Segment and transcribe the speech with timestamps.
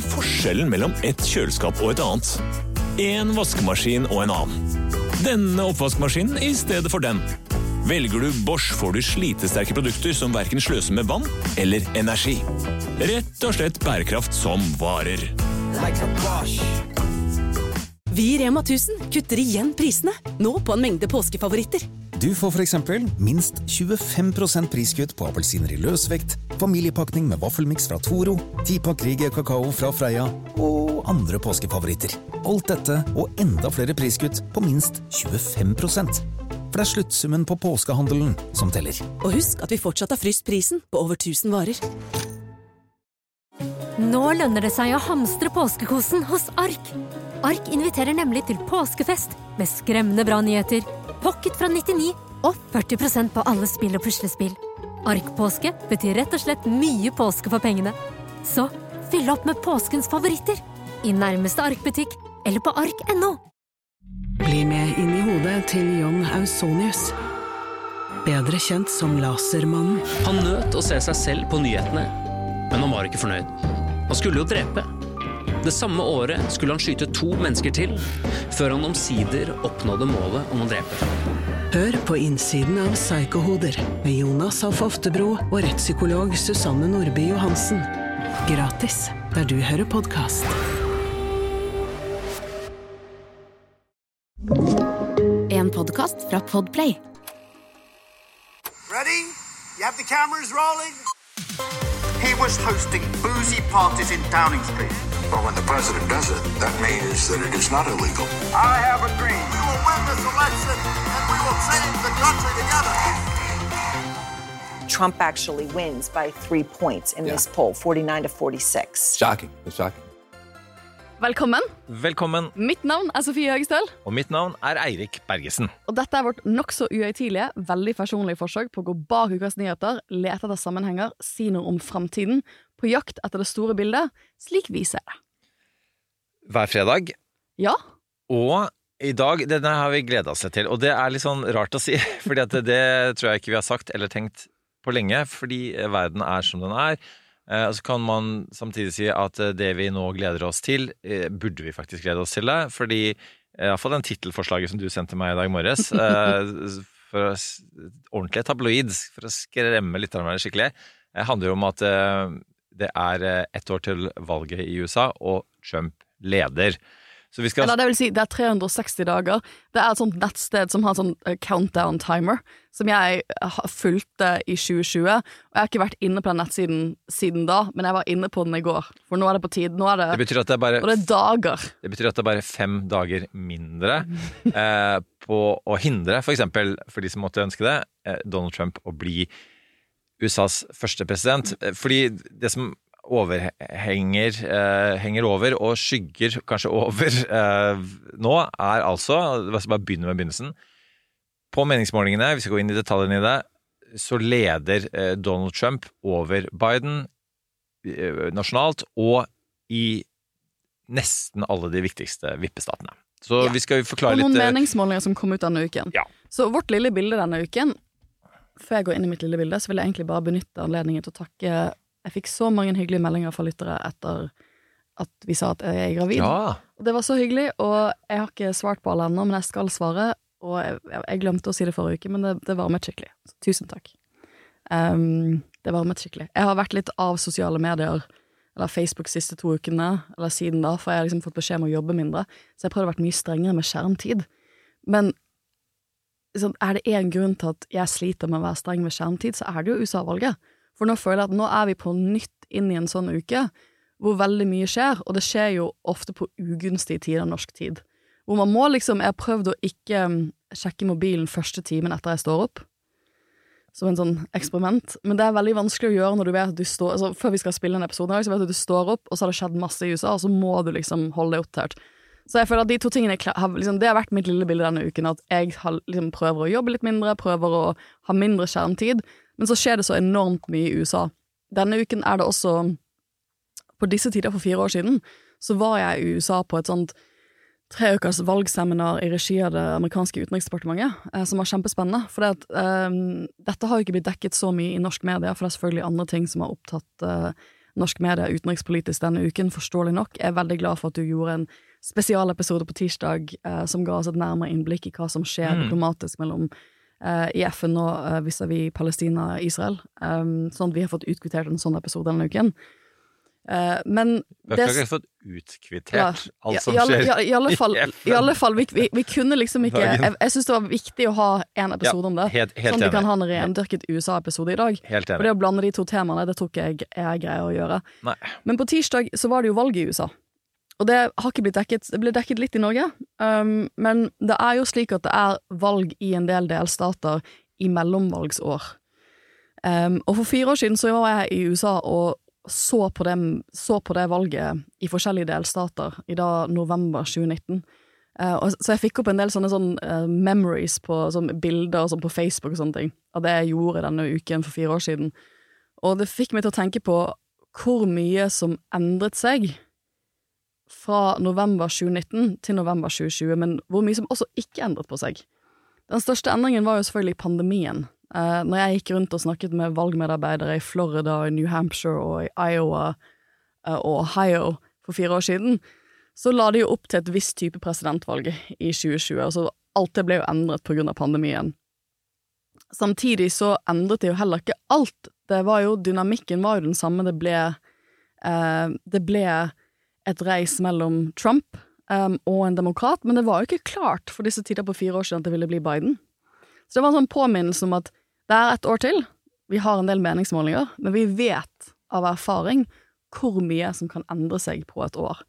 [0.00, 2.32] er forskjellen mellom et kjøleskap og et annet?
[3.00, 4.90] En vaskemaskin og en annen.
[5.20, 7.20] Denne oppvaskmaskinen i stedet for den.
[7.88, 11.26] Velger du Bosch, får du slitesterke produkter som verken sløser med vann
[11.60, 12.38] eller energi.
[13.00, 15.24] Rett og slett bærekraft som varer.
[18.10, 21.84] Vi i Rema 1000 kutter igjen prisene, nå på en mengde påskefavoritter.
[22.20, 22.74] Du får f.eks.
[23.18, 28.34] minst 25% priskutt på appelsiner i løsvekt, familiepakning med vaffelmiks fra Toro,
[28.68, 30.26] tipakk Rige kakao fra Freia
[30.60, 32.18] og andre påskefavoritter.
[32.44, 38.36] Alt dette og enda flere priskutt på minst 25 For det er sluttsummen på påskehandelen
[38.52, 39.00] som teller.
[39.24, 41.80] Og husk at vi fortsatt har fryst prisen på over 1000 varer.
[43.96, 46.94] Nå lønner det seg å hamstre påskekosen hos Ark.
[47.48, 50.84] Ark inviterer nemlig til påskefest med skremmende bra nyheter,
[51.22, 52.10] pocket fra 99
[52.46, 54.54] og 40% på alle spill og puslespill.
[55.08, 57.92] Ark-påske betyr rett og slett mye påske for pengene.
[58.44, 58.68] Så
[59.12, 60.60] fyll opp med påskens favoritter
[61.04, 63.34] i nærmeste Ark-butikk eller på ark.no.
[64.40, 67.10] Bli med inn i hodet til John Ausonius.
[68.24, 70.00] Bedre kjent som Lasermannen.
[70.26, 72.04] Han nøt å se seg selv på nyhetene,
[72.70, 73.52] men han var ikke fornøyd.
[74.08, 74.84] Han skulle jo drepe.
[75.64, 77.92] Det samme året skulle han skyte to mennesker til,
[78.56, 81.08] før han omsider oppnådde målet om å drepe.
[81.74, 87.82] Hør på innsiden av Psykohoder med Jonas Alf Oftebro og rettspsykolog Susanne Nordby Johansen.
[88.48, 90.48] Gratis der du hører podkast.
[95.52, 96.96] En podkast fra Podplay.
[98.90, 99.22] Ready?
[99.78, 101.89] You have the cameras rolling?
[102.20, 104.92] He was hosting boozy parties in Downing Street.
[105.30, 108.26] But when the president does it, that means that it is not illegal.
[108.52, 109.40] I have a dream.
[109.52, 112.94] We will win this election and we will change the country together.
[114.88, 119.16] Trump actually wins by three points in this poll, 49 to 46.
[119.16, 119.50] Shocking.
[119.64, 120.02] It's shocking.
[121.20, 121.60] Velkommen.
[122.00, 122.46] Velkommen.
[122.56, 123.84] Mitt navn er Sofie Høgestøl.
[124.08, 125.68] Og mitt navn er Eirik Bergesen.
[125.84, 129.98] Og dette er vårt nokså uhøytidelige, veldig personlige forsøk på å gå bak ukas nyheter,
[130.08, 132.40] lete etter sammenhenger, si noe om framtiden,
[132.80, 134.08] på jakt etter det store bildet,
[134.40, 135.18] slik vi ser det.
[136.56, 137.12] Hver fredag.
[137.60, 137.76] Ja.
[138.32, 138.72] Og
[139.04, 141.82] i dag Denne har vi gleda oss til, og det er litt sånn rart å
[141.84, 142.84] si, for at det
[143.20, 144.48] tror jeg ikke vi har sagt eller tenkt
[144.80, 146.96] på lenge, fordi verden er som den er.
[147.50, 150.92] Eh, og så kan man samtidig si at eh, det vi nå gleder oss til,
[151.02, 152.60] eh, burde vi faktisk glede oss til det.
[152.74, 153.02] Fordi
[153.60, 155.90] iallfall den tittelforslaget som du sendte meg i dag morges,
[157.10, 157.34] for å,
[158.14, 160.70] ordentlig tabloid, for å skremme lytterne skikkelig,
[161.26, 161.82] handler jo om at
[162.80, 166.78] det er ett år til valget i USA, og Trump leder.
[167.30, 169.42] Så vi skal Eller det vil si, det er 360 dager.
[169.70, 171.12] Det er et sånt nettsted som har sånn
[171.44, 172.40] countdown timer,
[172.74, 173.22] som jeg
[173.70, 175.06] fulgte i 2020.
[175.06, 176.80] Og jeg har ikke vært inne på den nettsiden
[177.12, 178.90] siden da, men jeg var inne på den i går.
[179.06, 179.78] For nå er det på tide.
[179.78, 181.68] Nå er det, det betyr at det er bare, og det er dager.
[181.86, 184.02] Det betyr at det er bare fem dager mindre
[184.50, 187.78] eh, på å hindre, for eksempel for de som måtte ønske det,
[188.10, 189.28] eh, Donald Trump å bli
[190.20, 191.54] USAs første president.
[191.78, 192.74] Fordi det som
[193.04, 197.84] overhenger eh, henger over og skygger kanskje over eh,
[198.20, 200.52] nå, er altså La oss bare begynne med begynnelsen.
[201.50, 203.36] På meningsmålingene, vi skal gå inn i detaljene i det,
[203.98, 207.06] så leder eh, Donald Trump over Biden
[208.36, 209.24] nasjonalt og
[209.72, 210.02] i
[210.92, 212.92] nesten alle de viktigste vippestatene.
[213.24, 213.52] Så Ja.
[213.52, 215.90] vi skal forklare Og litt noen litt, meningsmålinger som kom ut denne uken.
[215.94, 216.04] Ja.
[216.28, 217.74] Så vårt lille bilde denne uken
[218.60, 221.02] Før jeg går inn i mitt lille bilde, så vil jeg egentlig bare benytte anledningen
[221.02, 221.72] til å takke
[222.06, 224.30] Jeg fikk så mange hyggelige meldinger fra lyttere etter
[225.00, 226.20] at vi sa at jeg er gravid.
[226.20, 226.56] Ja.
[226.80, 229.48] Og det var så hyggelig, og jeg har ikke svart på alle ennå, men jeg
[229.48, 230.12] skal svare.
[230.44, 233.10] Og jeg, jeg glemte å si det forrige uke, men det, det varmet skikkelig.
[233.28, 233.92] Så tusen takk.
[234.72, 236.30] Um, det varmet skikkelig.
[236.32, 238.04] Jeg har vært litt av sosiale medier,
[238.56, 241.60] eller Facebook, de siste to ukene, eller siden da, for jeg har liksom fått beskjed
[241.60, 242.24] om å jobbe mindre.
[242.56, 244.24] Så jeg har prøvd å være mye strengere med skjermtid.
[244.90, 245.12] Men
[246.38, 249.38] sånn, er det én grunn til at jeg sliter med å være streng med skjermtid,
[249.38, 250.49] så er det jo USA-valget.
[250.80, 253.50] For nå føler jeg at nå er vi på nytt inn i en sånn uke
[254.00, 257.82] hvor veldig mye skjer, og det skjer jo ofte på ugunstige tider norsk tid.
[258.24, 260.18] Hvor man må liksom Jeg har prøvd å ikke um,
[260.56, 262.62] sjekke mobilen første timen etter jeg står opp.
[263.76, 264.96] Som en sånn eksperiment.
[265.04, 267.36] Men det er veldig vanskelig å gjøre når du vet at du står altså Før
[267.36, 269.34] vi skal spille en episode, så vet du at du står opp, og så har
[269.34, 271.76] det skjedd masse i USA, og så må du liksom holde deg oppdatert.
[272.30, 274.62] Så jeg føler at de to tingene har, liksom, Det har vært mitt lille bilde
[274.62, 275.08] denne uken.
[275.10, 277.64] At jeg har, liksom, prøver å jobbe litt mindre, prøver å
[278.06, 279.02] ha mindre skjermtid.
[279.40, 281.06] Men så skjer det så enormt mye i USA.
[281.56, 282.76] Denne uken er det også
[283.80, 284.98] På disse tider for fire år siden
[285.40, 286.90] så var jeg i USA på et sånt
[287.72, 292.02] tre ukers valgseminar i regi av det amerikanske utenriksdepartementet, eh, som var kjempespennende.
[292.12, 292.90] For det at, eh,
[293.46, 295.86] dette har jo ikke blitt dekket så mye i norsk media, for det er selvfølgelig
[295.86, 297.32] andre ting som har opptatt eh,
[297.78, 300.18] norsk media utenrikspolitisk denne uken, forståelig nok.
[300.18, 301.48] Jeg er veldig glad for at du gjorde en
[301.80, 305.62] spesialepisode på tirsdag eh, som ga oss et nærmere innblikk i hva som skjer Mm.
[305.70, 306.50] diplomatisk mellom
[307.34, 309.80] i FN nå eh, vis-à-vis Palestina og Israel.
[310.00, 312.52] Um, sånn at vi har fått utkvittert en sånn episode denne uken.
[313.48, 316.10] Eh, men Dere har ikke fått utkvittert ja,
[316.44, 318.10] alt som i alle, skjer i, alle fall, FN.
[318.10, 321.06] i alle fall vi, vi, vi kunne liksom ikke Jeg, jeg syns det var viktig
[321.08, 321.28] å ha
[321.64, 322.26] en episode Ja, om det.
[322.36, 324.80] helt- helt sånn at vi kan ha en rendyrket USA-episode i dag.
[324.92, 327.42] Helt For Og det å blande de to temaene, det tror ikke jeg er greie
[327.48, 327.80] å gjøre.
[328.06, 328.16] Nei.
[328.44, 330.10] Men på tirsdag så var det jo valg i USA.
[330.80, 331.90] Og det har ikke blitt dekket.
[331.92, 332.86] Det ble dekket litt i Norge.
[333.20, 337.20] Um, men det er jo slik at det er valg i en del delstater
[337.60, 338.70] i mellomvalgsår.
[339.60, 342.16] Um, og for fire år siden så var jeg i USA og
[342.48, 343.14] så på, det,
[343.52, 347.60] så på det valget i forskjellige delstater i da november 2019.
[348.16, 352.00] Uh, så jeg fikk opp en del sånne sånne uh, memories på sånne bilder sånn,
[352.00, 355.12] på Facebook og sånne ting, av det jeg gjorde denne uken for fire år siden.
[355.84, 357.02] Og det fikk meg til å tenke på
[357.60, 359.50] hvor mye som endret seg
[360.70, 365.24] fra november 2019 til november 2020, men hvor mye som også ikke endret på seg.
[365.90, 367.84] Den største endringen var jo selvfølgelig pandemien.
[368.14, 372.24] Eh, når jeg gikk rundt og snakket med valgmedarbeidere i Florida, i New Hampshire og
[372.24, 372.92] i Iowa
[373.66, 374.56] eh, og Ohio
[374.86, 375.60] for fire år siden,
[376.14, 379.22] så la de jo opp til et visst type presidentvalg i 2020.
[379.24, 381.54] Altså alt det ble jo endret på grunn av pandemien.
[382.76, 385.10] Samtidig så endret det jo heller ikke alt.
[385.30, 387.06] Det var jo, Dynamikken var jo den samme.
[387.06, 387.36] Det ble,
[388.26, 389.24] eh, det ble
[390.08, 391.58] et reis mellom Trump
[391.92, 395.00] um, og en demokrat, men det var jo ikke klart for disse tider på fire
[395.00, 395.98] år siden at det ville bli Biden.
[396.68, 397.90] Så det var en sånn påminnelse om at
[398.30, 399.02] det er et år til.
[399.50, 402.64] Vi har en del meningsmålinger, men vi vet av erfaring
[403.16, 405.24] hvor mye som kan endre seg på et år.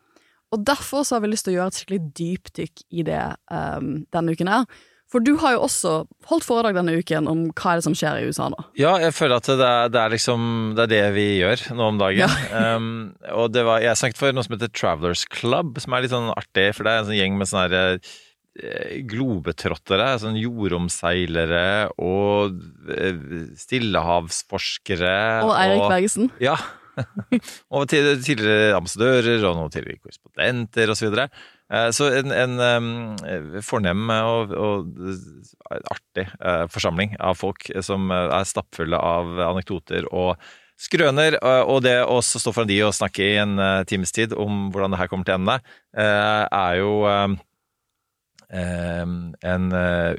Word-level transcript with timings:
Og 0.53 0.65
derfor 0.67 1.05
så 1.07 1.15
har 1.15 1.23
vi 1.23 1.31
lyst 1.31 1.47
til 1.47 1.55
å 1.55 1.59
gjøre 1.59 1.71
et 1.71 1.79
skikkelig 1.79 2.01
dypdykk 2.19 2.83
i 2.91 3.05
det 3.07 3.21
um, 3.49 4.03
denne 4.13 4.35
uken 4.35 4.51
her. 4.51 4.67
For 5.11 5.23
du 5.23 5.33
har 5.41 5.57
jo 5.57 5.65
også 5.65 5.93
holdt 6.29 6.45
foredrag 6.47 6.77
denne 6.77 6.95
uken 6.95 7.27
om 7.27 7.43
hva 7.51 7.73
er 7.73 7.81
det 7.81 7.85
som 7.89 7.95
skjer 7.97 8.21
i 8.21 8.29
USA 8.31 8.47
nå. 8.51 8.63
Ja, 8.79 8.93
jeg 9.03 9.11
føler 9.17 9.41
at 9.41 9.49
det 9.49 9.67
er, 9.67 9.91
det 9.91 9.99
er 9.99 10.13
liksom 10.13 10.41
Det 10.77 10.85
er 10.85 10.91
det 10.93 11.03
vi 11.17 11.27
gjør 11.41 11.65
nå 11.75 11.91
om 11.91 11.99
dagen. 11.99 12.35
um, 12.63 12.89
og 13.35 13.51
det 13.51 13.65
var 13.67 13.83
Jeg 13.83 13.99
snakket 13.99 14.21
for 14.21 14.35
noe 14.35 14.47
som 14.47 14.55
heter 14.55 14.71
Travelers 14.71 15.25
Club, 15.27 15.79
som 15.83 15.95
er 15.95 16.05
litt 16.05 16.15
sånn 16.15 16.31
artig, 16.31 16.69
for 16.77 16.87
det 16.87 16.93
er 16.93 17.03
en 17.03 17.09
sånn 17.11 17.19
gjeng 17.19 17.39
med 17.39 17.51
sånne 17.51 17.65
her 17.67 17.77
eh, 17.91 18.99
globetrottere, 19.11 20.13
sånn 20.23 20.39
jordomseilere 20.39 21.65
og 21.99 22.61
eh, 22.95 23.23
stillehavsforskere. 23.59 25.17
Og 25.43 25.57
Eirik 25.57 25.89
Bergesen. 25.89 26.31
Ja. 26.51 26.55
og 27.71 27.87
tidligere 27.87 28.75
ambassadører 28.75 29.45
og 29.47 29.55
noen 29.55 29.71
tidligere 29.71 30.01
korrespondenter 30.03 30.91
osv. 30.91 30.99
Så, 30.99 31.07
videre. 31.07 31.27
Eh, 31.31 31.60
så 31.95 32.09
en, 32.19 32.31
en 32.35 32.59
em, 32.59 32.87
fornem 33.63 34.09
og, 34.11 34.51
og 34.51 34.89
artig 35.93 36.25
eh, 36.27 36.65
forsamling 36.71 37.13
av 37.23 37.37
folk 37.39 37.69
som 37.85 38.11
eh, 38.11 38.27
er 38.39 38.49
stappfulle 38.49 38.97
av 38.99 39.39
anekdoter 39.45 40.07
og 40.11 40.35
skrøner. 40.81 41.37
eh, 41.39 41.61
Og 41.63 41.79
det 41.85 41.95
å 42.03 42.17
stå 42.25 42.51
foran 42.51 42.67
de 42.67 42.81
og 42.83 42.95
snakke 42.97 43.23
i 43.23 43.37
en 43.39 43.55
eh, 43.59 43.83
times 43.87 44.11
tid 44.11 44.35
om 44.35 44.67
hvordan 44.73 44.91
det 44.91 44.99
her 44.99 45.11
kommer 45.11 45.27
til 45.29 45.37
å 45.37 45.39
ende, 45.39 45.59
eh, 45.95 46.43
er 46.51 46.81
jo 46.81 46.91
en 48.51 49.71
eh, 49.79 50.11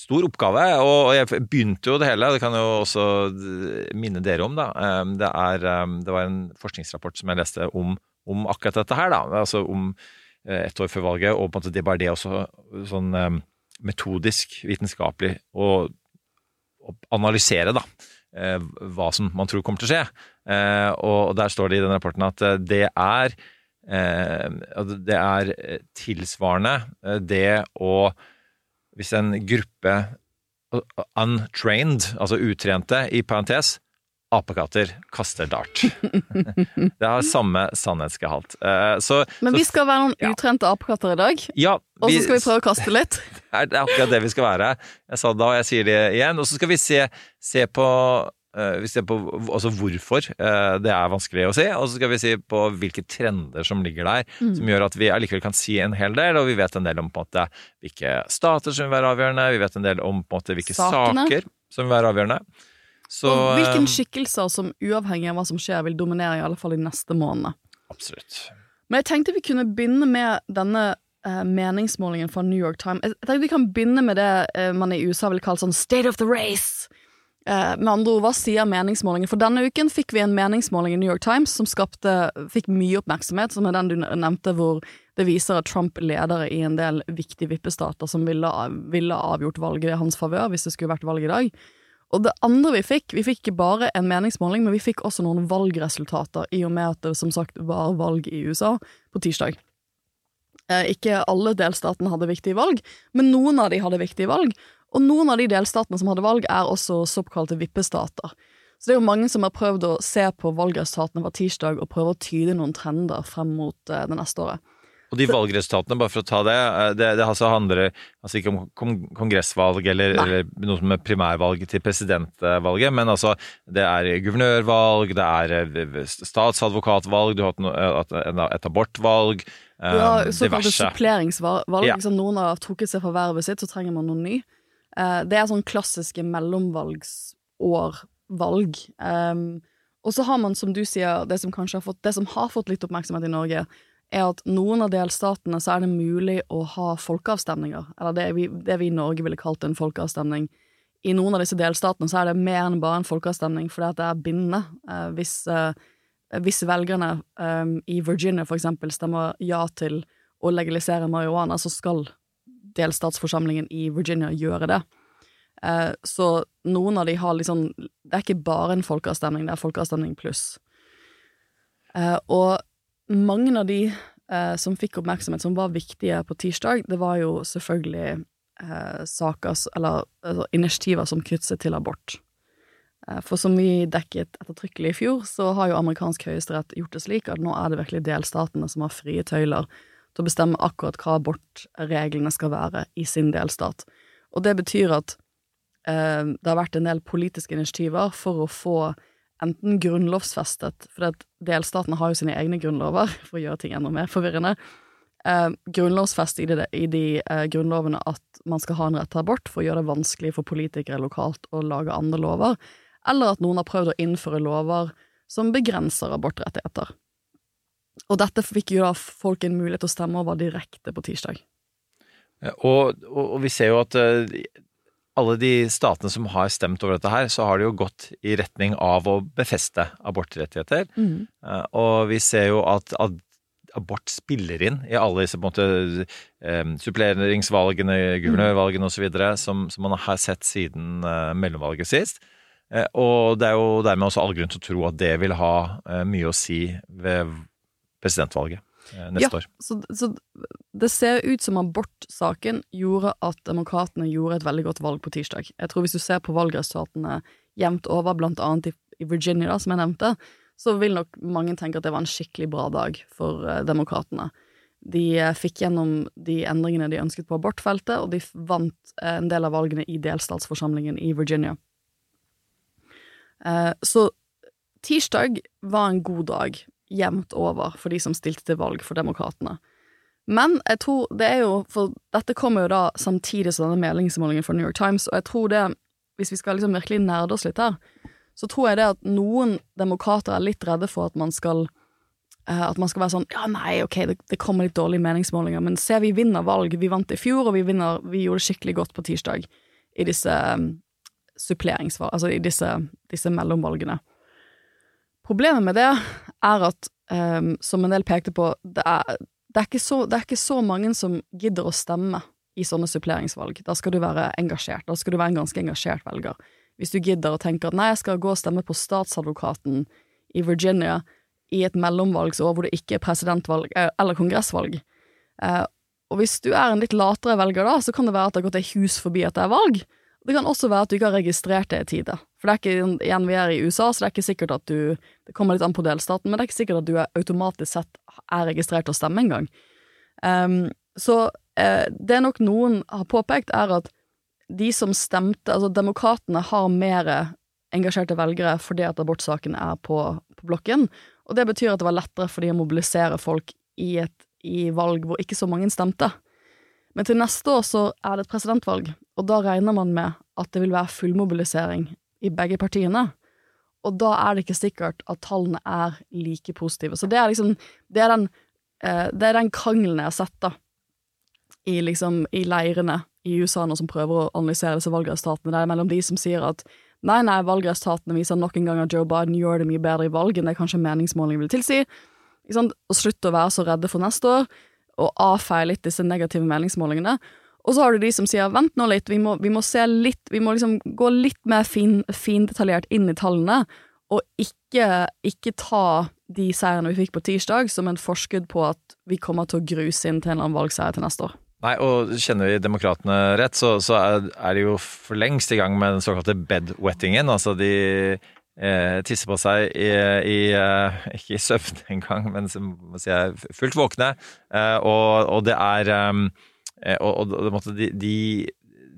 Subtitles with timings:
[0.00, 3.04] stor oppgave, og jeg begynte jo det hele, det kan jeg jo også
[4.00, 4.70] minne dere om, da.
[5.20, 5.66] Det, er,
[6.06, 9.22] det var en forskningsrapport som jeg leste om, om akkurat dette her, da.
[9.42, 9.90] Altså om
[10.48, 12.44] eh, ett år før valget, og på en måte det bare det også
[12.90, 13.40] sånn um,
[13.84, 15.88] metodisk, vitenskapelig, å
[16.84, 17.80] å analysere, da.
[18.36, 18.60] eh,
[18.92, 20.02] Hva som man tror kommer til å skje.
[20.52, 23.32] Eh, Og der står det i den rapporten at det er
[23.88, 24.50] eh,
[25.08, 25.52] det er
[25.96, 26.74] tilsvarende
[27.24, 28.12] det å
[28.94, 29.94] hvis en gruppe
[30.74, 33.78] uh, untrained, altså utrente, i parentes,
[34.34, 35.84] apekatter kaster dart.
[37.00, 38.56] det har samme sannhetsgehalt.
[38.60, 42.38] Eh, Så, Men vi skal være noen utrente apekatter i dag, ja, og så skal
[42.38, 43.20] vi prøve å kaste litt.
[43.54, 44.70] Det er- er akkurat det vi skal være.
[45.14, 46.38] Jeg sa det da, og jeg sier det igjen.
[46.42, 47.04] Og så skal vi se,
[47.38, 47.84] se på
[48.56, 49.14] eh, vi ser på
[49.54, 53.02] altså hvorfor eh, det er vanskelig å si, og så skal vi se på hvilke
[53.06, 54.52] trender som ligger der, Mm.
[54.58, 56.98] som gjør at vi allikevel kan si en hel del, og vi vet en del
[57.02, 57.46] om på en måte
[57.82, 60.74] hvilke stater som vil være avgjørende, vi vet en del om på en måte hvilke
[60.78, 61.24] Sakene.
[61.28, 62.38] saker som vil være avgjørende.
[63.10, 66.58] Så og hvilke eh, skikkelser som uavhengig av hva som skjer, vil dominere i alle
[66.58, 67.54] fall de neste månedene.
[67.92, 68.38] Absolutt.
[68.88, 70.84] Men jeg tenkte vi kunne begynne med denne
[71.26, 73.04] eh, meningsmålingen fra New York Times.
[73.04, 76.08] Jeg tenkte vi kan begynne med det eh, man i USA vil kalle sånn state
[76.10, 76.88] of the race.
[77.46, 79.28] Eh, med andre ord, hva sier meningsmålingen?
[79.28, 83.02] For denne uken fikk vi en meningsmåling i New York Times som skapte, fikk mye
[83.02, 84.80] oppmerksomhet, som er den du nevnte, hvor
[85.18, 88.50] det viser at Trump leder i en del viktige vippestater som ville,
[88.92, 91.50] ville avgjort valget i hans favør hvis det skulle vært valg i dag.
[92.14, 95.24] Og det andre vi fikk, vi fikk ikke bare en meningsmåling, men vi fikk også
[95.26, 98.76] noen valgresultater, i og med at det som sagt var valg i USA
[99.10, 99.58] på tirsdag.
[100.70, 102.80] Eh, ikke alle delstatene hadde viktige valg,
[103.12, 104.54] men noen av de hadde viktige valg.
[104.94, 108.36] Og noen av de delstatene som hadde valg, er også såkalte vippestater.
[108.78, 111.90] Så det er jo mange som har prøvd å se på valgresultatene fra tirsdag og
[111.90, 114.73] prøve å tyde noen trender frem mot eh, det neste året.
[115.14, 118.50] Og de valgresultatene, bare for å ta det, eh, det, det altså handler altså ikke
[118.50, 118.56] om
[119.16, 123.30] kongressvalg eller, eller noe som er primærvalg til presidentvalget, men altså
[123.70, 125.46] det er guvernørvalg, det er
[125.84, 129.38] eh, statsadvokatvalg, du har hatt eh, et abortvalg,
[129.84, 131.84] Du har såkalte suppleringsvalg.
[131.84, 131.94] Ja.
[131.94, 134.36] Liksom noen har trukket seg fra vervet sitt, så trenger man noe ny.
[134.94, 138.72] Det er sånn klassiske mellomvalgsårvalg.
[139.02, 139.60] Um,
[140.04, 142.68] og så har man, som du sier, det som har fått, det som har fått
[142.70, 143.64] litt oppmerksomhet i Norge,
[144.14, 148.46] er at noen av delstatene så er det mulig å ha folkeavstemninger, eller det vi,
[148.48, 150.48] det vi i Norge ville kalt en folkeavstemning.
[151.04, 154.00] I noen av disse delstatene så er det mer enn bare en folkeavstemning, fordi at
[154.00, 154.62] det er bindende.
[154.88, 155.74] Eh, hvis, eh,
[156.44, 160.02] hvis velgerne eh, i Virginia for eksempel stemmer ja til
[160.44, 162.06] å legalisere marihuana, så skal
[162.74, 164.80] delstatsforsamlingen i Virginia gjøre det.
[165.62, 166.28] Eh, så
[166.68, 170.58] noen av de har liksom Det er ikke bare en folkeavstemning, det er folkeavstemning pluss.
[171.94, 172.60] Eh, og
[173.12, 177.42] mange av de eh, som fikk oppmerksomhet, som var viktige på tirsdag, det var jo
[177.46, 178.30] selvfølgelig
[179.10, 182.14] saker, eller altså, initiativer som knyttet seg til abort.
[183.26, 187.32] For som vi dekket ettertrykkelig i fjor, så har jo amerikansk høyesterett gjort det slik
[187.32, 189.66] at nå er det virkelig delstatene som har frie tøyler
[190.14, 193.84] til å bestemme akkurat hva abortreglene skal være i sin delstat.
[194.34, 195.16] Og det betyr at
[195.90, 198.78] eh, det har vært en del politiske initiativer for å få
[199.44, 204.10] enten grunnlovsfestet, for delstatene har jo sine egne grunnlover, for å gjøre ting enda mer
[204.10, 204.54] forvirrende,
[205.28, 209.22] eh, grunnlovsfestet i de, i de eh, grunnlovene at man skal ha en rett til
[209.22, 212.60] abort, for å gjøre det vanskelig for politikere lokalt å lage andre lover,
[213.08, 214.92] eller at noen har prøvd å innføre lover
[215.30, 216.92] som begrenser abortrettigheter.
[218.10, 221.38] Og dette fikk jo da folk en mulighet til å stemme over direkte på tirsdag.
[222.66, 224.24] Og, og, og vi ser jo at uh,
[225.18, 228.34] alle de statene som har stemt over dette her, så har det jo gått i
[228.38, 230.88] retning av å befeste abortrettigheter.
[230.98, 231.28] Mm.
[231.44, 232.94] Uh, og vi ser jo at,
[233.74, 236.06] abort spiller inn i alle disse på en måte
[236.42, 239.06] um, suppleringsvalgene, guvernørvalgene osv.
[239.40, 242.22] Som, som man har sett siden uh, mellomvalget sist.
[242.96, 245.56] og det er jo dermed også all grunn til å tro at det vil ha
[246.08, 247.30] mye å si ved
[248.04, 249.46] presidentvalget eh, neste ja, år.
[249.62, 250.10] Så, så
[250.76, 255.50] det ser ut som abortsaken gjorde at demokratene gjorde et veldig godt valg på tirsdag.
[255.56, 257.20] Jeg tror hvis du ser på valgresultatene
[257.60, 260.14] jevnt over, blant annet i, i Virginia, da, som jeg nevnte,
[260.60, 264.28] så vil nok mange tenke at det var en skikkelig bra dag for uh, demokratene.
[264.84, 269.30] De uh, fikk gjennom de endringene de ønsket på abortfeltet, og de vant uh, en
[269.30, 271.56] del av valgene i delstatsforsamlingen i Virginia.
[273.84, 274.08] så
[274.80, 276.60] tirsdag var en god dag
[276.90, 279.58] jevnt over for de som stilte til valg for Demokratene.
[280.26, 284.44] Men jeg tror det er jo For dette kommer jo da samtidig som denne meningsmålingen
[284.44, 285.64] for New York Times, og jeg tror det,
[286.16, 287.76] hvis vi skal liksom virkelig nerde oss litt her,
[288.34, 291.66] så tror jeg det at noen demokrater er litt redde for at man skal
[292.48, 295.62] uh, at man skal være sånn Ja, nei, ok, det, det, kommer litt dårlige meningsmålinger,
[295.62, 296.74] men se, vi vinner valg.
[296.80, 299.46] Vi vant i fjor, og vi, vinner, vi gjorde det skikkelig godt på tirsdag
[299.94, 300.72] i disse um,
[301.38, 302.10] suppleringsvalg...
[302.14, 302.70] Altså i disse,
[303.12, 304.00] disse mellomvalgene.
[305.24, 305.90] Problemet med det
[306.44, 309.16] er at, um, som en del pekte på, det er,
[309.54, 312.22] det, er så, det er, ikke så, mange som gidder å stemme
[312.54, 313.64] i sånne suppleringsvalg.
[313.66, 314.86] Da skal du være engasjert.
[314.86, 316.38] Da skal du være en ganske engasjert velger.
[316.78, 319.84] Hvis du gidder å tenke at nei, jeg skal gå og stemme på statsadvokaten
[320.34, 321.00] i Virginia
[321.54, 324.80] i et mellomvalgsår hvor det ikke er presidentvalg eh, eller kongressvalg.
[325.42, 325.64] Uh,
[326.12, 328.42] og hvis du er en litt latere velger da, så kan det være at det
[328.42, 329.82] har gått deg hus forbi at det er valg.
[330.24, 332.16] Det kan også være at du ikke har registrert det i tide.
[332.40, 334.64] For det er ikke, igjen, vi er i USA, så det er ikke sikkert at
[334.70, 337.18] du Det kommer litt an på delstaten, men det er ikke sikkert at du er
[337.18, 338.00] automatisk sett
[338.32, 339.48] er registrert til å stemme engang.
[340.22, 343.90] Um, så uh, det nok noen har påpekt, er at
[344.48, 347.08] de som stemte Altså, demokratene har mer
[347.74, 349.98] engasjerte velgere fordi at abortsaken er på,
[350.36, 350.86] på, blokken,
[351.24, 354.68] og det betyr at det var lettere for de å mobilisere folk i et i
[354.76, 356.10] valg hvor ikke så mange stemte.
[356.94, 360.50] Men til neste år så er det et presidentvalg, og da regner man med at
[360.52, 361.86] det vil være fullmobilisering
[362.24, 363.08] i begge partiene.
[363.84, 366.96] Og da er det ikke sikkert at tallene er like positive.
[366.96, 367.56] Så det er liksom
[367.92, 368.28] Det er den,
[368.82, 370.50] eh, det er den krangelen jeg har sett, da,
[371.66, 375.52] i liksom i leirene i USA nå som prøver å analysere disse valgresultatene.
[375.52, 376.64] Det er mellom de som sier at
[377.02, 380.12] nei, nei, valgresultatene viser nok en gang at Joe Biden gjør det mye bedre i
[380.12, 381.84] valg enn det kanskje meningsmålingen vil tilsi.
[382.52, 384.46] Og slutt å være så redde for neste år,
[385.00, 387.16] og avfeie litt disse negative meningsmålingene.
[387.64, 389.86] Og så har du de som sier vent nå litt, vi må, vi må se
[389.88, 393.64] litt Vi må liksom gå litt mer fin, findetaljert inn i tallene,
[394.12, 395.86] og ikke, ikke ta
[396.34, 399.64] de seirene vi fikk på tirsdag som en forskudd på at vi kommer til å
[399.64, 401.34] gruse inn til en eller annen valgseier til neste år.
[401.64, 405.78] Nei, og kjenner vi demokratene rett, så, så er, de jo for lengst i gang
[405.80, 407.32] med den såkalte bedwettingen.
[407.32, 407.72] Altså de
[408.12, 409.88] eh, tisser på seg i,
[410.28, 414.12] i eh, Ikke i søvn engang, men som si, er fullt våkne.
[414.52, 416.52] Eh, og, og, det er um, Eh,
[417.00, 418.14] og, og de, de,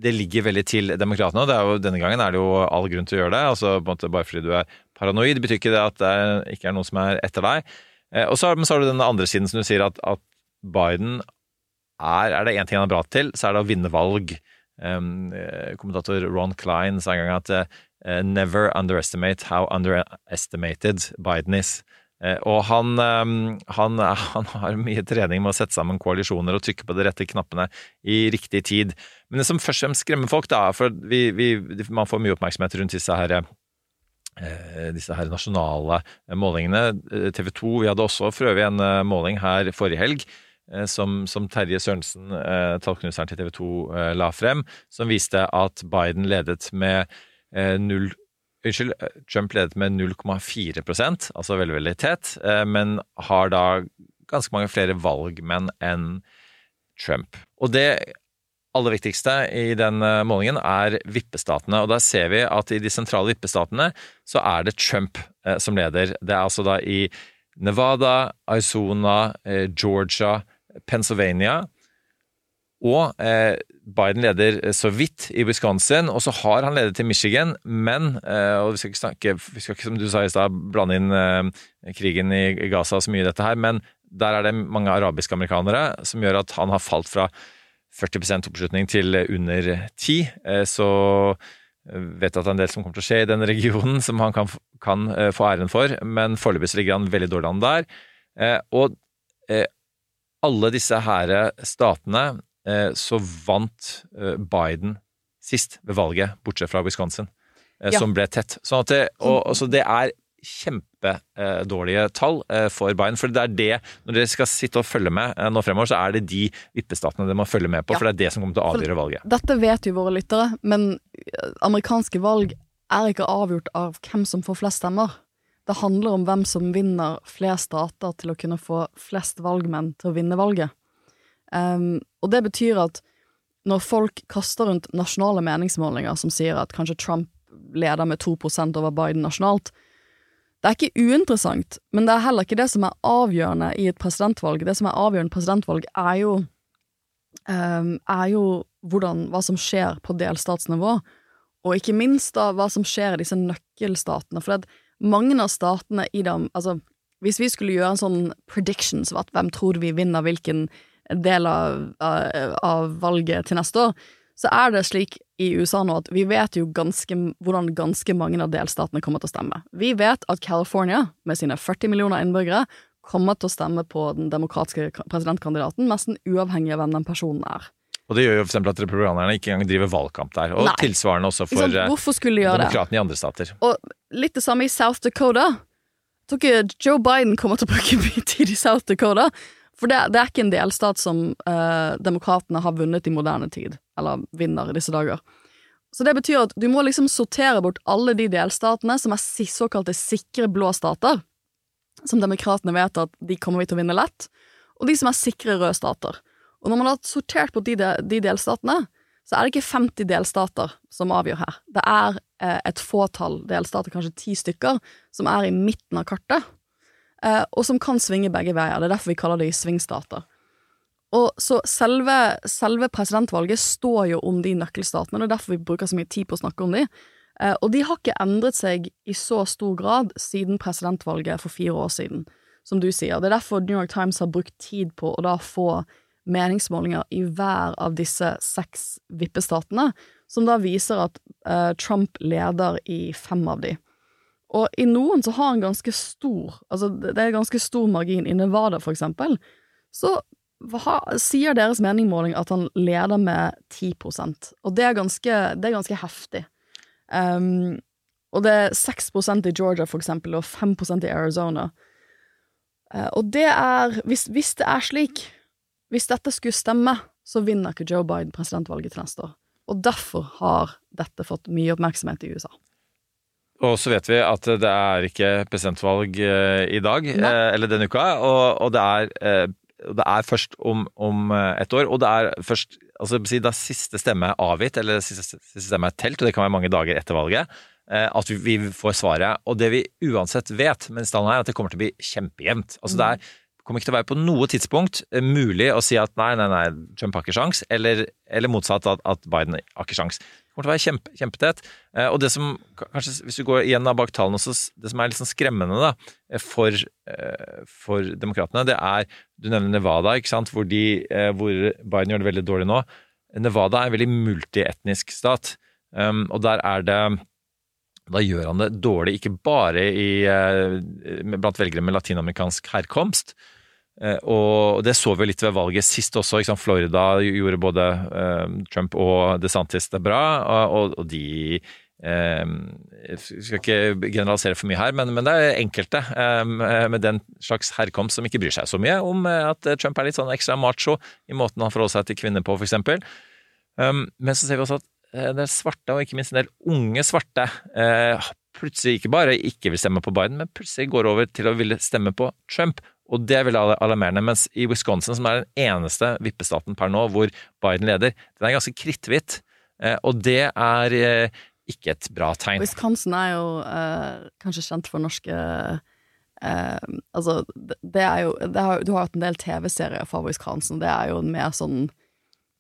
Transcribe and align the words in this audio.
det 0.03 0.13
ligger 0.15 0.47
veldig 0.49 0.65
til 0.69 0.95
demokratene. 1.01 1.45
og 1.47 1.83
Denne 1.85 2.01
gangen 2.01 2.21
er 2.21 2.35
det 2.35 2.41
jo 2.41 2.49
all 2.65 2.89
grunn 2.93 3.09
til 3.09 3.19
å 3.19 3.23
gjøre 3.25 3.35
det. 3.37 3.45
altså 3.53 3.77
Bare 3.85 4.25
fordi 4.25 4.45
du 4.45 4.53
er 4.57 4.69
paranoid, 4.99 5.41
betyr 5.43 5.61
ikke 5.61 5.75
det 5.75 5.83
at 5.83 5.99
det 6.01 6.11
er, 6.11 6.43
ikke 6.57 6.71
er 6.71 6.77
noen 6.77 6.89
som 6.89 7.01
er 7.03 7.21
etter 7.25 7.45
deg. 7.45 7.73
Eh, 8.15 8.27
og 8.27 8.37
så, 8.41 8.53
men 8.57 8.69
så 8.69 8.77
har 8.77 8.85
du 8.85 8.91
den 8.91 9.05
andre 9.05 9.29
siden 9.29 9.49
som 9.51 9.61
du 9.61 9.67
sier, 9.67 9.85
at, 9.85 9.99
at 10.07 10.23
Biden 10.63 11.21
er, 12.01 12.37
er 12.37 12.45
det 12.45 12.57
én 12.57 12.69
ting 12.69 12.81
han 12.81 12.87
er 12.89 12.95
bra 12.95 13.03
til, 13.09 13.33
så 13.35 13.49
er 13.49 13.57
det 13.57 13.65
å 13.65 13.71
vinne 13.71 13.93
valg. 13.93 14.37
Um, 14.77 15.33
kommentator 15.81 16.27
Ron 16.29 16.53
Klein 16.61 17.01
sa 17.01 17.15
en 17.15 17.23
gang 17.23 17.39
at 17.39 17.49
uh, 17.49 17.65
'Never 18.05 18.69
underestimate 18.77 19.49
how 19.49 19.67
underestimated 19.73 21.01
Biden 21.17 21.55
is'. 21.57 21.81
Eh, 22.25 22.39
og 22.49 22.63
han, 22.71 22.95
eh, 22.97 23.35
han, 23.77 24.01
han, 24.33 24.49
har 24.55 24.81
mye 24.81 25.05
trening 25.07 25.43
med 25.45 25.53
å 25.53 25.59
sette 25.59 25.77
sammen 25.77 26.01
koalisjoner 26.03 26.57
og 26.57 26.65
trykke 26.65 26.89
på 26.89 26.97
de 26.97 27.07
rette 27.09 27.29
knappene 27.29 27.69
i 28.07 28.27
riktig 28.33 28.65
tid. 28.71 28.97
Men 29.29 29.43
det 29.43 29.49
som 29.49 29.61
først 29.61 29.83
og 29.83 29.89
fremst 29.89 30.07
skremmer 30.07 30.33
folk, 30.33 30.49
da, 30.53 30.69
for 30.77 30.95
vi, 31.11 31.29
vi, 31.37 31.53
man 31.91 32.09
får 32.09 32.23
mye 32.23 32.37
oppmerksomhet 32.37 32.81
rundt 32.81 32.97
disse 32.97 33.21
her 33.21 33.41
disse 34.93 35.15
her 35.17 35.31
nasjonale 35.33 36.03
målingene. 36.37 36.91
TV 37.33 37.47
2 37.57 37.71
Vi 37.81 37.87
hadde 37.89 38.05
også 38.05 38.29
for 38.37 38.51
øvrig 38.51 38.67
en 38.67 38.83
måling 39.09 39.39
her 39.41 39.71
forrige 39.73 40.03
helg 40.03 40.27
som, 40.93 41.23
som 41.25 41.47
Terje 41.49 41.81
Sørensen, 41.81 42.35
tallknuseren 42.85 43.31
til 43.31 43.41
TV 43.41 43.49
2, 43.57 43.69
la 44.21 44.29
frem, 44.37 44.61
som 44.93 45.09
viste 45.09 45.41
at 45.41 45.87
Biden 45.89 46.29
ledet 46.29 46.69
med 46.77 47.09
null 47.81 48.11
Unnskyld, 48.67 48.93
Trump 49.31 49.55
ledet 49.55 49.77
med 49.79 49.95
0,4% 49.95 51.31
altså 51.39 51.59
veldig, 51.61 51.77
veldig 51.79 51.97
tett, 52.03 52.35
men 52.67 52.97
har 53.29 53.51
da 53.55 53.65
ganske 54.31 54.55
mange 54.55 54.71
flere 54.73 54.97
valgmenn 54.99 55.71
enn 55.85 56.07
Trump. 56.99 57.39
Og 57.63 57.71
det 57.75 57.87
aller 58.77 58.97
viktigste 58.97 59.37
i 59.55 59.77
den 59.79 60.03
målingen 60.29 60.59
er 60.59 60.99
vippestatene. 61.07 61.85
Og 61.85 61.93
da 61.93 62.01
ser 62.03 62.33
vi 62.33 62.43
at 62.43 62.73
i 62.75 62.81
de 62.83 62.93
sentrale 62.93 63.31
vippestatene 63.31 63.93
så 64.29 64.43
er 64.43 64.67
det 64.67 64.77
Trump 64.81 65.21
som 65.63 65.79
leder. 65.79 66.17
Det 66.19 66.35
er 66.35 66.43
altså 66.43 66.67
da 66.67 66.81
i 66.83 67.07
Nevada, 67.57 68.33
Arizona, 68.51 69.33
Georgia, 69.73 70.41
Pennsylvania. 70.85 71.63
Og 72.85 73.15
eh, 73.23 73.57
Biden 73.87 74.25
leder 74.25 74.59
så 74.75 74.91
vidt 74.91 75.29
i 75.31 75.45
Wisconsin, 75.47 76.09
og 76.11 76.19
så 76.25 76.33
har 76.43 76.67
han 76.67 76.75
ledet 76.75 76.97
til 76.99 77.07
Michigan, 77.07 77.55
men 77.63 78.17
eh, 78.27 78.59
og 78.59 78.73
Vi 78.75 78.81
skal 78.81 78.91
ikke 78.91 78.99
snakke, 78.99 79.35
vi 79.55 79.61
skal 79.63 79.77
ikke 79.77 79.87
som 79.87 79.99
du 79.99 80.09
sa 80.11 80.25
i 80.27 80.33
stad, 80.33 80.55
blande 80.75 80.97
inn 80.99 81.13
eh, 81.15 81.93
krigen 81.95 82.35
i 82.35 82.57
Gaza 82.73 82.99
så 82.99 83.13
mye 83.15 83.23
i 83.23 83.29
dette 83.29 83.47
her, 83.47 83.55
men 83.55 83.79
der 84.11 84.35
er 84.35 84.47
det 84.47 84.55
mange 84.55 84.91
arabiske 84.91 85.35
amerikanere 85.35 85.93
som 86.07 86.23
gjør 86.23 86.41
at 86.41 86.57
han 86.59 86.73
har 86.75 86.83
falt 86.83 87.11
fra 87.11 87.29
40% 87.97 88.51
oppslutning 88.51 88.89
til 88.91 89.17
under 89.17 89.89
10 89.97 90.67
Så 90.69 90.89
vet 91.87 92.35
jeg 92.35 92.41
at 92.41 92.45
det 92.45 92.51
er 92.51 92.53
en 92.53 92.61
del 92.61 92.71
som 92.71 92.83
kommer 92.85 92.99
til 92.99 93.05
å 93.05 93.07
skje 93.07 93.21
i 93.25 93.29
den 93.31 93.47
regionen 93.49 94.03
som 94.05 94.21
han 94.21 94.35
kan, 94.37 94.51
kan 94.83 95.07
få 95.33 95.47
æren 95.49 95.71
for, 95.73 95.95
men 96.05 96.37
foreløpig 96.37 96.75
ligger 96.77 96.99
han 96.99 97.09
veldig 97.11 97.31
dårlig 97.33 97.51
an 97.51 97.63
der. 97.63 97.89
Og 98.77 98.99
alle 100.47 100.73
disse 100.75 101.01
her 101.07 101.35
statene 101.65 102.27
så 102.99 103.19
vant 103.47 103.91
Biden 104.51 104.97
sist 105.47 105.79
ved 105.87 105.95
valget, 105.95 106.37
bortsett 106.43 106.73
fra 106.73 106.83
Wisconsin, 106.83 107.29
ja. 107.79 107.99
som 107.99 108.15
ble 108.17 108.27
tett. 108.27 108.57
Sånn 108.67 108.83
at 108.83 108.91
det, 108.91 109.03
og, 109.23 109.45
altså 109.53 109.69
det 109.71 109.85
er 109.85 110.11
kjempedårlige 110.47 112.09
tall 112.15 112.41
for 112.73 112.95
Biden. 112.99 113.19
For 113.19 113.33
det 113.33 113.43
er 113.43 113.55
det, 113.59 113.71
når 114.07 114.19
dere 114.19 114.31
skal 114.31 114.49
sitte 114.51 114.81
og 114.83 114.87
følge 114.87 115.13
med 115.15 115.35
nå 115.53 115.63
fremover, 115.65 115.91
så 115.91 116.01
er 116.01 116.17
det 116.17 116.27
de 116.31 116.47
vippestatene 116.77 117.27
dere 117.27 117.39
må 117.39 117.47
følge 117.49 117.71
med 117.73 117.87
på, 117.87 117.95
ja. 117.95 118.01
for 118.01 118.09
det 118.09 118.15
er 118.15 118.21
det 118.25 118.33
som 118.35 118.45
kommer 118.45 118.59
til 118.59 118.65
å 118.65 118.75
avgjøre 118.75 118.99
valget. 118.99 119.27
Dette 119.37 119.59
vet 119.63 119.89
jo 119.89 119.97
våre 119.99 120.15
lyttere, 120.17 120.51
men 120.63 120.97
amerikanske 121.67 122.23
valg 122.23 122.57
er 122.95 123.11
ikke 123.11 123.27
avgjort 123.27 123.71
av 123.75 124.01
hvem 124.07 124.27
som 124.29 124.45
får 124.47 124.61
flest 124.63 124.83
stemmer. 124.83 125.19
Det 125.67 125.81
handler 125.81 126.15
om 126.15 126.27
hvem 126.29 126.45
som 126.47 126.71
vinner 126.75 127.19
flest 127.27 127.73
stater 127.73 128.15
til 128.21 128.31
å 128.31 128.39
kunne 128.39 128.59
få 128.61 128.85
flest 129.01 129.43
valgmenn 129.43 129.97
til 129.99 130.13
å 130.13 130.15
vinne 130.15 130.39
valget. 130.39 130.71
Um, 131.55 132.01
og 132.23 132.33
det 132.33 132.43
betyr 132.49 132.81
at 132.83 133.03
når 133.67 133.83
folk 133.83 134.23
kaster 134.31 134.69
rundt 134.69 134.87
nasjonale 134.95 135.43
meningsmålinger 135.47 136.15
som 136.19 136.31
sier 136.31 136.59
at 136.59 136.75
kanskje 136.75 136.99
Trump 137.03 137.31
leder 137.75 138.07
med 138.07 138.23
2% 138.23 138.79
over 138.79 138.95
Biden 138.95 139.25
nasjonalt, 139.27 139.73
det 140.63 140.71
er 140.71 140.77
ikke 140.77 141.05
uinteressant, 141.07 141.79
men 141.95 142.07
det 142.09 142.15
er 142.15 142.25
heller 142.25 142.47
ikke 142.47 142.59
det 142.59 142.69
som 142.73 142.87
er 142.87 142.95
avgjørende 143.07 143.69
i 143.79 143.87
et 143.91 143.99
presidentvalg. 144.03 144.65
Det 144.67 144.75
som 144.79 144.89
er 144.89 144.99
avgjørende 144.99 145.35
presidentvalg, 145.35 145.85
er 145.93 146.17
jo, 146.23 146.33
um, 147.47 147.93
er 148.11 148.27
jo 148.33 148.43
hvordan, 148.87 149.27
hva 149.31 149.43
som 149.45 149.59
skjer 149.61 150.01
på 150.03 150.17
delstatsnivå, 150.19 150.97
og 151.67 151.77
ikke 151.77 151.95
minst 151.99 152.35
da 152.39 152.49
hva 152.57 152.69
som 152.73 152.87
skjer 152.87 153.15
i 153.15 153.23
disse 153.23 153.39
nøkkelstatene. 153.39 154.43
For 154.43 154.57
det, 154.63 154.71
mange 155.03 155.37
av 155.43 155.51
statene 155.53 156.07
i 156.17 156.23
dem 156.25 156.49
Altså, 156.55 156.79
hvis 157.25 157.41
vi 157.41 157.49
skulle 157.53 157.75
gjøre 157.75 157.95
en 157.95 158.01
sånn 158.01 158.21
predictions 158.51 159.13
hvem 159.13 159.51
tror 159.53 159.79
vi 159.83 159.93
vinner 159.97 160.25
hvilken 160.25 160.67
del 161.15 161.47
av, 161.47 161.83
av, 162.03 162.57
av, 162.63 162.97
valget 163.03 163.51
til 163.51 163.61
neste 163.61 163.89
år, 163.89 163.95
så 164.37 164.51
er 164.53 164.75
det 164.75 164.83
slik 164.85 165.17
i 165.41 165.53
USA 165.57 165.83
nå 165.85 166.01
at 166.03 166.11
vi 166.13 166.27
vet 166.29 166.59
jo 166.59 166.67
ganske, 166.77 167.17
hvordan 167.45 167.71
ganske 167.77 168.17
mange 168.17 168.41
av 168.43 168.53
delstatene 168.53 169.01
kommer 169.05 169.23
til 169.23 169.31
å 169.31 169.35
stemme. 169.35 169.63
Vi 169.73 169.95
vet 169.97 170.27
at 170.29 170.43
California, 170.45 171.07
med 171.25 171.41
sine 171.41 171.57
40 171.61 171.93
millioner 171.93 172.25
innbyggere, 172.25 172.67
kommer 173.07 173.39
til 173.39 173.49
å 173.49 173.55
stemme 173.55 173.85
på 173.87 174.11
den 174.19 174.29
demokratiske 174.33 174.91
presidentkandidaten, 175.07 175.89
nesten 175.89 176.19
uavhengig 176.29 176.75
av 176.75 176.83
hvem 176.83 176.99
den 176.99 177.07
personen 177.07 177.47
er. 177.49 177.71
Og 178.07 178.19
det 178.19 178.27
gjør 178.27 178.37
jo 178.39 178.43
f.eks. 178.47 178.59
at 178.61 178.81
republikanerne 178.85 179.35
ikke 179.39 179.53
engang 179.55 179.69
driver 179.71 179.91
valgkamp 179.91 180.35
der. 180.37 180.55
Og 180.55 180.69
Nei. 180.69 180.75
tilsvarende 180.79 181.31
også 181.33 181.49
for 181.51 181.67
eh, 181.67 181.73
demokratene 181.75 182.99
i 182.99 183.03
andre 183.03 183.19
stater. 183.19 183.51
Og 183.67 183.75
litt 184.15 184.37
det 184.39 184.45
samme 184.45 184.67
i 184.67 184.71
South 184.71 185.03
Dakota. 185.03 185.49
Jeg 186.27 186.31
tror 186.31 186.43
ikke 186.43 186.77
Joe 186.83 187.03
Biden 187.03 187.35
kommer 187.39 187.59
til 187.59 187.67
å 187.67 187.73
bruke 187.73 187.99
mye 188.05 188.23
tid 188.27 188.53
i 188.53 188.59
South 188.59 188.87
Dakota. 188.87 189.29
For 189.77 189.91
det, 189.91 189.99
det, 190.15 190.21
er 190.21 190.31
ikke 190.31 190.47
en 190.47 190.53
delstat 190.55 191.01
som 191.01 191.19
eh, 191.49 191.97
demokratene 192.01 192.63
har 192.65 192.77
vunnet 192.79 193.07
i 193.07 193.13
moderne 193.13 193.49
tid, 193.53 193.77
eller 193.99 194.25
vinner 194.37 194.71
i 194.73 194.77
disse 194.77 194.95
dager. 194.95 195.21
Så 195.93 196.05
det 196.05 196.17
betyr 196.17 196.47
at 196.47 196.55
du 196.57 196.67
må 196.73 196.83
liksom 196.85 197.09
sortere 197.13 197.61
bort 197.65 197.81
alle 197.89 198.17
de 198.17 198.29
delstatene 198.33 198.97
som 199.01 199.15
er 199.15 199.21
såkalte 199.21 199.95
sikre 199.97 200.49
blå 200.53 200.73
stater, 200.77 201.21
som 202.05 202.21
demokratene 202.21 202.75
vet 202.77 203.01
at 203.01 203.13
de 203.21 203.37
kommer 203.41 203.63
vi 203.63 203.69
til 203.69 203.79
å 203.79 203.83
vinne 203.83 203.97
lett, 203.97 204.29
og 204.81 204.89
de 204.89 204.97
som 204.99 205.09
er 205.09 205.17
sikre 205.17 205.57
røde 205.57 205.77
stater. 205.77 206.21
Og 206.65 206.73
når 206.73 206.81
man 206.81 206.91
har 206.91 207.01
sortert 207.05 207.53
bort 207.55 207.69
de, 207.69 207.77
de 207.77 208.21
delstatene, 208.25 208.83
så 209.27 209.37
er 209.37 209.47
det 209.47 209.55
ikke 209.57 209.67
50 209.67 210.09
delstater 210.09 210.77
som 210.93 211.13
avgjør 211.15 211.41
her. 211.41 211.57
Det 211.75 211.83
er 211.83 212.19
eh, 212.45 212.61
et 212.69 212.81
fåtall 212.81 213.41
delstater, 213.49 213.93
kanskje 213.93 214.15
ti 214.21 214.37
stykker, 214.39 214.79
som 215.15 215.29
er 215.31 215.49
i 215.49 215.55
midten 215.55 216.01
av 216.01 216.07
kartet, 216.09 216.47
og 217.27 217.65
som 217.67 217.81
kan 217.83 217.99
svinge 218.03 218.31
begge 218.31 218.55
veier. 218.55 218.79
Det 218.79 218.87
er 218.87 218.93
derfor 218.95 219.11
vi 219.11 219.19
kaller 219.19 219.41
det 219.41 219.51
svingstater. 219.57 220.27
Og 221.15 221.31
så 221.41 221.61
selve, 221.69 222.37
selve, 222.51 222.89
presidentvalget 222.93 223.61
står 223.63 224.07
jo 224.15 224.23
om 224.27 224.41
de 224.43 224.57
nøkkelstatene, 224.59 225.21
det 225.23 225.29
er 225.29 225.35
derfor 225.37 225.55
vi 225.55 225.63
bruker 225.69 225.89
så 225.89 225.99
mye 225.99 226.09
tid 226.11 226.27
på 226.29 226.37
å 226.37 226.43
snakke 226.43 226.67
om 226.67 226.75
de. 226.75 226.87
Eh, 227.41 227.55
og 227.61 227.71
de 227.73 227.85
har 227.87 228.01
ikke 228.01 228.17
endret 228.23 228.59
seg 228.59 228.89
i 229.07 229.15
så 229.17 229.45
stor 229.49 229.77
grad 229.79 230.13
siden 230.21 230.59
presidentvalget 230.63 231.43
for 231.43 231.53
fire 231.53 231.77
år 231.87 231.93
siden, 231.95 232.27
som 232.67 232.83
du 232.83 232.89
sier. 232.91 233.21
Det 233.21 233.31
er 233.31 233.37
derfor 233.37 233.63
New 233.63 233.79
York 233.79 233.93
Times 233.93 234.21
har 234.23 234.33
brukt 234.33 234.55
tid 234.63 234.93
på 234.99 235.15
å 235.15 235.25
da 235.25 235.37
få 235.39 235.85
meningsmålinger 236.27 237.07
i 237.15 237.23
hver 237.23 237.77
av 237.79 237.95
disse 237.99 238.33
seks 238.43 238.97
vippestatene, 239.15 239.93
som 240.27 240.47
da 240.49 240.57
viser 240.59 241.05
at 241.05 241.21
uh, 241.47 241.71
Trump 241.79 242.19
leder 242.19 242.81
i 242.91 243.13
fem 243.15 243.45
av 243.47 243.63
de. 243.63 243.77
Og 244.57 244.81
i 244.81 244.87
noen 244.89 245.25
så 245.25 245.35
har 245.37 245.53
han 245.53 245.65
ganske 245.65 245.93
stor, 245.93 246.57
altså 246.73 246.89
det 246.89 247.17
er 247.21 247.35
ganske 247.35 247.61
stor 247.61 247.89
margin. 247.93 248.27
I 248.27 248.37
Nevada, 248.39 248.81
for 248.81 248.95
eksempel, 248.97 249.37
så 249.95 250.17
ha, 250.87 250.97
sier 251.21 251.57
deres 251.57 251.83
meningsmåling 251.85 252.33
at 252.39 252.53
han 252.55 252.69
leder 252.79 253.21
med 253.21 253.59
10% 253.75 254.53
og 254.65 254.77
det 254.77 254.87
er 254.87 254.97
ganske, 254.97 255.41
det 255.61 255.69
er 255.69 255.77
ganske 255.77 255.99
heftig. 256.01 256.47
Um, 257.13 257.77
og 258.35 258.43
det 258.45 258.53
er 258.53 258.77
6% 258.77 259.47
i 259.47 259.53
Georgia, 259.55 259.85
for 259.87 260.01
eksempel, 260.01 260.35
og 260.35 260.45
5% 260.45 261.05
i 261.07 261.13
Arizona. 261.13 261.69
Uh, 262.95 263.09
og 263.13 263.33
det 263.37 263.47
er 263.51 264.01
hvis, 264.09 264.27
hvis 264.33 264.55
det 264.59 264.67
er 264.69 264.85
slik 264.85 265.27
hvis 265.93 266.09
dette 266.11 266.33
skulle 266.35 266.57
stemme, 266.57 266.97
så 267.27 267.43
vinner 267.47 267.75
ikke 267.75 267.87
Joe 267.87 268.07
Biden 268.07 268.33
presidentvalget 268.35 268.95
til 268.95 269.05
neste 269.05 269.23
år. 269.27 269.35
Og 269.71 269.83
derfor 269.83 270.27
har 270.41 270.77
dette 270.95 271.27
fått 271.27 271.51
mye 271.51 271.75
oppmerksomhet 271.75 272.27
i 272.27 272.33
USA. 272.35 272.51
Og 273.65 273.79
så 273.81 273.93
vet 273.95 274.09
vi 274.11 274.19
at 274.21 274.49
det 274.61 274.71
er 274.71 275.07
ikke 275.09 275.31
presidentvalg 275.49 276.19
eh, 276.21 276.65
i 276.77 276.81
dag, 276.85 277.07
Nei. 277.09 277.31
Eh, 277.31 277.53
eller 277.55 277.71
denne 277.71 277.89
uka, 277.89 278.05
og, 278.21 278.43
og 278.67 278.75
det, 278.75 278.83
er, 278.83 279.15
eh, 279.21 279.47
det, 279.87 280.05
er, 280.05 280.27
først 280.29 280.59
om, 280.59 280.85
om, 280.97 281.33
et 281.33 281.73
år. 281.73 281.89
Og 281.89 282.03
det 282.03 282.11
er 282.11 282.45
først 282.45 282.77
altså, 283.01 283.23
da 283.41 283.55
siste 283.57 284.01
stemme 284.03 284.33
er 284.33 284.45
avgitt, 284.45 284.77
eller 284.83 285.01
siste, 285.05 285.41
siste 285.41 285.71
stemme 285.71 285.89
er 285.89 285.97
telt, 285.97 286.21
og 286.21 286.29
det 286.29 286.35
kan 286.37 286.45
være 286.45 286.57
mange 286.59 286.73
dager 286.73 287.01
etter 287.01 287.17
valget, 287.17 287.57
at 287.87 288.31
vi, 288.33 288.59
vi 288.59 288.71
får 288.75 288.97
svaret. 288.99 289.43
Og 289.47 289.57
det 289.61 289.71
vi 289.73 289.85
uansett 290.11 290.51
vet 290.59 290.89
med 290.91 291.07
stallen 291.09 291.31
her, 291.31 291.41
er 291.41 291.47
at 291.47 291.51
det 291.51 291.57
kommer 291.57 291.73
til 291.73 291.79
å 291.79 291.85
bli 291.87 291.93
kjempejevnt. 292.03 292.81
Altså, 292.83 292.99
det 292.99 293.11
er 293.15 293.35
kommer 293.67 293.83
ikke 293.83 293.89
til 293.89 293.97
å 293.97 293.99
være 293.99 294.07
på 294.13 294.19
noe 294.21 294.47
tidspunkt 294.51 295.01
mulig 295.27 295.73
å 295.75 295.83
si 295.83 295.97
at 295.99 296.13
nei, 296.21 296.33
nei, 296.39 296.47
nei, 296.53 296.67
Trump 296.99 297.17
har 297.19 297.25
ikke 297.25 297.35
sjans, 297.35 297.65
eller, 297.73 298.05
eller 298.31 298.53
motsatt, 298.53 298.87
at, 298.87 299.03
at, 299.03 299.27
Biden 299.27 299.59
har 299.59 299.87
ikke 299.87 299.99
sjans. 299.99 300.21
Kommer 300.57 300.65
til 300.65 300.71
å 300.71 300.73
være 300.73 300.85
kjempe, 300.87 301.11
kjempetett. 301.21 301.59
Eh, 301.93 302.09
og 302.09 302.19
det 302.23 302.31
som 302.33 302.55
kanskje, 302.81 303.19
hvis 303.29 303.37
du 303.37 303.45
går 303.45 303.67
igjen 303.67 303.91
bak 304.01 304.11
tallene 304.17 304.41
også, 304.41 304.55
det 304.81 304.93
som 304.93 305.03
er 305.05 305.13
litt 305.13 305.21
sånn 305.21 305.29
skremmende 305.29 305.81
da, 305.83 305.91
eh, 306.33 306.41
for, 306.41 306.73
for 307.69 308.15
demokratene, 308.17 308.65
det 308.67 308.79
er 308.81 309.05
Du 309.37 309.51
nevner 309.53 309.77
Nevada, 309.77 310.17
ikke 310.17 310.33
sant, 310.33 310.49
hvor, 310.49 310.65
de, 310.65 311.05
hvor 311.37 311.53
Biden 311.85 312.15
gjør 312.15 312.23
det 312.23 312.31
veldig 312.31 312.45
dårlig 312.49 312.71
nå. 312.71 312.81
Nevada 313.43 313.83
er 313.83 313.91
en 313.91 313.97
veldig 313.97 314.09
multietnisk 314.11 315.13
stat, 315.15 315.57
um, 315.93 316.25
og 316.31 316.43
der 316.47 316.63
er 316.65 316.85
det 316.87 317.01
Da 318.07 318.23
gjør 318.23 318.53
han 318.53 318.63
det 318.63 318.71
dårlig, 318.81 319.17
ikke 319.19 319.35
bare 319.45 319.83
i, 319.91 320.23
eh, 320.31 320.77
blant 321.35 321.59
velgere 321.59 321.83
med 321.83 321.97
latinamerikansk 321.97 322.69
herkomst. 322.71 323.35
Eh, 323.97 324.19
og 324.29 324.83
det 324.85 324.93
så 324.99 325.15
vi 325.17 325.31
litt 325.31 325.43
ved 325.45 325.55
valget 325.57 325.87
sist 325.87 326.17
også. 326.21 326.43
Florida 326.61 327.17
gjorde 327.25 327.61
både 327.63 327.89
eh, 328.23 328.57
Trump 328.73 328.97
og 328.99 329.43
DeSantis 329.43 329.89
det 329.93 330.03
bra, 330.05 330.23
og, 330.69 330.99
de 331.09 331.57
eh, 331.57 332.45
Jeg 333.07 333.21
skal 333.23 333.61
ikke 333.61 334.11
generalisere 334.11 334.59
for 334.59 334.69
mye 334.71 334.81
her, 334.81 334.97
men, 334.97 335.15
det 335.17 335.37
er 335.37 335.61
enkelte 335.63 336.03
eh, 336.13 336.45
med 336.93 337.01
den 337.05 337.23
slags 337.41 337.73
herkomst 337.79 338.19
som 338.19 338.29
ikke 338.29 338.43
bryr 338.43 338.55
seg 338.55 338.69
så 338.69 338.81
mye 338.83 338.99
om 339.05 339.25
eh, 339.31 339.53
at 339.53 339.73
Trump 339.81 339.99
er 339.99 340.11
litt 340.11 340.19
sånn 340.19 340.35
ekstra 340.35 340.59
macho 340.61 340.99
i 341.31 341.39
måten 341.39 341.65
han 341.65 341.73
forholder 341.73 341.99
seg 341.99 342.11
til 342.11 342.21
kvinner 342.25 342.45
på, 342.45 342.59
f.eks. 342.61 342.77
Um, 343.77 344.07
men 344.25 344.33
så 344.33 344.49
ser 344.49 344.57
vi 344.57 344.65
også 344.65 344.79
at 344.81 344.87
Eh, 345.17 345.33
det 345.37 345.47
svarte, 345.51 345.95
og 345.95 346.03
ikke 346.03 346.19
minst 346.19 346.35
en 346.35 346.43
del 346.43 346.51
unge 346.69 347.05
svarte, 347.07 347.47
eh, 347.79 348.31
plutselig 348.57 348.99
ikke 348.99 349.13
bare 349.13 349.37
ikke 349.37 349.71
vil 349.73 349.81
stemme 349.81 350.03
på 350.03 350.13
Biden, 350.13 350.41
men 350.41 350.51
plutselig 350.53 350.91
går 350.91 351.09
over 351.09 351.27
til 351.27 351.49
å 351.49 351.55
ville 351.57 351.79
stemme 351.79 352.13
på 352.17 352.31
Trump. 352.51 352.81
Og 353.13 353.27
det 353.27 353.39
er 353.39 353.47
veldig 353.47 353.77
alarmerende. 353.79 354.23
Mens 354.25 354.47
i 354.55 354.67
Wisconsin, 354.71 355.15
som 355.15 355.29
er 355.31 355.43
den 355.43 355.67
eneste 355.69 356.15
vippestaten 356.25 356.77
per 356.79 356.91
nå 356.93 357.07
hvor 357.15 357.31
Biden 357.63 357.87
leder, 357.87 358.15
den 358.15 358.49
er 358.49 358.57
ganske 358.57 358.75
kritthvitt. 358.75 359.41
Eh, 359.83 359.99
og 360.03 360.23
det 360.25 360.49
er 360.51 360.97
ikke 361.71 361.95
et 361.95 362.09
bra 362.15 362.33
tegn. 362.39 362.63
Wisconsin 362.65 363.15
er 363.15 363.35
jo 363.35 363.45
eh, 363.67 364.27
kanskje 364.43 364.65
kjent 364.69 364.91
for 364.91 365.03
norske 365.03 365.37
eh, 365.37 365.79
Altså, 367.17 367.39
det 367.81 368.03
er 368.05 368.27
jo 368.27 368.35
det 368.53 368.61
har, 368.61 368.83
Du 368.85 368.93
har 368.93 369.07
hatt 369.07 369.15
en 369.17 369.25
del 369.25 369.39
TV-serier 369.41 370.05
fra 370.09 370.21
Wisconsin. 370.27 370.83
Det 370.83 370.91
er 370.91 371.15
jo 371.15 371.23
mer 371.25 371.55
sånn, 371.57 371.87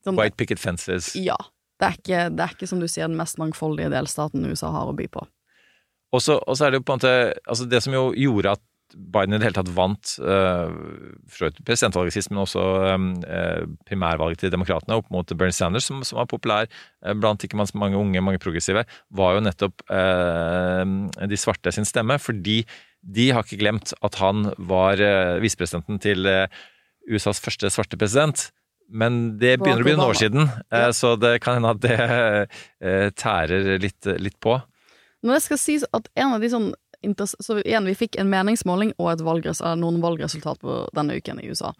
sånn 0.06 0.16
White 0.16 0.38
picket 0.40 0.62
fences. 0.62 1.12
Ja 1.18 1.36
det 1.76 1.86
er, 1.86 1.96
ikke, 1.98 2.20
det 2.32 2.44
er 2.44 2.54
ikke, 2.54 2.68
som 2.70 2.80
du 2.80 2.88
sier, 2.88 3.08
den 3.08 3.18
mest 3.18 3.40
mangfoldige 3.40 3.90
delstaten 3.92 4.46
USA 4.48 4.70
har 4.72 4.88
å 4.88 4.96
by 4.96 5.08
på. 5.12 5.26
Og 6.16 6.22
så 6.24 6.38
er 6.64 6.72
det 6.72 6.80
jo 6.80 6.86
på 6.86 6.94
en 6.94 7.00
måte 7.00 7.14
altså 7.44 7.66
Det 7.68 7.80
som 7.84 7.92
jo 7.92 8.04
gjorde 8.16 8.54
at 8.56 8.62
Biden 8.94 9.34
i 9.34 9.40
det 9.40 9.48
hele 9.48 9.58
tatt 9.58 9.72
vant 9.74 10.12
uh, 10.22 10.70
presidentvalget 11.66 12.14
sist, 12.14 12.30
men 12.32 12.44
også 12.44 12.64
um, 12.94 13.08
primærvalget 13.88 14.44
til 14.44 14.52
demokratene 14.54 14.98
opp 15.00 15.08
mot 15.14 15.32
Bernie 15.34 15.56
Sanders, 15.56 15.88
som, 15.90 16.04
som 16.06 16.20
var 16.20 16.30
populær 16.30 16.68
uh, 16.68 17.14
blant 17.16 17.42
ikke 17.42 17.58
mange 17.58 17.98
unge, 17.98 18.22
mange 18.22 18.42
progressive, 18.42 18.86
var 19.10 19.36
jo 19.36 19.44
nettopp 19.46 19.82
de 19.86 21.38
svarte 21.40 21.72
sin 21.74 21.88
stemme. 21.88 22.18
Fordi 22.22 22.60
de 23.06 23.30
har 23.34 23.44
ikke 23.46 23.60
glemt 23.60 23.92
at 24.06 24.18
han 24.20 24.50
var 24.58 25.00
visepresidenten 25.42 26.00
til 26.02 26.26
USAs 27.06 27.40
første 27.42 27.70
svarte 27.72 27.98
president. 27.98 28.48
Men 28.86 29.36
det 29.40 29.56
begynner 29.58 29.82
å 29.82 29.86
bli 29.86 29.96
noen 29.96 30.12
år 30.12 30.18
siden, 30.20 30.48
eh, 30.70 30.86
ja. 30.86 30.94
så 30.94 31.16
det 31.18 31.36
kan 31.42 31.58
hende 31.58 31.74
at 31.74 31.82
det 31.82 31.96
eh, 31.98 33.08
tærer 33.18 33.80
litt, 33.82 34.06
litt, 34.22 34.38
på. 34.42 34.60
Men 35.24 35.34
det 35.34 35.42
skal 35.46 35.58
sies 35.58 35.86
at 35.96 36.06
en 36.14 36.36
av 36.36 36.44
de 36.44 36.50
sånn 36.52 36.68
så 37.26 37.58
igjen, 37.62 37.86
Vi 37.86 37.94
fikk 37.94 38.18
en 38.18 38.30
meningsmåling 38.30 38.92
og 38.98 39.20
valgres, 39.24 39.60
noen 39.60 40.00
valgresultat 40.02 40.60
på 40.60 40.88
denne 40.94 41.16
uken 41.16 41.40
i 41.40 41.48
USA. 41.48 41.72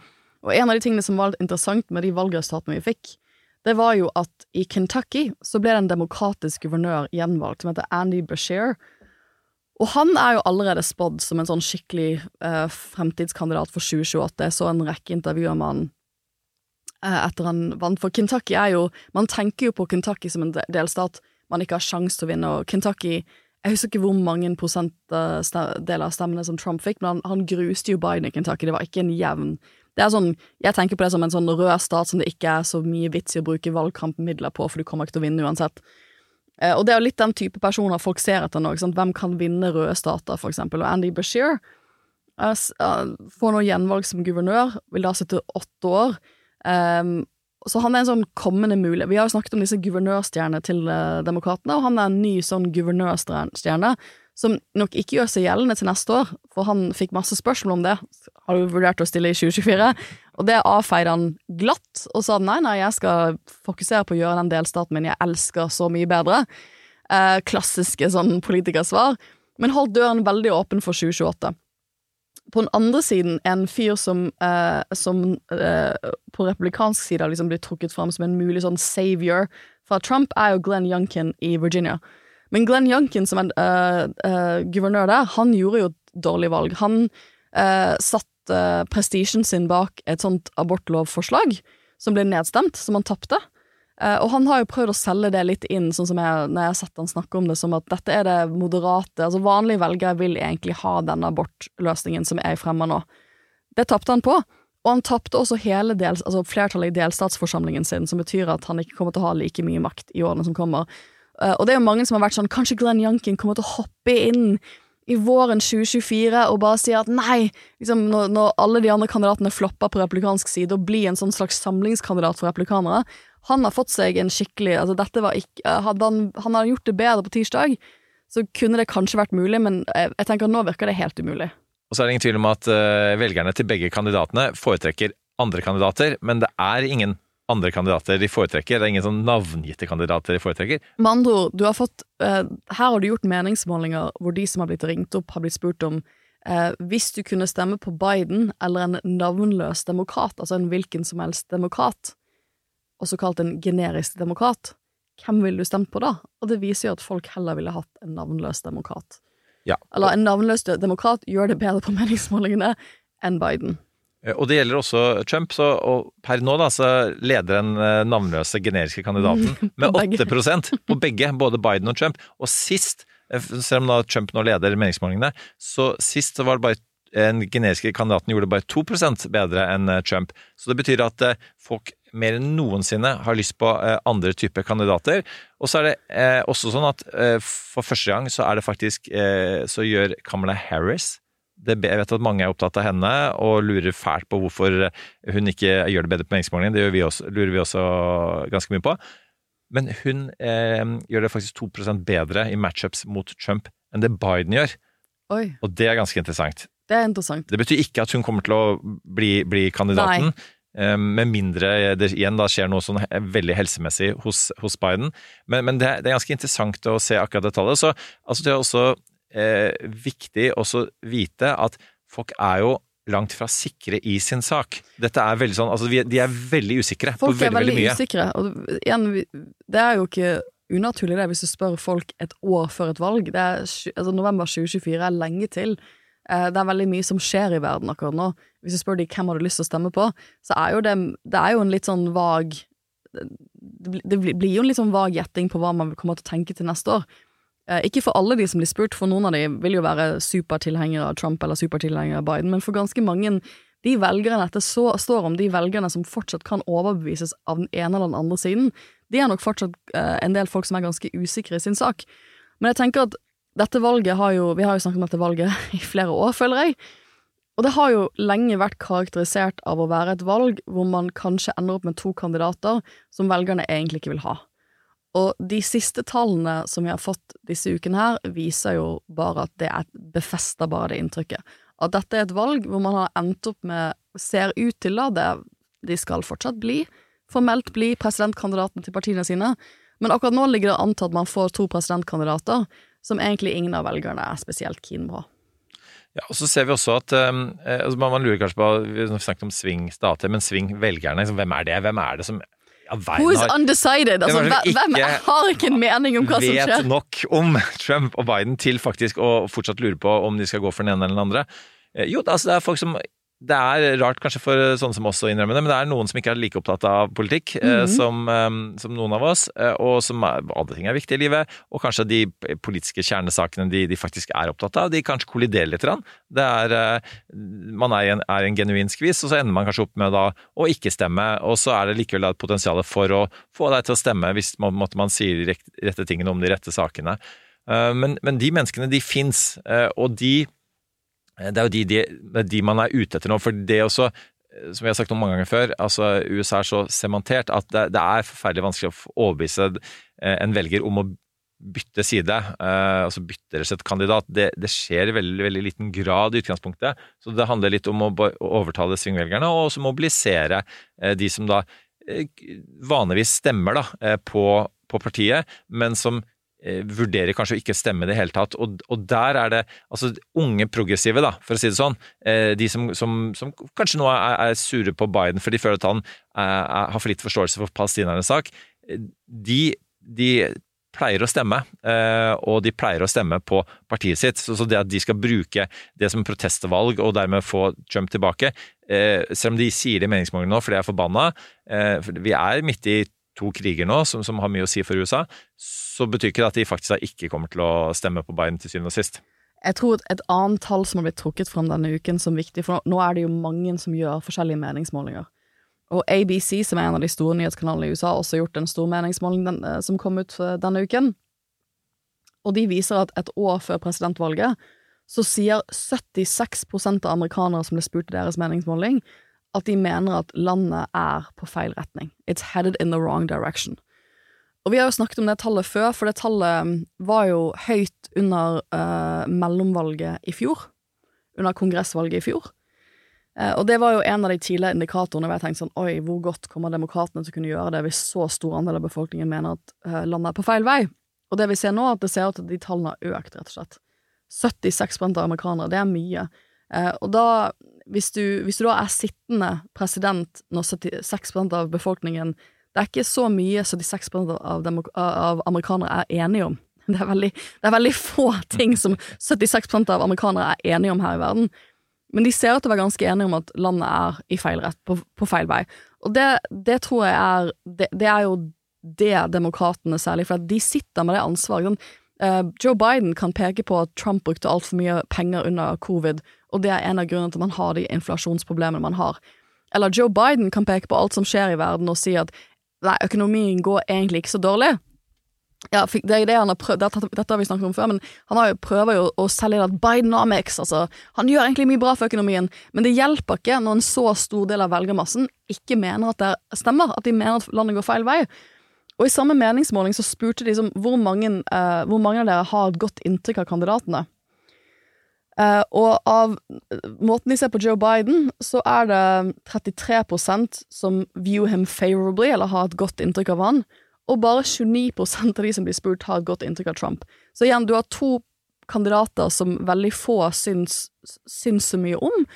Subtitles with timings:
[0.42, 3.16] Og en av de tingene som var litt interessant med de valgresultatene vi fikk,
[3.64, 7.88] det var jo at i Kentucky så ble det en demokratisk guvernør gjenvalgt som heter
[7.90, 8.76] Andy Bashir.
[9.80, 14.46] Og han er jo allerede spådd som en sånn skikkelig eh, fremtidskandidat for 2028.
[14.46, 15.82] Jeg så en rekke intervjuer med han
[17.04, 18.00] Eh, etter han vant.
[18.00, 21.84] For Kentucky er jo Man tenker jo på Kentucky som en delstat man ikke har
[21.84, 23.20] sjanse til å vinne, og Kentucky
[23.66, 27.90] Jeg husker ikke hvor mange prosentdeler av stemmene som Trump fikk, men han, han, gruste
[27.90, 28.68] jo Biden i Kentucky.
[28.68, 29.56] Det var ikke en jevn
[29.98, 30.28] Det er sånn
[30.62, 33.10] Jeg tenker på det som en sånn rød stat som det ikke er så mye
[33.10, 35.82] vits i å bruke valgkampmidler på, for du kommer ikke til å vinne uansett.
[36.62, 38.76] Eh, og det er jo litt den type personer folk ser etter nå.
[38.78, 40.84] Hvem kan vinne røde stater, for eksempel?
[40.84, 41.58] Og Andy Bashir
[42.38, 46.20] uh, får nå gjenvalg som guvernør, vil da sitte åtte år.
[46.62, 47.18] Um,
[47.70, 50.84] så han er en sånn kommende mulighet Vi har jo snakket om disse guvernørstjernene til
[50.86, 53.96] uh, demokratene, og han er en ny sånn guvernørstjerne
[54.36, 57.84] som nok ikke gjør seg gjeldende til neste år, for han fikk masse spørsmål om
[57.86, 57.94] det.
[58.44, 59.86] Har du vurdert å stille i 2024?
[60.36, 61.30] Og det avfeide han
[61.62, 65.16] glatt, og sa nei, nei, jeg skal fokusere på å gjøre den delstaten min jeg
[65.24, 66.42] elsker så mye bedre.
[67.08, 69.16] Eh, klassiske sånn politikersvar.
[69.56, 71.56] Men holdt døren veldig åpen for 2028
[72.52, 77.64] på den andre siden en fyr som, eh, som eh, på republikansk side liksom blitt
[77.66, 79.50] trukket fram som en mulig sånn savior
[79.86, 81.98] fra Trump, er jo Glenn Youngkin i Virginia.
[82.54, 83.50] Men Glenn Youngkin, som er
[84.24, 86.76] eh, guvernør der, han gjorde jo et dårlig valg.
[86.82, 87.08] Han
[88.04, 88.56] satte
[88.92, 91.54] prestisjen sin bak et sånt abortlovforslag
[91.96, 93.38] som ble nedstemt, som han tapte.
[93.96, 96.66] Uh, og han har jo prøvd å selge det litt inn, sånn som jeg, når
[96.66, 99.80] jeg har sett han snakke om det, som at dette er det moderate Altså vanlige
[99.80, 103.00] velgere vil egentlig ha denne abortløsningen som jeg fremmer nå.
[103.76, 104.36] Det tapte han på.
[104.86, 108.78] Og han tapte også hele del, altså flertallet i delstatsforsamlingen sin, som betyr at han
[108.82, 110.84] ikke kommer til å ha like mye makt i årene som kommer.
[111.40, 113.64] Uh, og det er jo mange som har vært sånn Kanskje Glenn Janken kommer til
[113.64, 114.58] å hoppe inn
[115.06, 117.48] i våren 2024 og bare si at nei,
[117.82, 121.34] liksom når, når alle de andre kandidatene flopper på republikansk side, og blir en sånn
[121.34, 123.04] slags samlingskandidat for republikanere,
[123.48, 126.72] han har fått seg en skikkelig altså dette var ikke, eh, Hadde han, han hadde
[126.72, 127.76] gjort det bedre på tirsdag,
[128.32, 131.22] så kunne det kanskje vært mulig, men jeg, jeg tenker at nå virker det helt
[131.22, 131.52] umulig.
[131.86, 135.62] Og så er det ingen tvil om at uh, velgerne til begge kandidatene foretrekker andre
[135.62, 137.14] kandidater, men det er ingen
[137.52, 138.80] andre kandidater de foretrekker.
[138.80, 140.82] Det er ingen sånn navngitte kandidater de foretrekker.
[140.98, 144.64] Med andre ord, du har fått uh, Her har du gjort meningsmålinger hvor de som
[144.64, 148.50] har blitt ringt opp, har blitt spurt om uh, hvis du kunne stemme på Biden
[148.58, 152.16] eller en navnløs demokrat, altså en hvilken som helst demokrat,
[153.02, 154.74] også kalt en generisk demokrat,
[155.24, 156.18] hvem ville du stemt på da?
[156.42, 159.20] Og det viser jo at folk heller ville hatt en navnløs demokrat.
[159.66, 159.78] Ja.
[159.96, 162.74] Eller en navnløs demokrat gjør det bedre på meningsmålingene
[163.24, 163.78] enn Biden.
[164.26, 168.02] Eh, og det gjelder også Trump, så, og per nå da, så leder den eh,
[168.08, 172.20] navnløse generiske kandidaten med 8% på begge, både Biden og Trump.
[172.40, 176.68] Og sist, eh, selv om da Trump nå leder meningsmålingene, så sist så var det
[176.68, 176.82] bare
[177.16, 180.34] den generiske kandidaten gjorde bare 2% bedre enn Trump.
[180.58, 181.22] Så det betyr at
[181.62, 185.22] folk mer enn noensinne har lyst på eh, andre typer kandidater.
[185.60, 188.64] Og så er det eh, også sånn at eh, for første gang så er det
[188.66, 191.18] faktisk eh, Så gjør Kamala Harris
[191.56, 194.74] det, Jeg vet at mange er opptatt av henne og lurer fælt på hvorfor
[195.32, 196.74] hun ikke gjør det bedre på meningsmålingen.
[196.76, 197.84] Det vi også, lurer vi også
[198.52, 198.92] ganske mye på.
[199.72, 204.52] Men hun eh, gjør det faktisk 2% bedre i matchups mot Trump enn det Biden
[204.54, 204.76] gjør.
[205.34, 206.66] Oi, Og det er ganske interessant.
[206.86, 207.48] det er interessant.
[207.50, 208.60] Det betyr ikke at hun kommer til å
[209.02, 210.28] bli, bli kandidaten.
[210.36, 210.44] eh,
[211.00, 212.98] Med mindre det igjen da skjer noe sånn
[213.32, 215.08] veldig helsemessig hos, hos Biden.
[215.48, 217.80] Men, men det, er- det er ganske interessant å se akkurat det tallet.
[217.80, 217.92] Så
[218.28, 218.82] altså, det er også
[219.32, 219.72] eh,
[220.04, 221.78] viktig også vite at
[222.12, 222.74] folk er jo
[223.08, 224.80] langt fra sikre i sin sak.
[224.98, 227.72] Dette er veldig sånn, altså vi, De er veldig usikre Folk på veldig, er veldig,
[227.72, 227.96] veldig mye.
[227.96, 228.28] usikre.
[228.34, 229.04] Og igjen,
[229.70, 230.32] det er jo ikke
[230.74, 233.28] unaturlig det hvis du spør folk et år før et valg.
[233.30, 235.76] Det er, altså, november 2024 er lenge til.
[236.28, 238.32] Eh, Det er veldig mye som skjer i verden akkurat nå.
[238.64, 240.08] Hvis du spør de hvem har du lyst til å stemme på,
[240.42, 242.56] så er jo det, det er jo en litt sånn vag
[243.16, 246.54] Det blir- jo en litt sånn vag gjetting på hva man kommer til å tenke
[246.54, 247.04] til neste år.
[247.68, 250.20] Eh, Ikke for alle de som blir spurt, for noen av de vil jo være
[250.20, 253.40] supertilhengere av Trump eller supertilhengere av Biden, men for ganske mange
[253.84, 257.94] de velgerne dette så, står om, de velgerne som fortsatt kan overbevises av den ene
[257.96, 258.72] eller den andre siden,
[259.10, 262.04] de er nok fortsatt eh, en del folk som er ganske usikre i sin sak.
[262.60, 263.14] Men jeg tenker at
[263.56, 266.64] dette valget har jo Vi har jo snakket om dette valget i flere år, føler
[266.64, 266.76] jeg.
[267.56, 271.54] Og det har jo lenge vært karakterisert av å være et valg hvor man kanskje
[271.56, 272.82] ender opp med to kandidater
[273.14, 274.36] som velgerne egentlig ikke vil ha.
[275.16, 279.54] Og de siste tallene som vi har fått disse ukene her, viser jo bare at
[279.62, 281.40] det er befester bare det inntrykket.
[281.80, 285.10] At dette er et valg hvor man har endt opp med Ser ut til da,
[285.12, 285.24] det
[285.84, 286.78] de skal fortsatt bli,
[287.28, 289.50] formelt bli presidentkandidaten til partiene sine,
[290.00, 292.64] men akkurat nå ligger det an til at man får to presidentkandidater
[293.06, 295.22] som egentlig ingen av velgerne er spesielt keen på.
[296.16, 299.44] Ja, og så ser vi også at um, altså man, lurer kanskje på Vi snakket
[299.46, 301.20] om sving stater, men sving velgerne.
[301.20, 301.80] Liksom, hvem er det?
[301.84, 304.22] Hvem er det som ja, verden Who is har- undecided?
[304.24, 306.70] Altså, Hvem hvem har ikke en mening om hva som skjer?
[306.72, 310.64] vet nok om Trump og Biden til faktisk å fortsatt lure på om de skal
[310.64, 311.44] gå for den ene eller den andre.
[311.94, 312.96] Eh, Jo, altså det er folk som
[313.36, 316.08] Det er rart kanskje for sånne som oss å innrømme det, men det er noen
[316.08, 317.90] som ikke er like opptatt av politikk mm -hmm.
[317.92, 321.20] som, eh, som noen av oss, eh, og som er, andre ting er viktig i
[321.20, 322.26] livet, og kanskje de
[322.62, 325.84] politiske kjernesakene de, de faktisk er opptatt av, de kanskje kolliderer litt.
[326.32, 327.00] Det er, eh,
[327.76, 330.12] man er i en, er en genuin skvis, og så ender man kanskje opp med
[330.12, 333.84] da å ikke stemme, og så er det likevel et potensial for å få deg
[333.84, 337.18] til å stemme hvis man, måtte man sier de rette tingene om de rette sakene.
[337.68, 339.58] Eh, Men, men de menneskene, de fins,
[339.96, 340.65] og de Eh,
[341.36, 344.70] Det er jo de, de, de man er ute etter nå, for det også, eh,
[344.72, 347.90] som vi har sagt noen mange ganger før, altså USA er så sementert at det,
[347.96, 351.08] det er forferdelig vanskelig å overbevise eh, en velger om å
[351.56, 354.28] bytte side, eh, altså bytte rett kandidat.
[354.28, 358.06] Det, det skjer i veldig, veldig liten grad i utgangspunktet, så det handler litt om
[358.08, 360.62] å, overtale svingvelgerne, og også mobilisere
[361.00, 361.62] eh, de som da
[362.08, 362.28] eh,
[362.84, 364.46] vanligvis stemmer da, eh, på,
[364.88, 368.56] på partiet, men som eh, vurderer kanskje å ikke stemme i det hele tatt.
[368.60, 372.52] Og, og der er det altså unge progressive, da, for å si det sånn, eh,
[372.58, 375.88] de som, som, som kanskje nå er, er sure på Biden for de føler at
[375.88, 378.50] han er, er, har for litt forståelse for palestinernes sak,
[378.88, 379.60] eh, de,
[380.00, 380.30] de
[380.96, 384.40] pleier å stemme, eh, og de pleier å stemme på partiet sitt.
[384.40, 385.66] Så, så det at de skal bruke
[385.98, 388.52] det som protestvalg og dermed få Trump tilbake,
[388.88, 391.28] eh, selv om de sier det i meningsmålingene nå, for de er forbanna,
[391.68, 392.98] eh, for vi er midt i
[393.36, 395.24] to kriger nå som, som har mye å si for USA,
[395.60, 398.72] så betyr ikke det at de faktisk ikke kommer til å stemme på Biden til
[398.72, 399.20] syvende og sist.
[399.64, 402.84] Jeg tror et annet tall som har blitt trukket fram denne uken som viktig, for
[402.86, 405.26] nå er det jo mange som gjør forskjellige meningsmålinger.
[405.94, 408.66] Og ABC, som er en av de store nyhetskanalene i USA, har også gjort en
[408.66, 411.12] stor meningsmåling den, eh, som kom ut eh, denne uken.
[412.46, 414.58] Og de viser at et år før presidentvalget
[415.10, 418.98] så sier 76% av amerikanere som ble spurt i deres meningsmåling,
[419.56, 422.10] at de mener at landet er på feil retning.
[422.30, 423.78] It's headed in the wrong direction.
[424.66, 427.40] Og vi har jo snakket om det tallet før, for det tallet mm, var jo
[427.68, 430.68] høyt under uh, mellomvalget i fjor.
[431.38, 432.50] Under kongressvalget i fjor.
[433.38, 435.98] Uh, og det var jo en av de tidlige indikatorene hvor jeg tenkte sånn Oi,
[436.02, 439.30] hvor godt kommer demokratene til å kunne gjøre det hvis så stor andel av befolkningen
[439.30, 440.80] mener at uh, landet er på feil vei?
[441.30, 443.38] Og det vi ser nå, er at det ser ut at de tallene har økt,
[443.38, 443.78] rett og slett.
[444.32, 446.26] 76 av amerikanere, det er mye.
[446.74, 447.26] Eh, og da,
[447.90, 453.06] hvis du, hvis du da er sittende president når 76% av befolkningen Det er ikke
[453.08, 454.66] så mye 76 av,
[455.00, 456.58] av amerikanere er enige om.
[456.86, 461.00] Det er, veldig, det er veldig få ting som 76% av amerikanere er enige om
[461.00, 461.48] her i verden.
[462.14, 464.60] Men de ser ut til å være ganske enige om at landet er i feil
[464.62, 465.64] rett, på, på feil vei.
[466.06, 468.36] Og det, det tror jeg er det, det er jo
[468.86, 471.88] det demokratene særlig, for at de sitter med det ansvaret.
[472.22, 476.22] Eh, Joe Biden kan peke på at Trump brukte altfor mye penger under covid,
[476.56, 479.20] og det er en av grunnene til at man har de inflasjonsproblemene man har.
[479.74, 482.32] Eller Joe Biden kan peke på alt som skjer i verden og si at
[482.86, 484.76] nei, økonomien går egentlig ikke så dårlig.
[485.72, 488.38] Ja, det er det han har prøvd, dette, har vi snakket om før, men han
[488.50, 490.84] jo prøver jo å selge det at Bidenomics, altså,
[491.18, 494.44] han gjør egentlig mye bra for økonomien, men det hjelper ikke når en så stor
[494.50, 498.06] del av velgermassen ikke mener at det stemmer, at de mener at landet går feil
[498.06, 498.20] vei.
[498.96, 502.46] Og i samme meningsmåling så spurte de som hvor mange, eh, hvor mange av dere
[502.52, 504.06] har et godt inntrykk av kandidatene.
[505.40, 506.36] Eh, og av
[506.96, 509.00] måten de ser på Joe Biden, så er det
[509.50, 513.60] 33% som view him favorably, eller har et godt inntrykk av han,
[514.08, 514.94] og bare 29
[515.36, 517.04] av de som blir spurt, har et godt inntrykk av Trump.
[517.36, 518.20] Så igjen, du har to
[518.70, 520.86] kandidater som veldig få syns,
[521.30, 522.26] syns så mye om,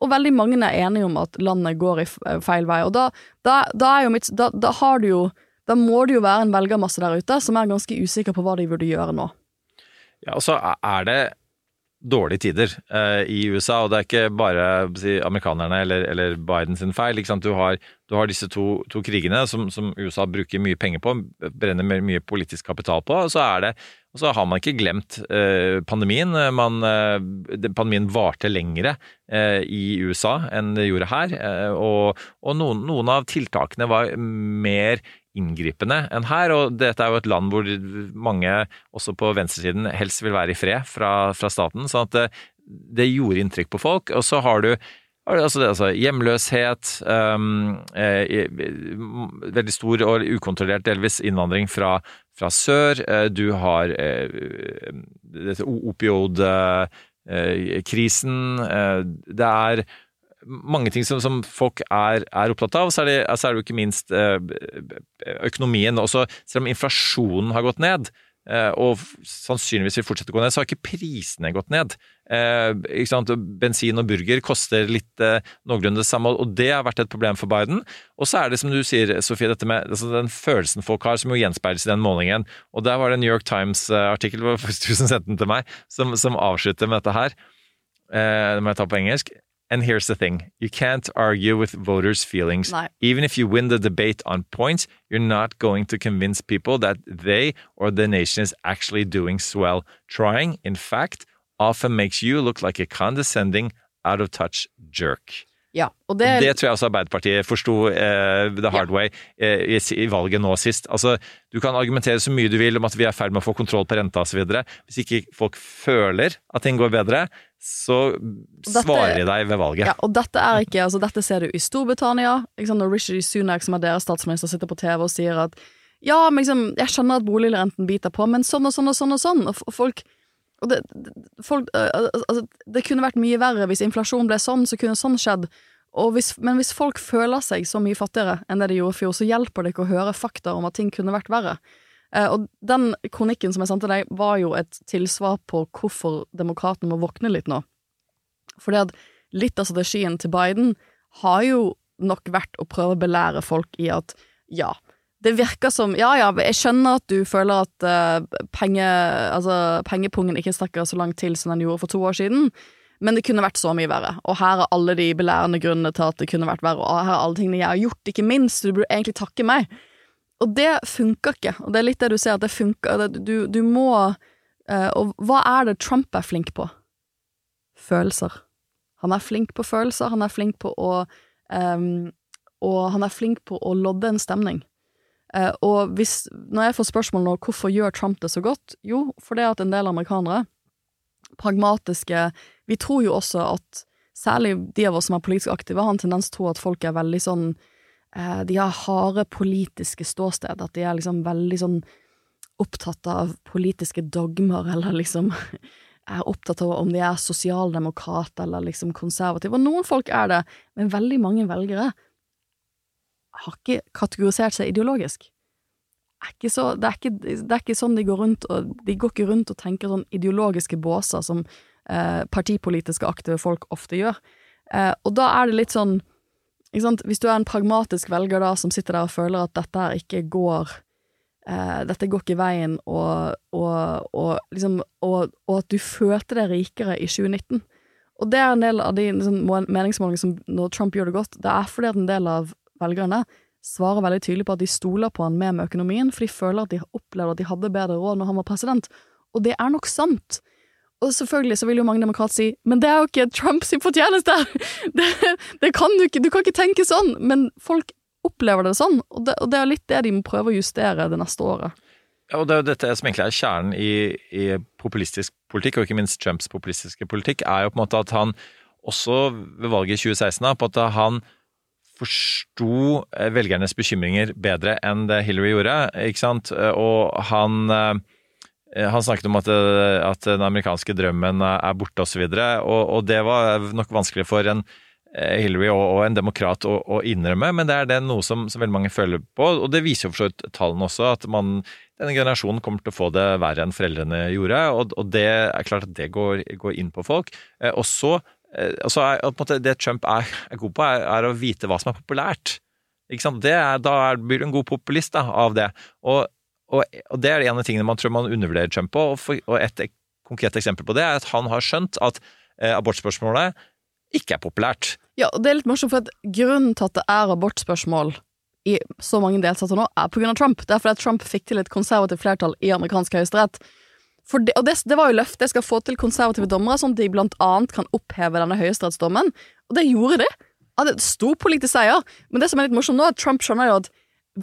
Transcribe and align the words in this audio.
og 0.00 0.12
veldig 0.12 0.32
mange 0.32 0.60
er 0.64 0.86
enige 0.86 1.08
om 1.08 1.18
at 1.20 1.36
landet 1.40 1.80
går 1.80 2.04
i 2.04 2.06
feil 2.44 2.68
vei. 2.68 2.80
Og 2.86 2.92
da, 2.96 3.10
da, 3.44 3.62
da 3.76 3.96
mitt 4.12 4.30
da, 4.32 4.50
har 4.80 5.02
du 5.02 5.08
jo 5.10 5.22
Da 5.68 5.76
må 5.76 6.00
det 6.08 6.16
jo 6.16 6.22
være 6.24 6.46
en 6.46 6.54
velgermasse 6.54 6.98
der 6.98 7.20
ute 7.20 7.36
som 7.44 7.54
er 7.60 7.68
ganske 7.70 7.94
usikker 7.94 8.34
på 8.34 8.42
hva 8.42 8.56
de 8.58 8.64
burde 8.66 8.88
gjøre 8.88 9.12
nå. 9.14 9.28
Ja, 10.24 10.34
og 10.34 10.42
så 10.42 10.56
er 10.58 11.04
det 11.06 11.18
dårlige 12.00 12.46
tider 12.46 12.72
eh, 12.88 13.22
i 13.28 13.40
USA, 13.52 13.82
og 13.84 13.90
det 13.92 13.98
er 13.98 14.06
ikke 14.06 14.34
bare 14.40 14.66
si, 14.98 15.18
amerikanerne 15.24 15.82
eller, 15.84 16.06
eller 16.08 16.36
Biden 16.36 16.78
sin 16.80 16.94
feil. 16.96 17.20
Du 17.20 17.52
har, 17.58 17.76
du, 18.08 18.16
har, 18.16 18.26
disse 18.30 18.48
to, 18.48 18.82
to 18.90 19.02
krigene 19.04 19.44
som, 19.46 19.68
som, 19.70 19.92
USA 19.98 20.26
bruker 20.26 20.62
mye 20.62 20.78
penger 20.80 21.02
på, 21.04 21.16
brenner 21.52 21.84
mye 21.84 22.20
politisk 22.20 22.66
kapital 22.66 23.04
på. 23.04 23.24
og 23.26 23.32
så 23.32 23.46
det 23.60 23.74
og 24.10 24.18
så 24.18 24.32
har 24.34 24.46
man 24.48 24.58
ikke 24.58 24.74
glemt 24.74 25.20
eh, 25.30 25.78
pandemien. 25.86 26.34
Man, 26.56 26.80
eh, 26.82 27.68
pandemien 27.78 28.08
varte 28.10 28.50
lengre 28.50 28.96
eh, 29.30 29.62
i 29.62 30.00
USA 30.02 30.48
enn 30.50 30.72
det 30.74 30.88
gjorde 30.88 31.10
her. 31.12 31.34
Eh, 31.38 31.70
og, 31.70 32.18
og 32.42 32.56
noen, 32.58 32.82
noen, 32.88 33.12
av 33.14 33.28
tiltakene 33.30 33.86
var 33.90 34.10
mer 34.18 35.04
inngripende 35.38 36.02
enn 36.12 36.28
her. 36.30 36.54
Og 36.54 36.78
dette 36.80 37.04
er 37.04 37.12
jo 37.12 37.20
et 37.20 37.30
land 37.30 37.52
hvor 37.52 37.68
mange, 38.28 38.54
også 38.96 39.16
på 39.18 39.34
venstresiden, 39.38 39.90
helst 39.94 40.24
vil 40.24 40.36
være 40.36 40.54
i 40.54 40.58
fred 40.58 40.88
fra, 40.88 41.12
fra 41.36 41.48
staten. 41.52 41.88
sånn 41.90 42.08
at 42.08 42.16
det, 42.16 42.26
det, 43.00 43.08
gjorde 43.10 43.44
inntrykk 43.44 43.70
på 43.74 43.82
folk. 43.82 44.04
Og 44.14 44.22
så 44.26 44.36
har 44.44 44.58
du 44.66 44.74
Altså, 45.30 45.60
altså, 45.62 45.92
hjemløshet, 45.94 47.06
um, 47.06 47.78
eh, 47.94 48.50
veldig 49.54 49.72
stor 49.72 50.02
og 50.02 50.24
ukontrollert 50.26 50.82
delvis 50.88 51.20
innvandring 51.22 51.68
fra, 51.70 52.00
fra 52.34 52.50
sør. 52.50 52.98
Eh, 53.04 53.28
du 53.30 53.52
har 53.52 53.94
eh, 54.00 54.28
opiodkrisen. 55.60 58.58
Eh, 58.64 59.04
det 59.28 59.46
er 59.46 59.84
mange 60.46 60.92
ting 60.94 61.04
som, 61.06 61.20
som 61.22 61.42
folk 61.46 61.82
er, 61.88 62.24
er, 62.24 62.54
opptatt 62.54 62.78
av. 62.80 62.90
Så 62.92 63.04
er, 63.04 63.10
det, 63.10 63.18
altså 63.28 63.48
er 63.48 63.54
det 63.54 63.60
jo 63.60 63.68
ikke 63.68 63.78
minst 63.80 64.14
eh, 64.14 64.38
økonomien. 65.44 66.00
Også, 66.00 66.26
selv 66.48 66.64
om 66.64 66.70
inflasjonen 66.70 67.52
har 67.56 67.64
gått 67.66 67.82
ned, 67.82 68.08
eh, 68.48 68.70
og 68.80 69.02
sannsynligvis 69.26 70.00
vil 70.00 70.06
fortsette 70.08 70.32
å 70.32 70.38
gå 70.38 70.44
ned, 70.44 70.54
så 70.54 70.62
har 70.62 70.68
ikke 70.68 70.92
prisene 70.92 71.52
gått 71.56 71.68
ned. 71.72 71.96
Eh, 72.32 72.72
Bensin 73.60 74.00
og 74.00 74.08
burger 74.08 74.40
koster 74.44 74.88
litt 74.88 75.24
noenlunde 75.68 76.00
det 76.00 76.08
samme, 76.08 76.32
og 76.32 76.56
det 76.56 76.70
har 76.72 76.86
vært 76.88 77.04
et 77.04 77.12
problem 77.12 77.38
for 77.40 77.50
Biden. 77.50 77.84
Og 78.16 78.30
så 78.30 78.44
er 78.44 78.52
det 78.52 78.62
som 78.62 78.72
du 78.72 78.80
sier, 78.86 79.18
Sofie, 79.24 79.50
dette 79.50 79.68
med 79.68 79.92
altså 79.92 80.08
den 80.14 80.32
følelsen 80.32 80.86
folk 80.86 81.04
har, 81.08 81.20
som 81.20 81.34
jo 81.34 81.40
gjenspeiles 81.40 81.84
i 81.84 81.92
den 81.92 82.04
målingen. 82.04 82.48
Og 82.72 82.86
der 82.88 83.00
var 83.00 83.12
det 83.12 83.20
en 83.20 83.26
New 83.26 83.32
York 83.32 83.44
Times-artikkel, 83.48 84.48
du 84.56 84.94
som 84.96 85.04
sendte 85.04 85.26
den 85.28 85.40
til 85.40 85.52
meg, 85.52 85.68
som, 85.92 86.16
som 86.16 86.40
avslutter 86.40 86.88
med 86.88 87.02
dette 87.02 87.16
her. 87.18 87.38
det 88.10 88.64
må 88.64 88.72
jeg 88.72 88.80
ta 88.80 88.88
på 88.90 89.02
engelsk. 89.04 89.30
And 89.70 89.84
here's 89.84 90.08
the 90.08 90.16
thing 90.16 90.50
you 90.58 90.68
can't 90.68 91.08
argue 91.14 91.56
with 91.56 91.70
voters' 91.70 92.24
feelings. 92.24 92.72
Nei. 92.72 92.88
Even 93.00 93.22
if 93.22 93.38
you 93.38 93.46
win 93.46 93.68
the 93.68 93.78
debate 93.78 94.20
on 94.26 94.44
points, 94.50 94.88
you're 95.08 95.20
not 95.20 95.58
going 95.58 95.86
to 95.86 95.98
convince 95.98 96.40
people 96.40 96.76
that 96.78 96.96
they 97.06 97.54
or 97.76 97.92
the 97.92 98.08
nation 98.08 98.42
is 98.42 98.54
actually 98.64 99.04
doing 99.04 99.38
swell. 99.38 99.84
Trying, 100.08 100.58
in 100.64 100.74
fact, 100.74 101.24
often 101.58 101.94
makes 101.94 102.20
you 102.20 102.40
look 102.40 102.62
like 102.62 102.80
a 102.80 102.86
condescending, 102.86 103.72
out 104.04 104.20
of 104.20 104.30
touch 104.30 104.66
jerk. 104.90 105.46
Ja, 105.70 105.86
det, 106.18 106.26
det 106.42 106.56
tror 106.58 106.66
jeg 106.66 106.74
også 106.74 106.88
Arbeiderpartiet 106.88 107.46
forsto 107.46 107.74
eh, 107.92 108.48
the 108.56 108.72
hard 108.74 108.90
ja. 108.90 108.94
way 108.96 109.10
eh, 109.38 109.60
i, 109.76 109.78
i, 110.02 110.08
valget 110.10 110.42
nå 110.42 110.56
sist. 110.58 110.88
Altså, 110.90 111.14
Du 111.52 111.60
kan 111.62 111.78
argumentere 111.78 112.18
så 112.18 112.32
mye 112.34 112.50
du 112.50 112.56
vil 112.58 112.78
om 112.80 112.88
at 112.88 112.96
vi 112.98 113.06
er 113.06 113.14
i 113.14 113.14
ferd 113.14 113.30
med 113.30 113.38
å 113.38 113.46
få 113.46 113.54
kontroll 113.54 113.86
på 113.86 113.94
renta 113.94 114.24
osv. 114.24 114.42
Hvis 114.88 114.98
ikke 115.04 115.22
folk 115.34 115.54
føler 115.54 116.34
at 116.42 116.66
ting 116.66 116.78
går 116.78 116.90
bedre, 116.90 117.28
så 117.60 117.98
dette, 118.16 118.82
svarer 118.86 119.18
de 119.20 119.26
deg 119.28 119.48
ved 119.50 119.60
valget. 119.60 119.90
Ja, 119.90 119.94
og 120.00 120.14
dette 120.16 120.40
er 120.40 120.64
ikke, 120.64 120.80
altså 120.86 121.00
dette 121.02 121.20
ser 121.24 121.44
du 121.44 121.52
i 121.52 121.60
Storbritannia. 121.60 122.38
Når 122.56 122.94
Rishi 122.94 123.20
Sunak, 123.24 123.66
som 123.66 123.76
er 123.76 123.84
deres 123.84 124.06
statsminister, 124.08 124.48
sitter 124.48 124.70
på 124.70 124.78
TV 124.80 125.04
og 125.04 125.12
sier 125.12 125.36
at 125.44 125.58
ja, 126.00 126.16
men 126.32 126.40
liksom, 126.40 126.62
jeg 126.80 126.88
skjønner 126.94 127.20
at 127.20 127.26
boligrenten 127.26 127.84
biter 127.88 128.12
på, 128.16 128.24
men 128.32 128.46
sånn 128.46 128.64
og 128.64 128.72
sånn 128.72 128.88
og 128.88 128.96
sånn 128.96 129.12
og 129.12 129.20
sånn. 129.20 129.42
Og 129.52 129.74
folk 129.76 130.00
og 130.60 130.68
det, 130.68 130.80
folk, 131.44 131.68
altså, 131.72 132.44
det 132.68 132.84
kunne 132.84 133.04
vært 133.04 133.20
mye 133.20 133.38
verre 133.40 133.68
hvis 133.70 133.82
inflasjonen 133.84 134.28
ble 134.28 134.36
sånn, 134.40 134.66
så 134.68 134.76
kunne 134.80 134.98
sånn 134.98 135.16
skjedd. 135.20 135.46
Hvis, 136.14 136.34
men 136.38 136.60
hvis 136.60 136.72
folk 136.76 137.00
føler 137.02 137.42
seg 137.42 137.64
så 137.66 137.80
mye 137.82 137.98
fattigere 137.98 138.40
enn 138.48 138.60
det 138.62 138.70
de 138.70 138.80
gjorde 138.80 138.96
i 138.96 139.00
fjor, 139.00 139.14
så 139.16 139.26
hjelper 139.26 139.64
det 139.64 139.72
ikke 139.72 139.86
å 139.86 139.90
høre 139.90 140.16
fakta 140.16 140.54
om 140.56 140.68
at 140.68 140.76
ting 140.76 140.92
kunne 140.94 141.14
vært 141.14 141.32
verre. 141.32 141.56
Eh, 142.16 142.26
og 142.26 142.48
den 142.60 142.90
kronikken 143.14 143.54
som 143.54 143.64
jeg 143.64 143.72
sendte 143.72 143.90
deg, 143.90 144.08
var 144.10 144.38
jo 144.42 144.54
et 144.58 144.80
tilsvar 144.90 145.38
på 145.50 145.64
hvorfor 145.76 146.24
demokratene 146.36 146.92
må 146.92 147.00
våkne 147.02 147.32
litt 147.32 147.50
nå. 147.50 147.62
Fordi 148.60 148.84
at 148.84 148.94
litt 149.36 149.60
av 149.62 149.68
strategien 149.70 150.18
til 150.20 150.32
Biden 150.34 150.74
har 151.22 151.44
jo 151.46 151.60
nok 152.00 152.30
vært 152.32 152.56
å 152.58 152.66
prøve 152.68 152.96
å 152.96 153.00
belære 153.00 153.42
folk 153.44 153.76
i 153.78 153.90
at 153.92 154.14
ja, 154.50 154.72
det 155.20 155.34
virker 155.36 155.72
som 155.72 155.92
Ja, 155.98 156.14
ja, 156.18 156.30
jeg 156.40 156.56
skjønner 156.56 156.98
at 156.98 157.06
du 157.12 157.22
føler 157.28 157.66
at 157.66 157.84
uh, 157.84 158.44
penge, 158.56 158.84
altså, 159.30 159.54
pengepungen 159.88 160.38
ikke 160.40 160.54
strekker 160.56 160.88
så 160.88 160.98
langt 161.00 161.18
til 161.20 161.36
som 161.36 161.52
den 161.52 161.66
gjorde 161.66 161.82
for 161.82 161.92
to 161.92 162.00
år 162.08 162.16
siden, 162.16 162.48
men 163.04 163.16
det 163.16 163.24
kunne 163.28 163.44
vært 163.44 163.60
så 163.60 163.74
mye 163.76 163.88
verre. 163.90 164.14
Og 164.28 164.38
her 164.40 164.64
er 164.64 164.72
alle 164.74 164.96
de 164.96 165.10
belærende 165.16 165.60
grunnene 165.60 165.92
til 165.96 166.08
at 166.08 166.20
det 166.20 166.28
kunne 166.32 166.48
vært 166.48 166.64
verre, 166.64 166.84
og 166.84 167.04
her 167.04 167.14
er 167.14 167.20
alle 167.20 167.38
tingene 167.38 167.60
jeg 167.60 167.68
har 167.68 167.82
gjort, 167.84 168.12
ikke 168.12 168.26
minst, 168.26 168.64
du 168.64 168.72
burde 168.72 168.88
egentlig 168.90 169.16
takke 169.20 169.46
meg. 169.46 169.68
Og 170.40 170.52
det 170.56 170.70
funker 170.88 171.36
ikke, 171.36 171.54
og 171.60 171.72
det 171.72 171.80
er 171.80 171.86
litt 171.86 172.00
det 172.00 172.12
du 172.12 172.18
sier, 172.18 172.38
at 172.38 172.44
det 172.44 172.52
funker 172.52 173.08
Du, 173.12 173.46
du 173.46 173.60
må 173.66 173.90
uh, 173.92 174.90
Og 174.96 175.12
hva 175.20 175.42
er 175.46 175.68
det 175.68 175.80
Trump 175.84 176.14
er 176.16 176.24
flink 176.24 176.54
på? 176.56 176.68
Følelser. 177.80 178.32
Han 179.04 179.12
er 179.16 179.24
flink 179.24 179.54
på 179.56 179.64
følelser, 179.64 180.12
han 180.12 180.24
er 180.24 180.32
flink 180.32 180.58
på 180.60 180.72
å 180.76 181.04
um, 181.52 182.10
Og 182.64 182.80
han 182.94 183.04
er 183.04 183.12
flink 183.12 183.44
på 183.48 183.60
å 183.60 183.74
lodde 183.76 184.12
en 184.12 184.20
stemning. 184.20 184.62
Uh, 185.36 185.52
og 185.62 185.92
hvis, 185.96 186.24
når 186.32 186.70
jeg 186.70 186.78
får 186.80 186.88
spørsmål 186.88 187.26
nå 187.26 187.36
hvorfor 187.44 187.70
gjør 187.72 187.94
Trump 187.94 188.20
det 188.20 188.32
så 188.32 188.42
godt, 188.44 188.74
jo, 188.82 189.10
fordi 189.22 189.44
at 189.46 189.60
en 189.62 189.72
del 189.72 189.86
amerikanere, 189.86 190.44
pragmatiske 191.38 192.30
Vi 192.66 192.76
tror 192.80 193.04
jo 193.04 193.14
også 193.14 193.44
at 193.54 193.84
særlig 194.16 194.56
de 194.76 194.86
av 194.88 194.96
oss 194.98 195.06
som 195.08 195.16
er 195.16 195.24
politisk 195.24 195.52
aktive, 195.52 195.82
har 195.82 195.94
en 195.94 196.00
tendens 196.00 196.28
til 196.28 196.34
å 196.34 196.36
tro 196.40 196.48
at 196.50 196.60
folk 196.60 196.84
er 196.84 196.96
veldig 196.96 197.20
sånn 197.22 197.44
De 198.10 198.56
har 198.58 198.72
harde 198.74 199.22
politiske 199.30 200.02
ståsted, 200.02 200.58
at 200.58 200.72
de 200.74 200.82
er 200.82 200.96
liksom 200.98 201.20
veldig 201.22 201.58
sånn 201.60 201.76
opptatt 202.60 203.06
av 203.06 203.36
politiske 203.46 204.02
dogmer, 204.02 204.66
eller 204.74 204.96
liksom 204.98 205.30
er 206.10 206.26
opptatt 206.28 206.62
av 206.64 206.72
om 206.74 206.90
de 206.90 207.02
er 207.04 207.18
sosialdemokrat 207.20 208.42
eller 208.42 208.64
liksom 208.66 208.94
konservative. 208.96 209.54
Og 209.54 209.62
noen 209.62 209.86
folk 209.86 210.10
er 210.10 210.30
det, 210.32 210.40
men 210.78 210.90
veldig 210.92 211.20
mange 211.22 211.46
velgere 211.50 211.90
har 213.40 213.58
ikke 213.60 213.80
kategorisert 213.96 214.56
seg 214.56 214.72
ideologisk. 214.72 215.28
Er 216.20 216.52
så, 216.52 216.74
det, 216.76 216.88
er 216.88 216.98
ikke, 216.98 217.12
det, 217.22 217.48
er 217.48 217.62
ikke, 217.62 217.78
sånn 217.78 217.94
de 217.96 218.04
går 218.04 218.18
rundt 218.20 218.44
og 218.52 218.74
De 218.84 218.92
går 218.92 219.12
ikke 219.14 219.28
rundt 219.30 219.52
og 219.54 219.56
tenker 219.56 219.88
sånn 219.88 220.02
ideologiske 220.12 220.76
båser 220.76 221.22
som 221.24 221.46
eh, 221.88 222.26
partipolitiske 222.28 223.08
aktive 223.08 223.38
folk 223.40 223.64
ofte 223.72 223.96
gjør. 223.96 224.18
Eh, 224.74 224.92
og 225.06 225.14
da 225.16 225.30
er 225.38 225.48
det 225.48 225.56
litt 225.62 225.76
sånn 225.76 225.96
Hvis 226.70 227.18
du 227.18 227.26
er 227.26 227.34
en 227.34 227.48
pragmatisk 227.48 228.10
velger 228.12 228.42
da 228.42 228.52
som 228.58 228.70
sitter 228.70 228.94
der 228.94 229.08
og 229.08 229.14
føler 229.14 229.44
at 229.46 229.54
dette 229.58 229.82
her 229.82 229.98
ikke 229.98 230.22
går 230.30 230.70
eh, 231.50 231.82
Dette 231.88 232.06
går 232.06 232.22
ikke 232.22 232.38
veien, 232.38 232.78
og, 232.86 233.34
og, 233.50 234.06
og, 234.14 234.38
liksom, 234.54 234.80
og, 235.02 235.34
at 235.50 235.68
du 235.72 235.78
følte 235.82 236.38
deg 236.38 236.52
rikere 236.52 236.94
i 236.94 237.08
2019 237.10 237.62
Og 238.22 238.30
det 238.30 238.38
er 238.38 238.54
en 238.54 238.62
del 238.62 238.82
av 238.84 238.94
de 238.94 239.08
liksom, 239.10 239.42
meningsmålingene 239.66 240.22
som 240.22 240.36
når 240.46 240.74
Trump 240.76 240.94
gjør 240.94 241.10
det 241.10 241.18
godt, 241.18 241.40
det 241.42 241.50
er 241.50 241.70
fordi 241.70 241.90
at 241.90 241.98
en 241.98 242.10
del 242.10 242.30
av 242.30 242.54
velgerne 242.80 243.24
svarer 243.64 244.04
veldig 244.04 244.22
tydelig 244.24 244.46
på 244.48 244.54
at 244.54 244.62
de 244.62 244.68
stoler 244.70 245.10
på 245.12 245.24
han 245.26 245.36
med 245.36 245.58
med 245.58 245.68
økonomien, 245.68 246.10
for 246.12 246.24
de 246.24 246.32
føler 246.32 246.64
at 246.64 246.72
de 246.72 246.80
opplevde 246.96 247.34
at 247.34 247.40
de 247.40 247.48
hadde 247.50 247.72
bedre 247.74 247.98
råd 248.00 248.20
når 248.20 248.30
han 248.30 248.38
var 248.40 248.46
president. 248.48 248.88
Og 249.36 249.44
det 249.44 249.52
er 249.58 249.72
nok 249.72 249.88
sant. 249.90 250.40
Og 251.00 251.14
selvfølgelig 251.16 251.56
så 251.58 251.68
vil 251.68 251.80
jo 251.80 251.86
mange 251.88 252.02
demokrater 252.02 252.34
si 252.34 252.48
men 252.68 252.82
det 252.82 252.90
er 252.90 252.98
jo 253.00 253.08
ikke 253.08 253.30
Trumps 253.32 253.72
fortjeneste! 253.82 254.34
Det, 254.98 255.06
det, 255.62 255.72
kan 255.76 255.92
du 255.98 256.04
ikke, 256.04 256.20
du 256.20 256.30
kan 256.32 256.44
ikke 256.44 256.56
tenke 256.56 256.84
sånn! 256.84 257.14
Men 257.20 257.48
folk 257.60 257.94
opplever 258.26 258.66
det 258.66 258.74
sånn, 258.76 258.98
og 259.08 259.24
det, 259.24 259.36
og 259.40 259.48
det 259.52 259.60
er 259.60 259.70
litt 259.70 259.86
det 259.88 260.02
de 260.04 260.12
må 260.12 260.20
prøve 260.26 260.52
å 260.52 260.58
justere 260.58 261.08
det 261.08 261.16
neste 261.20 261.46
året. 261.46 261.78
Ja, 262.30 262.38
og 262.38 262.46
det 262.46 262.54
er 262.54 262.60
jo 262.60 262.68
dette 262.68 262.90
som 262.98 263.08
egentlig 263.08 263.24
er 263.24 263.34
kjernen 263.34 263.72
i, 263.74 263.92
i 264.30 264.44
populistisk 264.78 265.32
politikk, 265.50 265.78
og 265.80 265.88
ikke 265.88 265.96
minst 265.98 266.20
Trumps 266.22 266.50
populistiske 266.52 267.08
politikk, 267.10 267.42
er 267.48 267.64
jo 267.64 267.72
på 267.72 267.80
en 267.80 267.82
måte 267.82 268.02
at 268.04 268.12
han 268.14 268.34
også 268.86 269.30
ved 269.32 269.72
valget 269.72 269.98
i 269.98 270.10
2016 270.12 270.46
på 270.60 270.68
at 270.70 270.78
han 270.94 271.20
forsto 272.00 273.02
eh, 273.16 273.32
velgernes 273.34 273.74
bekymringer 273.76 274.32
bedre 274.40 274.78
enn 274.86 275.04
det 275.10 275.24
Hillary 275.26 275.52
gjorde, 275.52 275.76
ikke 276.06 276.22
sant. 276.22 276.52
Og 276.52 277.12
han, 277.32 277.58
eh, 277.74 278.19
han 278.76 279.02
snakket 279.02 279.26
om 279.26 279.38
at, 279.40 279.48
eh, 279.50 279.98
at 280.04 280.28
den 280.28 280.44
amerikanske 280.46 280.94
drømmen 280.94 281.42
er 281.42 281.74
borte 281.78 282.04
osv., 282.04 282.22
og, 282.28 282.36
så 282.36 282.46
og, 282.62 282.94
og 282.96 283.08
det 283.08 283.18
var 283.26 283.66
nok 283.74 283.92
vanskelig 284.00 284.28
for 284.28 284.46
en 284.46 284.64
Hillary 285.10 285.66
og, 285.72 285.80
og 285.96 286.04
en 286.04 286.14
demokrat 286.14 286.62
å, 286.70 286.76
å, 286.86 287.00
innrømme, 287.02 287.48
men 287.58 287.66
det 287.66 287.74
er 287.74 287.88
det 287.90 287.96
noe 288.04 288.22
som, 288.22 288.44
som, 288.46 288.62
veldig 288.62 288.76
mange 288.76 288.92
føler 288.94 289.18
på. 289.34 289.48
Og 289.64 289.66
det 289.74 289.80
viser 289.82 290.06
jo 290.06 290.12
for 290.12 290.20
så 290.20 290.28
vidt 290.28 290.44
tallene 290.54 290.86
også, 290.86 291.08
at 291.16 291.26
man, 291.26 291.64
denne 291.98 292.14
generasjonen 292.14 292.62
kommer 292.62 292.78
til 292.84 292.92
å 292.92 292.94
få 292.94 293.08
det 293.16 293.24
verre 293.42 293.64
enn 293.66 293.74
foreldrene 293.74 294.28
gjorde. 294.36 294.60
Og, 294.70 294.94
og 294.94 295.10
det 295.10 295.26
er 295.26 295.66
klart 295.66 295.88
at 295.88 295.96
det 295.98 296.12
går, 296.14 296.44
går 296.62 296.78
inn 296.78 296.94
på 296.94 297.02
folk. 297.08 297.34
og 297.72 297.82
så 297.88 298.20
altså 298.54 299.58
Det 299.58 299.76
Trump 299.78 300.06
er, 300.06 300.30
er 300.50 300.62
god 300.62 300.74
på, 300.74 300.86
er, 300.86 301.06
er, 301.06 301.26
å 301.26 301.36
vite 301.38 301.66
hva 301.70 301.78
som 301.82 301.90
er 301.90 301.98
populært. 301.98 302.60
ikke 303.10 303.34
Er, 303.50 303.78
da 303.82 304.14
blir 304.14 304.38
du 304.38 304.46
en 304.46 304.54
god 304.54 304.66
populist 304.70 305.14
da, 305.18 305.26
av 305.26 305.54
det. 305.58 305.72
Og, 306.02 306.26
og, 306.70 306.84
og, 307.10 307.18
det 307.22 307.32
er 307.32 307.46
en 307.46 307.58
av 307.58 307.66
tingene 307.66 307.86
man 307.86 307.98
tror 307.98 308.14
man 308.14 308.30
undervurderer 308.30 308.70
Trump 308.72 308.92
på. 308.94 309.10
Og, 309.12 309.18
for, 309.20 309.40
og 309.50 309.58
et 309.58 309.90
konkret 310.26 310.56
eksempel 310.58 310.86
på 310.86 310.96
det 310.96 311.04
er 311.04 311.18
at 311.18 311.28
han 311.32 311.50
har 311.50 311.64
skjønt 311.64 311.98
at 312.04 312.20
eh, 312.62 312.74
abortspørsmålet 312.76 313.58
ikke 314.16 314.36
er 314.36 314.42
populært. 314.42 314.94
Ja, 315.18 315.28
og 315.34 315.42
det 315.42 315.50
er 315.50 315.60
litt 315.60 315.68
morsomt, 315.70 315.92
for 315.92 316.02
at 316.02 316.10
grunnen 316.34 316.74
til 316.78 316.88
at 316.88 316.96
det 316.98 317.06
er 317.10 317.34
abortspørsmål 317.34 318.14
i 318.68 318.76
så 319.00 319.20
mange 319.22 319.40
delstater 319.42 319.78
nå, 319.78 319.86
er 319.96 320.08
av 320.30 320.34
Trump. 320.38 320.64
Det 320.66 320.74
er 320.74 320.82
fordi 320.82 321.02
Trump 321.02 321.24
fikk 321.24 321.46
til 321.48 321.60
et 321.62 321.70
konservativt 321.72 322.22
flertall 322.22 322.56
i 322.60 322.72
amerikansk 322.74 323.16
høyesterett. 323.16 323.60
Det, 324.30 324.52
og 324.54 324.66
det, 324.66 324.76
det, 324.86 324.96
var 324.98 325.10
jo 325.10 325.18
løftet. 325.18 325.46
Jeg 325.46 325.54
skal 325.54 325.64
få 325.64 325.80
til 325.82 325.96
konservative 325.98 326.46
dommere, 326.50 326.78
sånn 326.78 326.94
at 326.94 327.00
de 327.00 327.08
blant 327.10 327.34
annet 327.42 327.72
kan 327.74 327.88
oppheve 327.96 328.38
denne 328.38 328.58
høyesterettsdommen. 328.60 329.32
Og 329.70 329.78
det 329.78 329.88
gjorde 329.88 330.20
de. 330.22 330.28
Hadde 330.78 330.94
et 330.94 331.02
stor 331.04 331.34
politisk 331.40 331.74
seier. 331.74 332.04
Men 332.30 332.44
det 332.44 332.50
som 332.52 332.60
er 332.60 332.68
litt 332.68 332.76
morsomt 332.76 333.00
nå, 333.00 333.08
er 333.08 333.16
at 333.16 333.20
Trump 333.20 333.42
skjønner 333.42 333.70
jo 333.70 333.78
at 333.80 333.90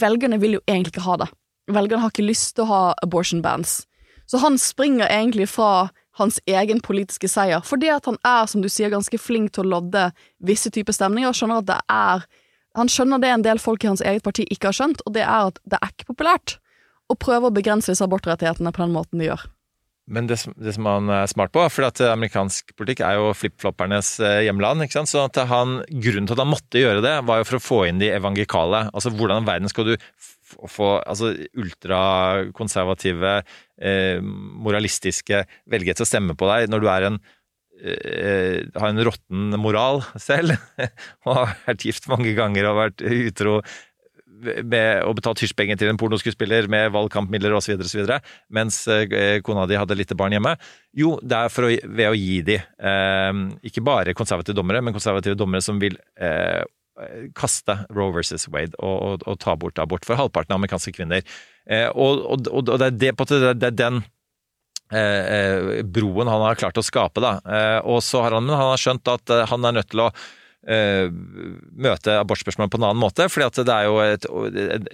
velgerne 0.01 0.41
vil 0.41 0.57
jo 0.57 0.63
egentlig 0.65 0.95
ikke 0.95 1.05
ha 1.07 1.21
det. 1.23 1.30
Velgerne 1.68 2.03
har 2.03 2.13
ikke 2.13 2.28
lyst 2.28 2.55
til 2.55 2.65
å 2.65 2.72
ha 2.72 2.82
abortion 3.03 3.43
bans. 3.43 3.82
Så 4.28 4.39
han 4.43 4.57
springer 4.59 5.07
egentlig 5.07 5.47
fra 5.51 5.89
hans 6.18 6.39
egen 6.49 6.82
politiske 6.84 7.30
seier, 7.30 7.61
fordi 7.63 7.91
at 7.93 8.07
han 8.09 8.18
er, 8.26 8.47
som 8.49 8.63
du 8.63 8.70
sier, 8.72 8.91
ganske 8.91 9.20
flink 9.22 9.53
til 9.55 9.68
å 9.68 9.72
lodde 9.78 10.09
visse 10.43 10.72
typer 10.74 10.95
stemninger, 10.95 11.30
og 11.30 11.38
skjønner 11.38 11.63
at 11.63 11.72
det 11.72 11.82
er 11.88 12.28
Han 12.78 12.91
skjønner 12.93 13.18
det 13.18 13.30
en 13.34 13.41
del 13.41 13.57
folk 13.57 13.82
i 13.82 13.88
hans 13.89 14.03
eget 14.05 14.22
parti 14.22 14.43
ikke 14.53 14.68
har 14.70 14.76
skjønt, 14.78 14.99
og 15.07 15.15
det 15.15 15.24
er 15.24 15.47
at 15.49 15.55
det 15.65 15.80
er 15.82 15.89
ikke 15.89 16.11
populært 16.11 16.59
å 17.09 17.15
prøve 17.18 17.49
å 17.49 17.55
begrense 17.55 17.89
disse 17.89 18.05
abortrettighetene 18.05 18.70
på 18.70 18.84
den 18.84 18.93
måten 18.93 19.18
de 19.18 19.32
gjør. 19.32 19.47
Men 20.07 20.28
det, 20.30 20.38
det, 20.55 20.76
som 20.76 20.86
han 20.86 21.09
er 21.09 21.26
smart 21.28 21.51
på, 21.55 21.63
for 21.74 21.88
at 21.88 21.99
amerikansk 22.05 22.76
politikk 22.78 23.01
er 23.03 23.18
jo 23.18 23.34
flippfloppernes 23.34 24.11
eh, 24.22 24.43
hjemland. 24.45 24.86
ikke 24.86 24.99
sant? 24.99 25.09
Så 25.09 25.26
han, 25.49 25.80
Grunnen 25.89 26.30
til 26.30 26.38
at 26.38 26.43
han 26.43 26.51
måtte 26.51 26.84
gjøre 26.84 27.01
det, 27.01 27.15
var 27.26 27.41
jo 27.41 27.49
for 27.49 27.57
å 27.59 27.65
få 27.65 27.80
inn 27.89 28.03
de 28.03 28.13
evangelikale. 28.13 28.86
Altså 28.93 29.11
hvordan 29.11 29.43
i 29.43 29.49
verden 29.49 29.74
skal 29.74 29.89
du 29.89 29.95
få 30.72 30.97
altså, 30.99 31.34
ultrakonservative, 31.58 33.41
eh, 33.78 34.22
moralistiske 34.22 35.43
velgere 35.70 35.99
til 35.99 36.08
å 36.08 36.10
stemme 36.10 36.38
på 36.38 36.49
deg 36.49 36.72
når 36.72 36.84
du 36.84 36.89
er 36.91 37.10
en 37.12 37.20
eh, 37.78 38.64
har 38.74 38.89
en 38.89 39.03
råtten 39.05 39.60
moral 39.62 40.01
selv, 40.22 40.58
og 41.28 41.43
har 41.43 41.53
vært 41.68 41.86
gift 41.89 42.10
mange 42.12 42.34
ganger 42.38 42.72
og 42.72 42.82
vært 42.82 43.05
utro 43.05 43.60
med 44.38 45.03
å 45.05 45.14
betale 45.18 45.41
hysjpenger 45.41 45.80
til 45.80 45.91
en 45.91 45.99
pornoskuespiller 45.99 46.68
med 46.72 46.91
valgkampmidler 46.93 47.55
osv., 47.58 47.82
mens 48.53 48.80
eh, 48.91 49.39
kona 49.45 49.66
di 49.70 49.78
hadde 49.80 49.97
lite 49.97 50.18
barn 50.18 50.36
hjemme. 50.36 50.53
Jo, 50.97 51.16
det 51.22 51.39
er 51.39 51.66
å, 51.66 51.72
ved 51.97 52.12
å 52.12 52.18
gi 52.18 52.41
de 52.45 52.58
eh, 52.60 53.43
ikke 53.70 53.86
bare 53.86 54.16
konservative 54.18 54.58
dommere, 54.58 54.84
men 54.86 54.95
konservative 54.95 55.38
dommere 55.39 55.66
som 55.66 55.82
vil 55.82 55.97
eh, 56.22 56.62
kaste 57.37 57.77
Roe 57.93 58.13
versus 58.15 58.47
Wade 58.49 58.77
og, 58.79 58.97
og, 58.97 59.25
og, 59.27 59.39
ta 59.43 59.55
bort 59.59 59.79
abort 59.79 60.05
for 60.07 60.19
halvparten 60.19 60.53
av 60.53 60.61
amerikanske 60.61 60.95
kvinner. 60.95 61.25
Eh, 61.69 61.87
og, 61.93 62.23
og, 62.25 62.45
det, 62.65 62.87
er 62.87 62.95
det, 62.95 63.11
det, 63.59 63.69
er 63.69 63.77
den 63.77 64.01
eh, 64.91 65.23
eh, 65.37 65.85
broen 65.85 66.31
han 66.31 66.45
har 66.47 66.59
klart 66.59 66.79
å 66.79 66.85
skape, 66.85 67.23
da. 67.23 67.37
og 67.85 68.01
så 68.05 68.25
har 68.25 68.37
han, 68.39 68.49
han 68.49 68.73
har 68.73 68.81
skjønt 68.81 69.13
at 69.13 69.35
han 69.51 69.67
er 69.67 69.79
nødt 69.79 69.91
til 69.93 70.07
å 70.07 70.11
møte 70.68 72.18
abortspørsmål 72.20 72.68
på 72.68 72.80
en 72.80 72.86
annen 72.89 72.99
måte. 72.99 73.30
fordi 73.32 73.63
det 73.63 73.74
er 73.74 73.86
jo 73.88 73.99
et, 74.03 74.26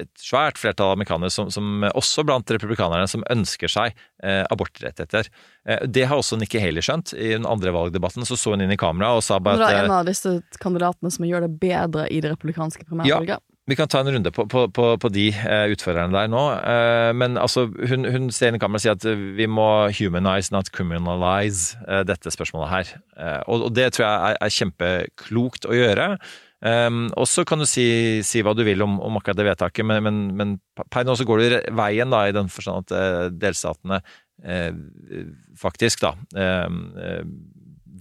et, 0.04 0.12
svært 0.22 0.60
flertall 0.62 0.92
av 0.92 0.98
amerikanere, 1.00 1.34
som, 1.34 1.50
som, 1.54 1.88
også 1.90 2.26
blant 2.28 2.52
republikanerne, 2.54 3.08
som 3.10 3.26
ønsker 3.34 3.72
seg 3.72 3.96
uh, 4.24 4.44
abortrettigheter. 4.54 5.32
Uh, 5.66 5.82
det 5.90 6.06
har 6.10 6.22
også 6.22 6.38
Nikki 6.38 6.62
Haley 6.62 6.86
skjønt. 6.86 7.16
I 7.18 7.34
den 7.34 7.50
andre 7.50 7.74
valgdebatten 7.74 8.28
så 8.28 8.38
så 8.38 8.54
hun 8.54 8.62
inn 8.66 8.74
i 8.74 8.78
kamera 8.78 9.16
og 9.18 9.26
sa 9.26 9.40
bare 9.42 9.58
at 9.58 9.74
Det 9.74 9.80
er 9.80 9.88
en 9.88 9.98
av 9.98 10.12
disse 10.12 10.36
kandidatene 10.62 11.14
som 11.14 11.26
gjør 11.26 11.48
det 11.48 11.52
bedre 11.64 12.06
i 12.14 12.22
det 12.22 12.36
republikanske 12.36 12.86
primærvalget? 12.86 13.40
Ja. 13.40 13.53
Vi 13.64 13.76
kan 13.80 13.88
ta 13.88 14.02
en 14.04 14.12
runde 14.12 14.32
på, 14.36 14.44
på, 14.52 14.66
på, 14.76 14.86
på 15.00 15.10
de 15.16 15.30
uh, 15.32 15.70
utførerne 15.72 16.12
der 16.12 16.32
nå. 16.32 16.42
Uh, 16.60 17.12
men 17.16 17.38
altså, 17.40 17.70
hun, 17.72 18.04
hun 18.12 18.28
kamera 18.60 18.76
og 18.76 18.84
sier 18.84 18.98
at 18.98 19.06
vi 19.38 19.46
må 19.48 19.88
humanize, 19.96 20.52
not 20.52 20.72
criminalize 20.76 21.78
uh, 21.88 22.02
dette 22.04 22.32
spørsmålet 22.34 22.74
her. 22.74 22.90
Og, 23.48 23.70
og, 23.70 23.70
det 23.76 23.94
tror 23.94 24.04
jeg 24.06 24.34
er, 24.34 24.40
er 24.42 24.56
kjempeklokt 24.58 25.68
å 25.70 25.78
gjøre. 25.78 26.10
Um, 26.64 27.06
og 27.20 27.28
så 27.28 27.46
kan 27.48 27.60
du 27.60 27.68
si, 27.68 27.86
si, 28.24 28.42
hva 28.44 28.52
du 28.56 28.66
vil 28.68 28.84
om, 28.84 28.98
om 29.04 29.20
akkurat 29.20 29.40
det 29.40 29.48
vedtaket, 29.48 29.88
men, 29.88 30.04
men, 30.04 30.20
men 30.40 30.54
per 30.92 31.08
nå 31.08 31.16
så 31.20 31.28
går 31.28 31.40
du 31.40 31.56
veien 31.80 32.12
da, 32.12 32.26
i 32.28 32.36
den 32.36 32.52
forstand 32.52 32.92
at 32.92 33.32
delstatene 33.40 34.04
faktisk 35.60 36.02
da 36.04 36.10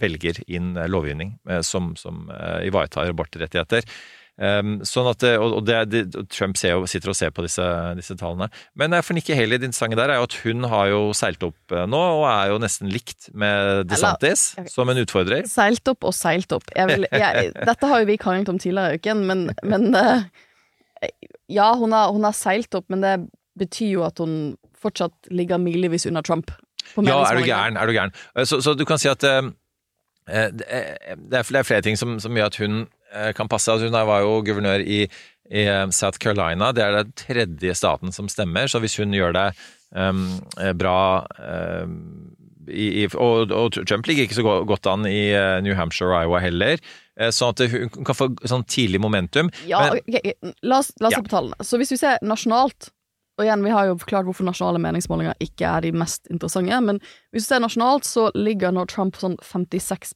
velger 0.01 0.41
inn 0.51 0.73
lovgivning 0.91 1.35
som, 1.63 1.93
som 1.99 2.25
ivaretar 2.65 3.11
abortrettigheter. 3.13 3.85
Um, 4.33 4.79
sånn 4.81 5.05
at, 5.11 5.21
og 5.37 5.59
det, 5.67 5.75
det, 5.91 5.99
Trump 6.33 6.57
jo, 6.57 6.87
sitter 6.89 7.11
og 7.11 7.17
ser 7.17 7.29
på 7.35 7.43
disse, 7.45 7.65
disse 7.99 8.15
tallene. 8.17 8.47
Men 8.79 8.95
for 9.05 9.13
Nikki 9.13 9.35
Haley, 9.37 9.59
din 9.61 9.69
interessante 9.69 9.99
der, 9.99 10.09
er 10.09 10.21
jo 10.21 10.25
at 10.25 10.37
hun 10.41 10.65
har 10.71 10.87
jo 10.89 11.01
seilt 11.17 11.45
opp 11.45 11.75
eh, 11.75 11.85
nå, 11.85 11.99
og 12.17 12.25
er 12.31 12.49
jo 12.49 12.57
nesten 12.63 12.89
likt 12.89 13.29
med 13.37 13.85
DeSantis 13.91 14.47
Eller, 14.57 14.71
som 14.73 14.89
en 14.89 15.03
utfordrer. 15.03 15.45
Seilt 15.49 15.91
opp 15.91 16.09
og 16.09 16.15
seilt 16.17 16.55
opp. 16.55 16.65
Vil, 16.73 17.05
jeg, 17.11 17.53
dette 17.53 17.91
har 17.91 18.01
jo 18.01 18.09
vi 18.09 18.17
kranglet 18.21 18.49
om 18.49 18.57
tidligere 18.61 18.97
i 18.97 19.03
uken, 19.03 19.21
men, 19.29 19.45
men 19.69 19.93
uh, 19.93 20.25
Ja, 21.51 21.69
hun 21.77 21.93
har, 21.93 22.09
hun 22.15 22.25
har, 22.25 22.33
seilt 22.33 22.73
opp, 22.73 22.89
men 22.89 23.05
det 23.05 23.13
betyr 23.59 23.99
jo 23.99 24.07
at 24.07 24.17
hun 24.23 24.55
fortsatt 24.81 25.29
ligger 25.29 25.61
milevis 25.61 26.07
under 26.09 26.25
Trump. 26.25 26.49
Ja, 26.97 27.21
er 27.29 27.37
du 27.37 27.45
gæren. 27.45 27.77
Er 27.77 27.85
du 27.85 27.93
gæren. 27.93 28.17
Eh, 28.33 28.49
så, 28.49 28.63
så, 28.65 28.73
du 28.73 28.83
kan 28.89 28.97
si 28.97 29.13
at 29.13 29.21
uh, 29.29 29.53
det, 30.25 30.65
er, 30.73 31.45
flere 31.45 31.85
ting 31.85 32.01
som, 32.01 32.17
som 32.23 32.33
gjør 32.33 32.49
at 32.49 32.61
hun 32.63 32.81
Eh, 33.02 33.02
kan 33.37 33.49
passe. 33.51 33.71
Altså, 33.71 33.89
hun 33.89 33.97
var 34.09 34.23
jo 34.23 34.41
guvernør 34.45 34.83
i, 34.83 35.03
i, 35.49 35.63
eh, 35.65 35.85
South 35.91 36.19
Carolina. 36.23 36.71
Det 36.73 36.83
er 36.85 36.99
den 36.99 37.13
tredje 37.19 37.75
staten 37.77 38.15
som 38.15 38.29
stemmer, 38.31 38.67
så 38.67 38.81
hvis 38.83 38.97
hun 39.01 39.13
gjør 39.15 39.35
det 39.37 39.47
um, 39.91 40.25
bra 40.79 40.97
um, 41.83 41.99
i, 42.63 43.05
og, 43.11 43.51
og, 43.51 43.75
Trump 43.83 44.07
ligger 44.07 44.23
ikke 44.23 44.37
så 44.37 44.43
godt 44.63 44.87
an 44.87 45.03
i 45.09 45.33
New 45.65 45.75
Hampshire 45.75 46.13
og 46.13 46.23
Iowa 46.23 46.39
heller. 46.39 46.79
Sånn 47.35 47.51
at 47.51 47.61
hun 47.73 47.91
kan 48.07 48.15
få 48.15 48.29
sånn 48.47 48.63
tidlig 48.71 49.01
momentum. 49.03 49.51
Ja, 49.67 49.81
Men, 49.83 49.99
okay, 49.99 50.31
La 50.63 50.79
oss, 50.79 50.93
la 51.03 51.11
oss 51.11 51.17
ja. 51.17 51.25
på 51.25 51.33
tallene. 51.33 51.59
Så 51.59 51.75
hvis 51.81 51.91
vi 51.91 51.99
ser 51.99 52.23
nasjonalt 52.23 52.87
og 53.37 53.45
igjen, 53.45 53.63
Vi 53.65 53.73
har 53.73 53.89
jo 53.89 53.97
forklart 53.97 54.27
hvorfor 54.27 54.45
nasjonale 54.45 54.81
meningsmålinger 54.83 55.37
ikke 55.41 55.65
er 55.65 55.85
de 55.85 55.93
mest 55.97 56.29
interessante, 56.29 56.79
men 56.85 56.99
hvis 57.33 57.47
du 57.47 57.49
ser 57.49 57.63
nasjonalt, 57.63 58.05
så 58.05 58.27
ligger 58.37 58.73
nå 58.73 58.85
Trump 58.91 59.17
sånn 59.17 59.39
56 59.41 60.13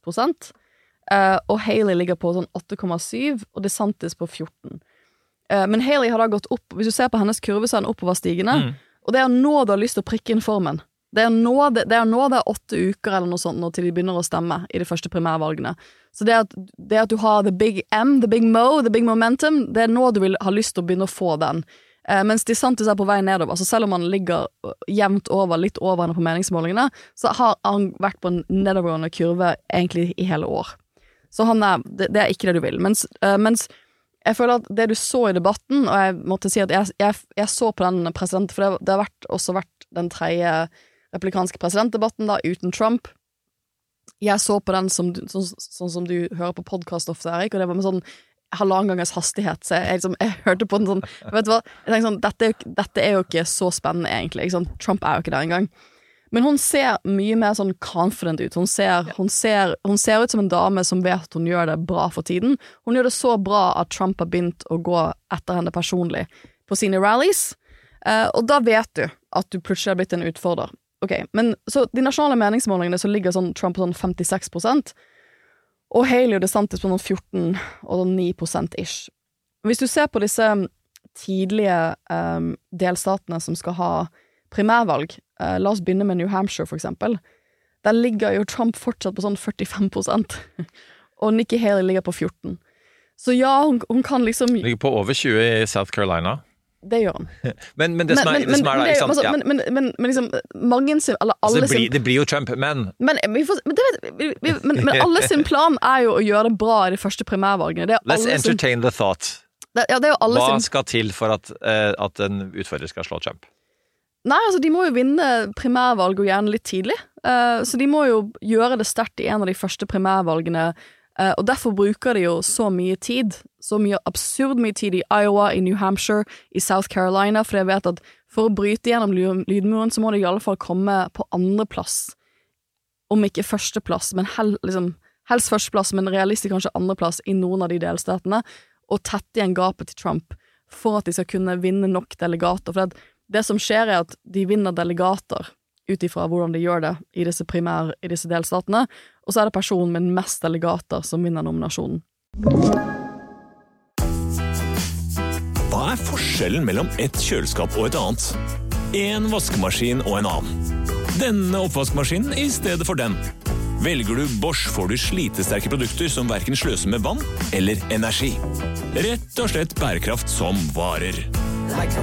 Uh, 1.08 1.38
og 1.48 1.62
Haley 1.64 1.96
ligger 1.96 2.18
på 2.20 2.34
sånn 2.36 2.48
8,7, 2.58 3.44
og 3.56 3.64
DeSantis 3.64 4.16
på 4.18 4.28
14. 4.28 4.50
Uh, 4.76 5.54
eh, 5.56 5.64
men 5.70 5.80
Haley 5.80 6.12
har 6.12 6.20
da 6.20 6.26
gått 6.28 6.50
opp 6.52 6.76
Hvis 6.76 6.90
du 6.90 6.92
ser 6.92 7.08
på 7.08 7.20
hennes 7.20 7.40
kurve, 7.40 7.68
så 7.68 7.78
er 7.78 7.84
den 7.84 7.92
oppoverstigende. 7.92 8.56
Mm. 8.60 8.74
Og 9.08 9.16
det 9.16 9.22
er 9.22 9.32
nå 9.32 9.54
du 9.64 9.72
har 9.72 9.80
lyst 9.80 9.96
til 9.96 10.04
å 10.04 10.10
prikke 10.10 10.34
inn 10.34 10.44
formen. 10.44 10.82
Det 11.16 11.24
er, 11.24 11.32
nå 11.32 11.54
det, 11.72 11.86
det 11.88 11.96
er 11.96 12.04
nå 12.04 12.26
det 12.28 12.42
er 12.42 12.50
åtte 12.52 12.76
uker 12.90 13.14
eller 13.16 13.30
noe 13.30 13.40
sånt 13.40 13.56
nå 13.56 13.70
til 13.72 13.86
de 13.88 13.94
begynner 13.96 14.18
å 14.20 14.24
stemme 14.26 14.60
i 14.68 14.80
de 14.82 14.84
første 14.84 15.08
primærvalgene. 15.08 15.72
Så 16.12 16.26
det 16.28 16.34
at, 16.42 16.52
det 16.76 16.98
at 17.00 17.08
du 17.08 17.16
har 17.22 17.46
the 17.46 17.54
big 17.54 17.80
M, 17.96 18.18
the 18.20 18.28
big 18.28 18.44
mo, 18.44 18.82
the 18.84 18.92
big 18.92 19.06
momentum, 19.08 19.62
det 19.72 19.86
er 19.86 19.92
nå 19.92 20.10
du 20.12 20.20
vil 20.26 20.36
ha 20.44 20.52
lyst 20.52 20.76
til 20.76 20.84
å 20.84 20.88
begynne 20.90 21.08
å 21.08 21.12
få 21.12 21.38
den. 21.40 21.62
Eh, 22.08 22.20
mens 22.24 22.44
DeSantis 22.44 22.88
er 22.88 22.96
på 22.96 23.06
vei 23.08 23.22
nedover. 23.24 23.52
Altså 23.52 23.64
selv 23.68 23.88
om 23.88 23.96
han 23.96 24.04
ligger 24.12 24.48
jevnt 24.88 25.28
over, 25.32 25.60
litt 25.60 25.80
over 25.80 26.04
henne 26.04 26.16
på 26.16 26.24
meningsmålingene, 26.24 26.88
så 27.16 27.32
har 27.36 27.56
han 27.64 27.90
vært 28.00 28.20
på 28.20 28.32
en 28.32 28.42
nedovergående 28.52 29.12
kurve 29.12 29.54
egentlig 29.72 30.10
i 30.16 30.28
hele 30.28 30.48
år. 30.48 30.76
Så 31.34 31.44
han 31.48 31.62
er, 31.64 31.84
det, 31.84 32.08
det, 32.14 32.22
er 32.22 32.32
ikke 32.32 32.48
det 32.48 32.58
du 32.58 32.64
vil. 32.64 32.80
Mens, 32.82 33.04
uh, 33.24 33.36
mens, 33.40 33.66
jeg 34.26 34.36
føler 34.36 34.60
at 34.60 34.68
det 34.80 34.88
du 34.90 34.96
så 34.98 35.28
i 35.28 35.36
debatten, 35.36 35.86
og 35.86 36.02
jeg 36.02 36.16
måtte 36.28 36.50
si 36.52 36.62
at 36.62 36.72
jeg, 36.74 36.92
jeg, 37.00 37.16
jeg 37.38 37.52
så 37.52 37.70
på 37.72 37.84
den 37.86 38.12
presidenten, 38.16 38.54
for 38.54 38.64
det, 38.66 38.82
det 38.84 38.94
har 38.94 39.04
vært, 39.04 39.28
også 39.32 39.56
vært 39.56 39.88
den 39.96 40.10
tredje 40.12 40.54
replikanske 41.16 41.60
presidentdebatten, 41.60 42.28
da, 42.28 42.38
uten 42.44 42.74
Trump. 42.74 43.08
Jeg 44.24 44.40
så 44.42 44.58
på 44.60 44.74
den 44.74 44.88
som, 44.92 45.12
sånn, 45.30 45.46
sånn 45.62 45.92
som 45.92 46.08
du 46.08 46.26
hører 46.34 46.56
på 46.56 46.66
podkast 46.66 47.12
ofte, 47.12 47.30
Erik, 47.30 47.54
og 47.54 47.62
det 47.62 47.68
var 47.70 47.78
med 47.78 47.86
sånn 47.86 48.02
halvannen 48.56 48.92
gangers 48.92 49.12
hastighet. 49.16 49.64
Så 49.64 49.76
jeg, 49.76 50.00
liksom, 50.00 50.16
jeg, 50.20 50.34
hørte 50.46 50.68
på 50.68 50.80
den 50.80 50.88
sånn 50.88 51.04
Vet 51.34 51.46
du 51.46 51.52
hva, 51.52 51.60
jeg 51.84 51.92
tenkte 51.92 52.06
sånn 52.06 52.20
dette 52.24 52.46
er, 52.46 52.52
jo, 52.52 52.74
dette 52.80 53.04
er 53.04 53.14
jo 53.14 53.24
ikke 53.26 53.44
så 53.48 53.70
spennende, 53.74 54.10
egentlig. 54.12 54.48
Trump 54.82 55.04
er 55.04 55.18
jo 55.18 55.24
ikke 55.24 55.34
der 55.36 55.48
engang. 55.48 55.70
Men 56.30 56.44
hun 56.44 56.58
ser 56.60 56.98
mye 57.08 57.36
mer 57.40 57.54
sånn 57.56 57.72
confident 57.84 58.40
ut. 58.40 58.56
Hun 58.58 58.68
ser, 58.68 59.08
hun, 59.16 59.30
ser, 59.32 59.74
hun 59.86 60.00
ser, 60.00 60.22
ut 60.22 60.34
som 60.34 60.42
en 60.42 60.50
dame 60.52 60.84
som 60.84 61.02
vet 61.04 61.24
at 61.28 61.36
hun 61.38 61.48
gjør 61.48 61.70
det 61.70 61.78
bra 61.88 62.08
for 62.12 62.26
tiden. 62.26 62.58
Hun 62.84 62.98
gjør 62.98 63.08
det 63.08 63.14
så 63.16 63.36
bra 63.40 63.70
at 63.80 63.92
Trump 63.94 64.20
har 64.20 64.28
begynt 64.28 64.66
å 64.68 64.80
gå 64.82 65.06
etter 65.34 65.60
henne 65.60 65.72
personlig 65.74 66.26
på 66.68 66.76
sine 66.76 67.00
rallies. 67.00 67.52
Uh, 68.04 68.28
og 68.36 68.44
da 68.48 68.60
vet 68.64 68.90
du 68.98 69.06
at 69.08 69.48
du 69.52 69.60
plutselig 69.60 69.94
har 69.94 70.00
blitt 70.00 70.14
en 70.16 70.26
utfordrer. 70.28 70.72
Ok, 71.04 71.14
men 71.32 71.54
Så 71.70 71.86
de 71.92 72.02
nasjonale 72.02 72.36
meningsmålingene 72.36 72.98
så 72.98 73.08
ligger 73.08 73.32
sånn 73.32 73.52
Trump 73.54 73.76
på 73.76 73.84
sånn 73.84 73.94
56% 73.94 74.92
og 75.94 76.04
Haley 76.04 76.36
og 76.36 76.42
DeSantis 76.42 76.82
på 76.82 76.90
noen 76.90 77.00
14 77.00 77.54
og 77.88 78.02
9% 78.10 78.74
ish. 78.80 79.08
Hvis 79.64 79.80
du 79.80 79.86
ser 79.86 80.10
på 80.12 80.20
disse 80.20 80.44
tidlige 81.18 81.78
um, 82.12 82.52
delstatene 82.70 83.40
som 83.40 83.56
skal 83.58 83.76
ha 83.78 83.92
primærvalg, 84.54 85.18
uh, 85.42 85.56
la 85.60 85.72
oss 85.74 85.82
begynne 85.84 86.06
med 86.08 86.20
New 86.20 86.28
Hampshire, 86.28 86.66
for 86.66 86.78
eksempel. 86.78 87.18
Der 87.84 87.92
ligger 87.92 88.34
jo 88.34 88.44
Trump 88.44 88.76
fortsatt 88.76 89.16
på 89.16 89.24
sånn 89.24 89.38
45% 89.38 90.38
og 91.22 91.34
Nikki 91.34 91.60
Haley 91.62 91.86
ligger 91.86 92.04
på 92.06 92.12
14 92.12 92.58
Så 93.18 93.34
ja, 93.34 93.62
hun, 93.64 93.80
hun 93.88 94.02
kan 94.02 94.24
liksom 94.26 94.54
Ligger 94.54 94.80
på 94.82 94.90
over 95.00 95.14
20 95.14 95.62
i 95.62 95.66
South 95.66 95.94
Carolina. 95.94 96.40
Det 96.90 97.00
gjør 97.02 97.16
han. 97.16 97.28
men, 97.80 97.96
men, 97.98 98.06
det 98.06 98.18
som 98.18 98.28
er, 98.30 98.44
det 98.46 98.58
som 98.60 98.68
er 98.70 98.78
der, 98.78 98.90
ikke 98.92 99.00
sant 99.00 99.10
altså, 99.10 99.24
ja. 99.26 99.32
men, 99.34 99.62
men, 99.74 99.88
men, 99.98 100.06
liksom 100.06 100.28
mange 100.54 100.94
sin 101.02 101.16
Eller 101.20 101.34
alle 101.42 101.62
altså, 101.62 101.74
det, 101.74 101.80
blir, 101.80 101.90
det 101.90 102.02
blir 102.06 102.20
jo 102.20 102.24
Trump, 102.24 102.50
men 102.54 102.84
Men, 103.02 103.18
får, 103.48 103.58
det, 103.66 104.54
men, 104.62 104.88
alle 104.94 105.22
sin 105.26 105.42
plan 105.46 105.78
er 105.82 106.06
jo 106.06 106.14
å 106.20 106.22
gjøre 106.22 106.52
det 106.52 106.58
bra 106.60 106.78
i 106.86 106.94
de 106.94 107.00
første 107.02 107.26
primærvalgene. 107.26 107.98
Let's 108.06 108.26
entertain 108.26 108.78
sin, 108.78 108.86
the 108.86 108.94
thought. 108.94 109.30
Det, 109.74 109.88
ja, 109.90 109.98
Hva 109.98 110.46
sin, 110.52 110.62
skal 110.64 110.86
til 110.88 111.10
for 111.14 111.34
at, 111.34 111.50
uh, 111.58 111.92
at 111.98 112.22
en 112.24 112.48
utfordrer 112.54 112.90
skal 112.90 113.06
slå 113.06 113.18
Trump? 113.26 113.46
Nei, 114.28 114.38
altså 114.44 114.60
de 114.60 114.70
må 114.72 114.84
jo 114.88 114.96
vinne 114.96 115.26
primærvalg, 115.56 116.20
og 116.20 116.28
gjerne 116.28 116.52
litt 116.52 116.66
tidlig. 116.68 116.96
Uh, 117.24 117.64
så 117.64 117.80
de 117.80 117.88
må 117.90 118.04
jo 118.08 118.22
gjøre 118.44 118.76
det 118.80 118.88
sterkt 118.88 119.22
i 119.22 119.28
en 119.30 119.44
av 119.44 119.50
de 119.50 119.56
første 119.56 119.88
primærvalgene. 119.88 120.70
Uh, 121.18 121.32
og 121.32 121.46
derfor 121.48 121.74
bruker 121.76 122.18
de 122.18 122.26
jo 122.26 122.38
så 122.46 122.68
mye 122.72 122.98
tid 123.00 123.38
så 123.68 123.78
mye 123.82 123.98
absurd 124.08 124.60
mye 124.62 124.74
tid 124.76 124.96
i 124.98 125.02
Iowa, 125.10 125.50
i 125.52 125.60
New 125.60 125.76
Hampshire, 125.76 126.24
i 126.54 126.60
South 126.62 126.88
Carolina, 126.88 127.42
for 127.44 127.60
jeg 127.60 127.68
vet 127.68 127.90
at 127.90 128.00
for 128.30 128.48
å 128.48 128.54
bryte 128.54 128.90
gjennom 128.90 129.12
lydmuren, 129.14 129.92
så 129.92 130.02
må 130.02 130.12
de 130.12 130.22
i 130.22 130.28
alle 130.28 130.42
fall 130.42 130.58
komme 130.60 131.00
på 131.16 131.26
andreplass. 131.34 132.14
Om 133.12 133.24
ikke 133.28 133.46
førsteplass, 133.46 134.12
men 134.16 134.28
hel, 134.36 134.56
liksom, 134.66 134.92
helst 135.30 135.52
førsteplass, 135.52 135.94
men 135.96 136.10
realistisk 136.12 136.52
kanskje 136.54 136.74
andreplass 136.78 137.22
i 137.26 137.36
noen 137.36 137.64
av 137.64 137.72
de 137.72 137.80
delstatene, 137.82 138.42
og 138.88 139.04
tette 139.04 139.40
igjen 139.40 139.56
gapet 139.56 139.90
til 139.90 140.02
Trump 140.02 140.36
for 140.72 140.98
at 140.98 141.08
de 141.08 141.14
skal 141.16 141.28
kunne 141.28 141.56
vinne 141.62 141.88
nok 141.90 142.16
delegater. 142.20 142.74
For 142.76 142.88
det, 142.88 143.08
det 143.28 143.44
som 143.44 143.60
skjer, 143.60 143.88
er 143.88 144.04
at 144.04 144.16
de 144.24 144.44
vinner 144.48 144.74
delegater 144.74 145.52
ut 145.88 146.04
ifra 146.04 146.26
hvordan 146.28 146.52
de 146.52 146.60
gjør 146.60 146.84
det 146.84 146.94
i 147.16 147.24
disse 147.28 147.44
primær 147.48 147.94
i 148.04 148.10
disse 148.12 148.28
delstatene, 148.28 148.84
og 149.24 149.32
så 149.32 149.42
er 149.42 149.48
det 149.48 149.56
personen 149.56 149.94
med 149.94 150.12
mest 150.18 150.44
delegater 150.44 151.04
som 151.06 151.24
vinner 151.24 151.44
nominasjonen. 151.46 152.02
Hva 155.68 155.82
er 155.92 156.00
forskjellen 156.00 156.64
mellom 156.68 156.88
et 157.00 157.16
kjøleskap 157.16 157.76
og 157.78 157.90
et 157.90 157.98
annet? 157.98 158.30
En 158.96 159.28
vaskemaskin 159.32 160.00
og 160.06 160.20
en 160.20 160.30
annen. 160.30 160.86
Denne 161.18 161.64
oppvaskmaskinen 161.66 162.36
i 162.38 162.46
stedet 162.52 162.86
for 162.88 162.98
den. 162.98 163.16
Velger 163.84 164.18
du 164.18 164.24
Bosch, 164.42 164.68
får 164.74 164.90
du 164.90 164.96
slitesterke 164.98 165.70
produkter 165.70 166.10
som 166.10 166.30
verken 166.30 166.56
sløser 166.58 166.90
med 166.94 167.04
vann 167.04 167.20
eller 167.54 167.78
energi. 167.94 168.32
Rett 168.98 169.38
og 169.42 169.52
slett 169.52 169.76
bærekraft 169.78 170.30
som 170.32 170.58
varer. 170.74 171.20
Like 171.68 172.02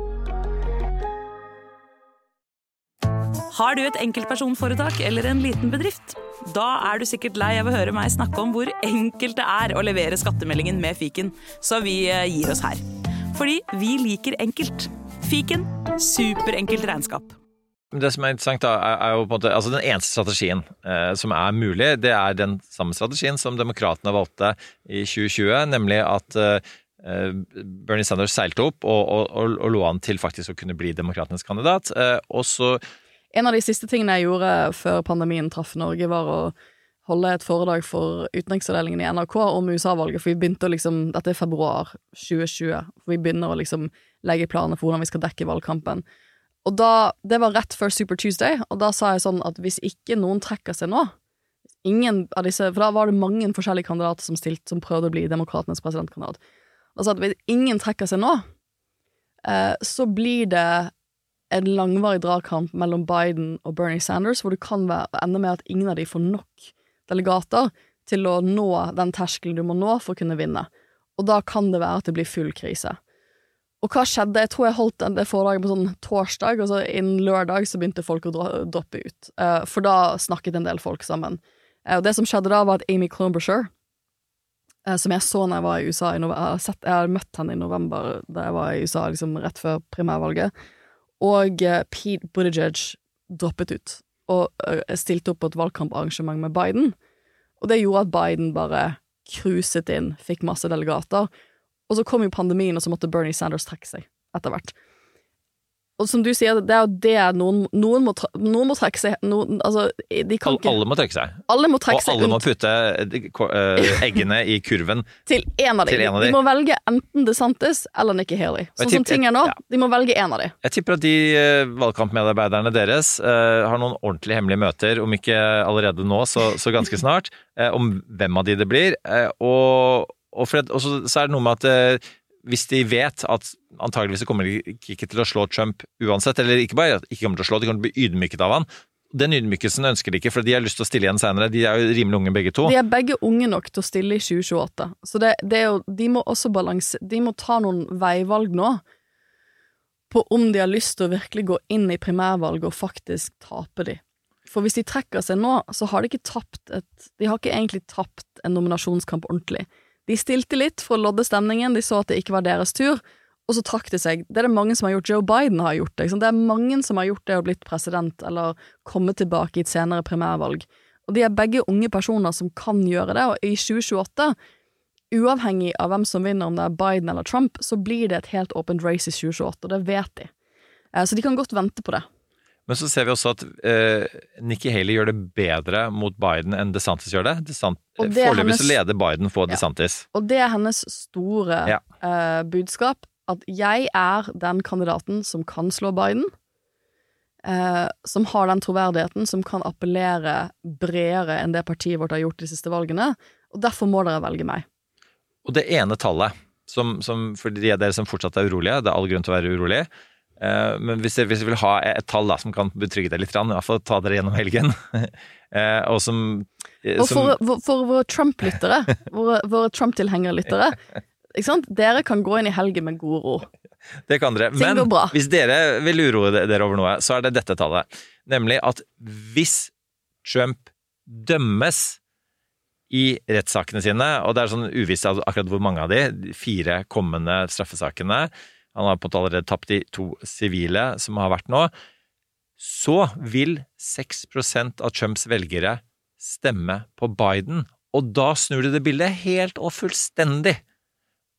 Har 3.51 3.75
du 3.75 3.81
et 3.83 3.97
enkeltpersonforetak 3.99 5.01
eller 5.03 5.25
en 5.27 5.41
liten 5.43 5.71
bedrift? 5.73 6.13
Da 6.55 6.67
er 6.87 7.01
du 7.01 7.05
sikkert 7.07 7.35
lei 7.39 7.57
av 7.59 7.67
å 7.67 7.73
høre 7.73 7.91
meg 7.95 8.07
snakke 8.13 8.39
om 8.39 8.53
hvor 8.55 8.69
enkelt 8.87 9.35
det 9.35 9.43
er 9.43 9.73
å 9.75 9.83
levere 9.83 10.19
skattemeldingen 10.19 10.79
med 10.79 10.95
fiken, 10.95 11.33
så 11.59 11.81
vi 11.83 12.05
eh, 12.07 12.29
gir 12.31 12.53
oss 12.53 12.63
her. 12.63 12.79
Fordi 13.35 13.59
vi 13.81 13.97
liker 13.99 14.39
enkelt. 14.39 14.87
Fiken 15.27 15.65
superenkelt 15.99 16.87
regnskap. 16.87 17.35
Det 17.91 18.13
som 18.15 18.23
er 18.23 18.37
interessant, 18.37 18.63
da, 18.63 18.77
er, 18.87 19.17
jo 19.17 19.25
på 19.25 19.35
en 19.35 19.35
måte 19.35 19.51
altså 19.51 19.73
Den 19.73 19.83
eneste 19.83 20.13
strategien 20.13 20.63
eh, 20.87 21.11
som 21.19 21.35
er 21.35 21.51
mulig, 21.51 21.89
det 21.99 22.15
er 22.15 22.39
den 22.39 22.55
samme 22.71 22.95
strategien 22.95 23.39
som 23.41 23.59
demokratene 23.59 24.15
valgte 24.15 24.53
i 24.87 25.03
2020, 25.03 25.51
nemlig 25.73 25.99
at 26.05 26.39
eh, 26.39 26.71
Bernie 27.03 28.07
Sanders 28.07 28.31
seilte 28.31 28.63
opp 28.71 28.87
og, 28.87 29.01
og, 29.01 29.27
og, 29.27 29.59
og 29.59 29.75
lå 29.75 29.83
an 29.89 29.99
til 29.99 30.23
faktisk 30.23 30.53
å 30.53 30.59
kunne 30.63 30.77
bli 30.79 30.95
demokratenes 30.95 31.43
kandidat. 31.43 31.91
Eh, 31.91 32.19
og 32.31 32.47
så 32.47 32.77
en 33.33 33.47
av 33.47 33.55
de 33.55 33.61
siste 33.63 33.87
tingene 33.89 34.19
jeg 34.19 34.27
gjorde 34.27 34.51
før 34.77 35.01
pandemien 35.07 35.49
traff 35.51 35.75
Norge, 35.79 36.07
var 36.11 36.29
å 36.29 36.39
holde 37.09 37.31
et 37.33 37.45
foredrag 37.45 37.83
for 37.85 38.27
utenriksavdelingen 38.35 39.01
i 39.01 39.07
NRK 39.09 39.37
om 39.41 39.69
USA-valget, 39.71 40.21
for 40.21 40.31
vi 40.31 40.39
begynte 40.43 40.67
å 40.67 40.73
liksom 40.73 40.99
Dette 41.15 41.33
er 41.33 41.37
februar 41.37 41.93
2020, 42.15 42.91
for 43.01 43.13
vi 43.13 43.19
begynner 43.21 43.51
å 43.51 43.57
liksom 43.59 43.89
legge 44.27 44.49
planer 44.51 44.77
for 44.77 44.87
hvordan 44.87 45.03
vi 45.03 45.09
skal 45.09 45.23
dekke 45.23 45.47
valgkampen. 45.49 46.03
Og 46.69 46.77
da 46.77 47.11
Det 47.23 47.39
var 47.41 47.55
rett 47.57 47.73
før 47.73 47.89
Super 47.89 48.15
Tuesday, 48.15 48.59
og 48.69 48.79
da 48.79 48.91
sa 48.93 49.15
jeg 49.15 49.25
sånn 49.25 49.41
at 49.47 49.57
hvis 49.57 49.81
ikke 49.81 50.19
noen 50.19 50.43
trekker 50.43 50.77
seg 50.77 50.93
nå 50.93 51.07
Ingen 51.83 52.27
av 52.37 52.45
disse 52.45 52.67
For 52.69 52.77
da 52.77 52.91
var 52.93 53.09
det 53.09 53.17
mange 53.17 53.47
forskjellige 53.57 53.87
kandidater 53.87 54.21
som 54.21 54.35
stilte, 54.37 54.69
som 54.69 54.81
prøvde 54.83 55.09
å 55.09 55.13
bli 55.13 55.23
demokratenes 55.25 55.81
presidentkandidat. 55.81 56.37
Sa 57.01 57.15
at 57.15 57.21
hvis 57.23 57.33
ingen 57.49 57.79
trekker 57.81 58.05
seg 58.05 58.21
nå, 58.21 58.35
eh, 59.49 59.73
så 59.81 60.05
blir 60.05 60.45
det 60.51 60.91
en 61.51 61.67
langvarig 61.67 62.21
dragkamp 62.23 62.73
mellom 62.73 63.05
Biden 63.09 63.55
og 63.67 63.75
Bernie 63.79 64.01
Sanders, 64.03 64.41
hvor 64.43 64.53
det 64.53 64.61
kan 64.63 64.87
være, 64.89 65.09
ende 65.21 65.41
med 65.43 65.57
at 65.57 65.65
ingen 65.67 65.89
av 65.91 65.97
de 65.99 66.07
får 66.07 66.23
nok 66.23 66.71
delegater 67.11 67.71
til 68.09 68.27
å 68.27 68.39
nå 68.45 68.69
den 68.97 69.11
terskelen 69.15 69.59
du 69.59 69.65
må 69.67 69.75
nå 69.77 69.97
for 70.03 70.15
å 70.15 70.21
kunne 70.21 70.39
vinne. 70.39 70.65
Og 71.19 71.27
da 71.27 71.41
kan 71.45 71.69
det 71.73 71.81
være 71.83 72.01
at 72.01 72.09
det 72.09 72.15
blir 72.17 72.29
full 72.29 72.51
krise. 72.55 72.95
Og 73.81 73.89
hva 73.89 74.03
skjedde? 74.05 74.43
Jeg 74.43 74.51
tror 74.53 74.67
jeg 74.67 74.77
holdt 74.77 75.05
det 75.17 75.25
foredraget 75.25 75.63
på 75.63 75.71
sånn 75.71 75.93
torsdag, 76.05 76.61
og 76.61 76.69
så 76.69 76.81
innen 76.85 77.23
lørdag 77.25 77.65
så 77.65 77.79
begynte 77.81 78.05
folk 78.05 78.27
å 78.29 78.33
droppe 78.33 79.01
ut. 79.01 79.31
Uh, 79.41 79.63
for 79.69 79.85
da 79.85 80.17
snakket 80.21 80.57
en 80.57 80.67
del 80.67 80.81
folk 80.81 81.05
sammen. 81.05 81.39
Uh, 81.87 81.97
og 81.97 82.05
det 82.05 82.13
som 82.17 82.27
skjedde 82.29 82.51
da, 82.53 82.61
var 82.67 82.81
at 82.81 82.85
Amy 82.93 83.09
Klobuchar, 83.09 83.65
uh, 84.85 84.97
som 85.01 85.15
jeg 85.15 85.25
så 85.25 85.47
når 85.47 85.57
jeg 85.57 85.65
var 85.65 85.79
i 85.79 85.89
USA 85.89 86.11
i 86.13 86.21
november, 86.21 86.61
jeg 86.77 86.93
har 86.93 87.15
møtt 87.17 87.41
henne 87.41 87.57
i 87.57 87.61
november 87.63 88.21
da 88.29 88.45
jeg 88.45 88.57
var 88.59 88.75
i 88.75 88.85
USA 88.85 89.07
liksom 89.09 89.33
rett 89.41 89.61
før 89.61 89.81
primærvalget, 89.97 90.61
og 91.21 91.61
eh, 91.61 91.83
Pete 91.93 92.29
Buttigieg 92.33 92.81
droppet 93.29 93.75
ut 93.75 93.97
og 94.31 94.67
eh, 94.67 94.81
stilte 94.97 95.33
opp 95.33 95.41
på 95.43 95.51
et 95.51 95.57
valgkamparrangement 95.59 96.41
med 96.41 96.55
Biden. 96.55 96.93
Og 97.61 97.69
det 97.69 97.81
gjorde 97.81 98.05
at 98.07 98.13
Biden 98.13 98.53
bare 98.55 98.83
cruiset 99.31 99.89
inn, 99.93 100.13
fikk 100.19 100.45
masse 100.47 100.69
delegater. 100.71 101.29
Og 101.91 101.99
så 101.99 102.05
kom 102.07 102.23
jo 102.23 102.33
pandemien, 102.33 102.77
og 102.77 102.83
så 102.83 102.91
måtte 102.91 103.09
Bernie 103.11 103.35
Sanders 103.35 103.67
trekke 103.67 103.89
seg 103.89 104.07
etter 104.37 104.53
hvert. 104.53 104.73
Og 106.01 106.09
som 106.09 106.23
du 106.25 106.31
sier, 106.33 106.59
det 106.65 106.73
er 106.75 106.85
jo 106.85 106.91
det 107.03 107.15
noen, 107.37 107.63
noen, 107.69 108.05
må, 108.07 108.13
noen 108.41 108.71
må 108.71 108.75
trekke 108.77 109.01
seg 109.01 109.25
noen, 109.25 109.59
altså, 109.65 109.87
de 110.09 110.37
kan 110.41 110.57
ikke, 110.57 110.71
Alle 110.71 110.87
må 110.89 110.97
trekke 110.97 111.15
seg. 111.15 111.35
Alle 111.51 111.69
må 111.71 111.79
trekke 111.81 112.01
og 112.01 112.13
alle 112.15 112.29
må 112.31 112.39
putte 112.41 112.71
uh, 112.71 114.01
eggene 114.07 114.41
i 114.49 114.57
kurven 114.65 115.03
til 115.29 115.45
en 115.61 115.83
av 115.83 115.89
dem. 115.89 116.01
De. 116.01 116.25
de 116.25 116.31
må 116.33 116.41
velge 116.45 116.77
enten 116.89 117.27
DeSantis 117.27 117.83
eller 117.93 118.17
Nikki 118.17 118.39
Haley. 118.39 118.69
Sånn 118.79 118.95
som 118.95 119.07
ting 119.07 119.27
er 119.29 119.35
nå, 119.35 119.45
ja. 119.51 119.57
de 119.71 119.81
må 119.81 119.89
velge 119.91 120.17
en 120.17 120.35
av 120.37 120.41
dem. 120.43 120.55
Jeg 120.65 120.77
tipper 120.77 120.97
at 120.97 121.05
de 121.05 121.15
uh, 121.35 121.75
valgkampmedarbeiderne 121.83 122.73
deres 122.75 123.13
uh, 123.23 123.67
har 123.69 123.81
noen 123.81 123.97
ordentlig 124.01 124.39
hemmelige 124.39 124.63
møter, 124.65 125.03
om 125.03 125.13
ikke 125.17 125.37
allerede 125.37 126.07
nå, 126.07 126.23
så, 126.29 126.51
så 126.61 126.73
ganske 126.73 126.97
snart, 126.99 127.29
om 127.75 127.93
hvem 128.17 128.39
av 128.39 128.45
de 128.47 128.55
det 128.57 128.65
blir. 128.69 128.95
og, 129.43 130.07
og, 130.31 130.45
for, 130.47 130.63
og 130.71 130.81
så, 130.81 130.93
så, 131.05 131.21
er 131.21 131.29
det 131.29 131.35
noe 131.35 131.43
med 131.45 131.59
at 131.59 132.09
hvis 132.47 132.67
de 132.71 132.81
vet 132.89 133.25
at 133.29 133.49
antageligvis 133.81 134.25
kommer 134.29 134.47
de 134.47 134.75
ikke 134.75 135.09
til 135.09 135.21
å 135.21 135.27
slå 135.27 135.47
Trump 135.51 135.85
uansett, 136.03 136.39
eller 136.41 136.61
ikke 136.61 136.77
bare 136.79 137.01
ikke 137.07 137.25
kommer 137.25 137.41
til 137.41 137.45
å 137.45 137.49
slå, 137.49 137.59
de 137.61 137.69
kommer 137.69 137.83
til 137.83 137.91
å 137.91 137.91
bli 137.91 138.07
ydmyket 138.07 138.43
av 138.45 138.55
han. 138.55 138.67
Den 139.11 139.35
ydmykelsen 139.35 139.85
ønsker 139.89 140.13
de 140.13 140.21
ikke, 140.21 140.31
for 140.31 140.47
de 140.47 140.53
har 140.55 140.63
lyst 140.63 140.79
til 140.79 140.85
å 140.85 140.87
stille 140.87 141.07
igjen 141.07 141.19
senere. 141.19 141.51
De 141.51 141.65
er 141.67 141.81
jo 141.81 141.91
rimelig 141.97 142.21
unge 142.21 142.33
begge 142.35 142.53
to. 142.55 142.69
De 142.71 142.79
er 142.79 142.87
begge 142.87 143.17
unge 143.27 143.49
nok 143.51 143.67
til 143.67 143.83
å 143.83 143.85
stille 143.85 144.17
i 144.17 144.23
2028, 144.23 144.87
så 145.11 145.21
det, 145.21 145.33
det 145.43 145.65
jo, 145.65 145.81
de 145.99 146.07
må 146.15 146.23
også 146.23 146.51
balanse 146.53 146.99
De 147.01 147.19
må 147.23 147.35
ta 147.35 147.59
noen 147.63 147.83
veivalg 148.01 148.55
nå 148.55 148.77
på 150.11 150.23
om 150.35 150.49
de 150.51 150.59
har 150.59 150.67
lyst 150.67 150.97
til 150.99 151.07
å 151.07 151.13
virkelig 151.13 151.45
gå 151.47 151.57
inn 151.71 151.85
i 151.91 151.99
primærvalget 152.01 152.67
og 152.67 152.75
faktisk 152.75 153.31
tape 153.43 153.85
de. 153.87 153.95
For 154.51 154.63
hvis 154.63 154.75
de 154.75 154.83
trekker 154.87 155.23
seg 155.23 155.39
nå, 155.39 155.61
så 155.71 155.87
har 155.87 156.03
de 156.03 156.11
ikke 156.11 156.25
tapt 156.27 156.73
et 156.75 157.11
De 157.19 157.29
har 157.29 157.39
ikke 157.39 157.53
egentlig 157.53 157.85
tapt 157.87 158.43
en 158.43 158.55
nominasjonskamp 158.57 159.27
ordentlig. 159.29 159.63
De 160.09 160.17
stilte 160.17 160.57
litt 160.57 160.83
for 160.83 160.97
å 160.97 161.03
lodde 161.05 161.25
stemningen, 161.27 161.75
de 161.77 161.83
så 161.85 162.01
at 162.01 162.11
det 162.11 162.21
ikke 162.21 162.35
var 162.37 162.45
deres 162.45 162.73
tur, 162.77 163.01
og 163.49 163.57
så 163.57 163.63
trakk 163.65 163.89
de 163.91 163.99
seg. 163.99 164.23
Det 164.29 164.41
er 164.41 164.47
det 164.47 164.53
mange 164.53 164.77
som 164.77 164.87
har 164.87 164.95
gjort. 164.95 165.09
Joe 165.11 165.25
Biden 165.25 165.59
har 165.63 165.75
gjort 165.75 165.93
det. 165.99 166.07
Det 166.13 166.29
er 166.29 166.37
mange 166.37 166.79
som 166.87 166.99
har 167.01 167.09
gjort 167.09 167.25
det 167.27 167.37
og 167.39 167.45
blitt 167.49 167.67
president, 167.67 168.23
eller 168.23 168.55
kommet 168.87 169.19
tilbake 169.19 169.59
i 169.59 169.65
et 169.65 169.71
senere 169.71 170.05
primærvalg. 170.07 170.63
Og 171.09 171.17
de 171.17 171.25
er 171.25 171.35
begge 171.35 171.65
unge 171.67 171.89
personer 171.91 172.33
som 172.35 172.51
kan 172.55 172.81
gjøre 172.87 173.17
det, 173.17 173.27
og 173.33 173.45
i 173.45 173.55
2028 173.59 174.33
Uavhengig 175.11 175.73
av 175.75 175.89
hvem 175.91 176.05
som 176.07 176.23
vinner, 176.23 176.47
om 176.47 176.55
det 176.55 176.63
er 176.63 176.75
Biden 176.79 177.09
eller 177.11 177.25
Trump, 177.27 177.57
så 177.59 177.75
blir 177.75 178.07
det 178.07 178.21
et 178.21 178.29
helt 178.31 178.53
åpent 178.55 178.83
race 178.85 179.11
i 179.11 179.11
2028, 179.11 179.65
og 179.67 179.73
det 179.73 179.79
vet 179.89 180.11
de. 180.15 180.27
Eh, 180.95 181.03
så 181.03 181.17
de 181.17 181.25
kan 181.25 181.35
godt 181.35 181.51
vente 181.51 181.83
på 181.83 181.91
det. 181.91 181.99
Men 182.69 182.77
så 182.77 182.87
ser 182.91 183.07
vi 183.07 183.13
også 183.13 183.33
at 183.33 183.43
eh, 183.67 184.03
Nikki 184.45 184.71
Haley 184.71 184.95
gjør 184.95 185.09
det 185.09 185.15
bedre 185.35 185.87
mot 185.93 186.15
Biden 186.21 186.53
enn 186.55 186.73
DeSantis 186.75 187.13
gjør 187.13 187.25
det. 187.27 187.37
DeSant 187.49 187.79
Foreløpig 187.97 188.59
så 188.59 188.67
leder 188.69 188.97
Biden 188.97 189.31
DeSantis. 189.51 190.03
Ja. 190.05 190.19
Og 190.19 190.27
det 190.29 190.37
er 190.39 190.51
hennes 190.53 190.83
store 190.93 191.63
ja. 191.71 191.79
eh, 192.05 192.43
budskap. 192.47 193.09
At 193.31 193.43
jeg 193.49 193.89
er 193.97 194.29
den 194.37 194.61
kandidaten 194.65 195.25
som 195.27 195.43
kan 195.47 195.71
slå 195.73 195.91
Biden. 195.95 196.25
Eh, 197.43 197.87
som 198.07 198.25
har 198.29 198.47
den 198.47 198.61
troverdigheten, 198.61 199.27
som 199.27 199.43
kan 199.43 199.63
appellere 199.65 200.51
bredere 200.61 201.39
enn 201.41 201.55
det 201.55 201.65
partiet 201.65 201.99
vårt 201.99 202.13
har 202.13 202.21
gjort 202.21 202.43
de 202.43 202.49
siste 202.51 202.69
valgene. 202.69 203.11
Og 203.55 203.63
derfor 203.63 203.89
må 203.89 204.05
dere 204.05 204.21
velge 204.23 204.45
meg. 204.47 204.67
Og 205.49 205.57
det 205.57 205.65
ene 205.73 205.97
tallet, 205.97 206.37
som, 206.69 206.99
som, 207.01 207.31
for 207.39 207.53
de 207.53 207.73
av 207.73 207.81
dere 207.81 207.95
som 207.97 208.05
fortsatt 208.07 208.37
er 208.37 208.51
urolige, 208.51 208.83
det 208.85 208.91
er 208.91 208.97
all 208.97 209.09
grunn 209.09 209.25
til 209.25 209.33
å 209.33 209.37
være 209.39 209.53
urolig, 209.57 209.81
eh, 209.81 210.05
men 210.81 211.03
hvis 211.03 211.19
jeg, 211.19 211.29
hvis 211.29 211.43
jeg 211.43 211.51
vil 211.51 211.59
ha 211.61 211.75
et 211.85 212.07
tall 212.09 212.29
da, 212.31 212.39
som 212.41 212.53
kan 212.55 212.71
betrygge 212.73 213.11
deg 213.13 213.21
litt, 213.21 213.35
i 213.35 213.53
hvert 213.53 213.67
fall 213.67 213.81
ta 213.85 213.99
dere 214.01 214.17
gjennom 214.17 214.33
helgen, 214.33 214.71
eh, 215.57 215.81
og 215.85 216.01
som, 216.01 216.41
som... 216.81 216.95
og 216.95 217.07
for, 217.11 217.31
for, 217.37 217.63
for 217.67 217.85
våre 217.91 218.07
Trump-lyttere, 218.09 218.81
våre, 219.17 219.37
våre 219.51 219.71
Trump-tilhengerlyttere, 219.77 220.71
dere 221.69 222.01
kan 222.07 222.23
gå 222.25 222.39
inn 222.39 222.49
i 222.49 222.55
helgen 222.55 222.89
med 222.89 222.97
god 223.01 223.27
ro. 223.27 223.37
Det 224.09 224.17
kan 224.21 224.35
dere. 224.37 224.51
Men 224.57 224.81
hvis 225.13 225.29
dere 225.31 225.79
vil 225.85 226.03
uroe 226.09 226.33
dere 226.33 226.65
over 226.65 226.77
noe, 226.77 226.97
så 227.01 227.17
er 227.17 227.25
det 227.25 227.35
dette 227.37 227.55
tallet. 227.57 228.01
Nemlig 228.29 228.59
at 228.65 228.81
hvis 229.33 229.71
Trump 230.27 230.69
dømmes 231.05 232.01
i 232.91 233.05
rettssakene 233.31 233.81
sine, 233.83 234.07
og 234.27 234.35
det 234.35 234.43
er 234.43 234.51
sånn 234.51 234.67
uvisst 234.73 235.07
akkurat 235.07 235.49
hvor 235.49 235.63
mange 235.63 235.85
av 235.85 235.93
de, 235.93 236.01
de 236.11 236.33
fire 236.35 236.81
kommende 236.91 237.45
straffesakene 237.51 238.25
Han 238.77 238.87
har 238.87 238.97
på 238.97 239.07
en 239.07 239.09
måte 239.09 239.21
allerede 239.21 239.49
tapt 239.49 239.71
de 239.71 239.81
to 239.91 240.11
sivile 240.27 240.93
som 241.01 241.19
har 241.19 241.33
vært 241.33 241.51
nå. 241.51 241.65
Så 242.61 243.09
vil 243.17 243.59
6% 243.81 244.83
av 244.85 244.93
Trumps 244.95 245.25
velgere 245.27 245.79
stemme 246.21 246.83
på 246.99 247.09
Biden, 247.17 247.65
og 247.97 248.13
da 248.15 248.31
snur 248.37 248.61
det 248.63 248.75
det 248.75 248.83
bildet 248.85 249.23
helt 249.23 249.57
og 249.59 249.73
fullstendig. 249.73 250.59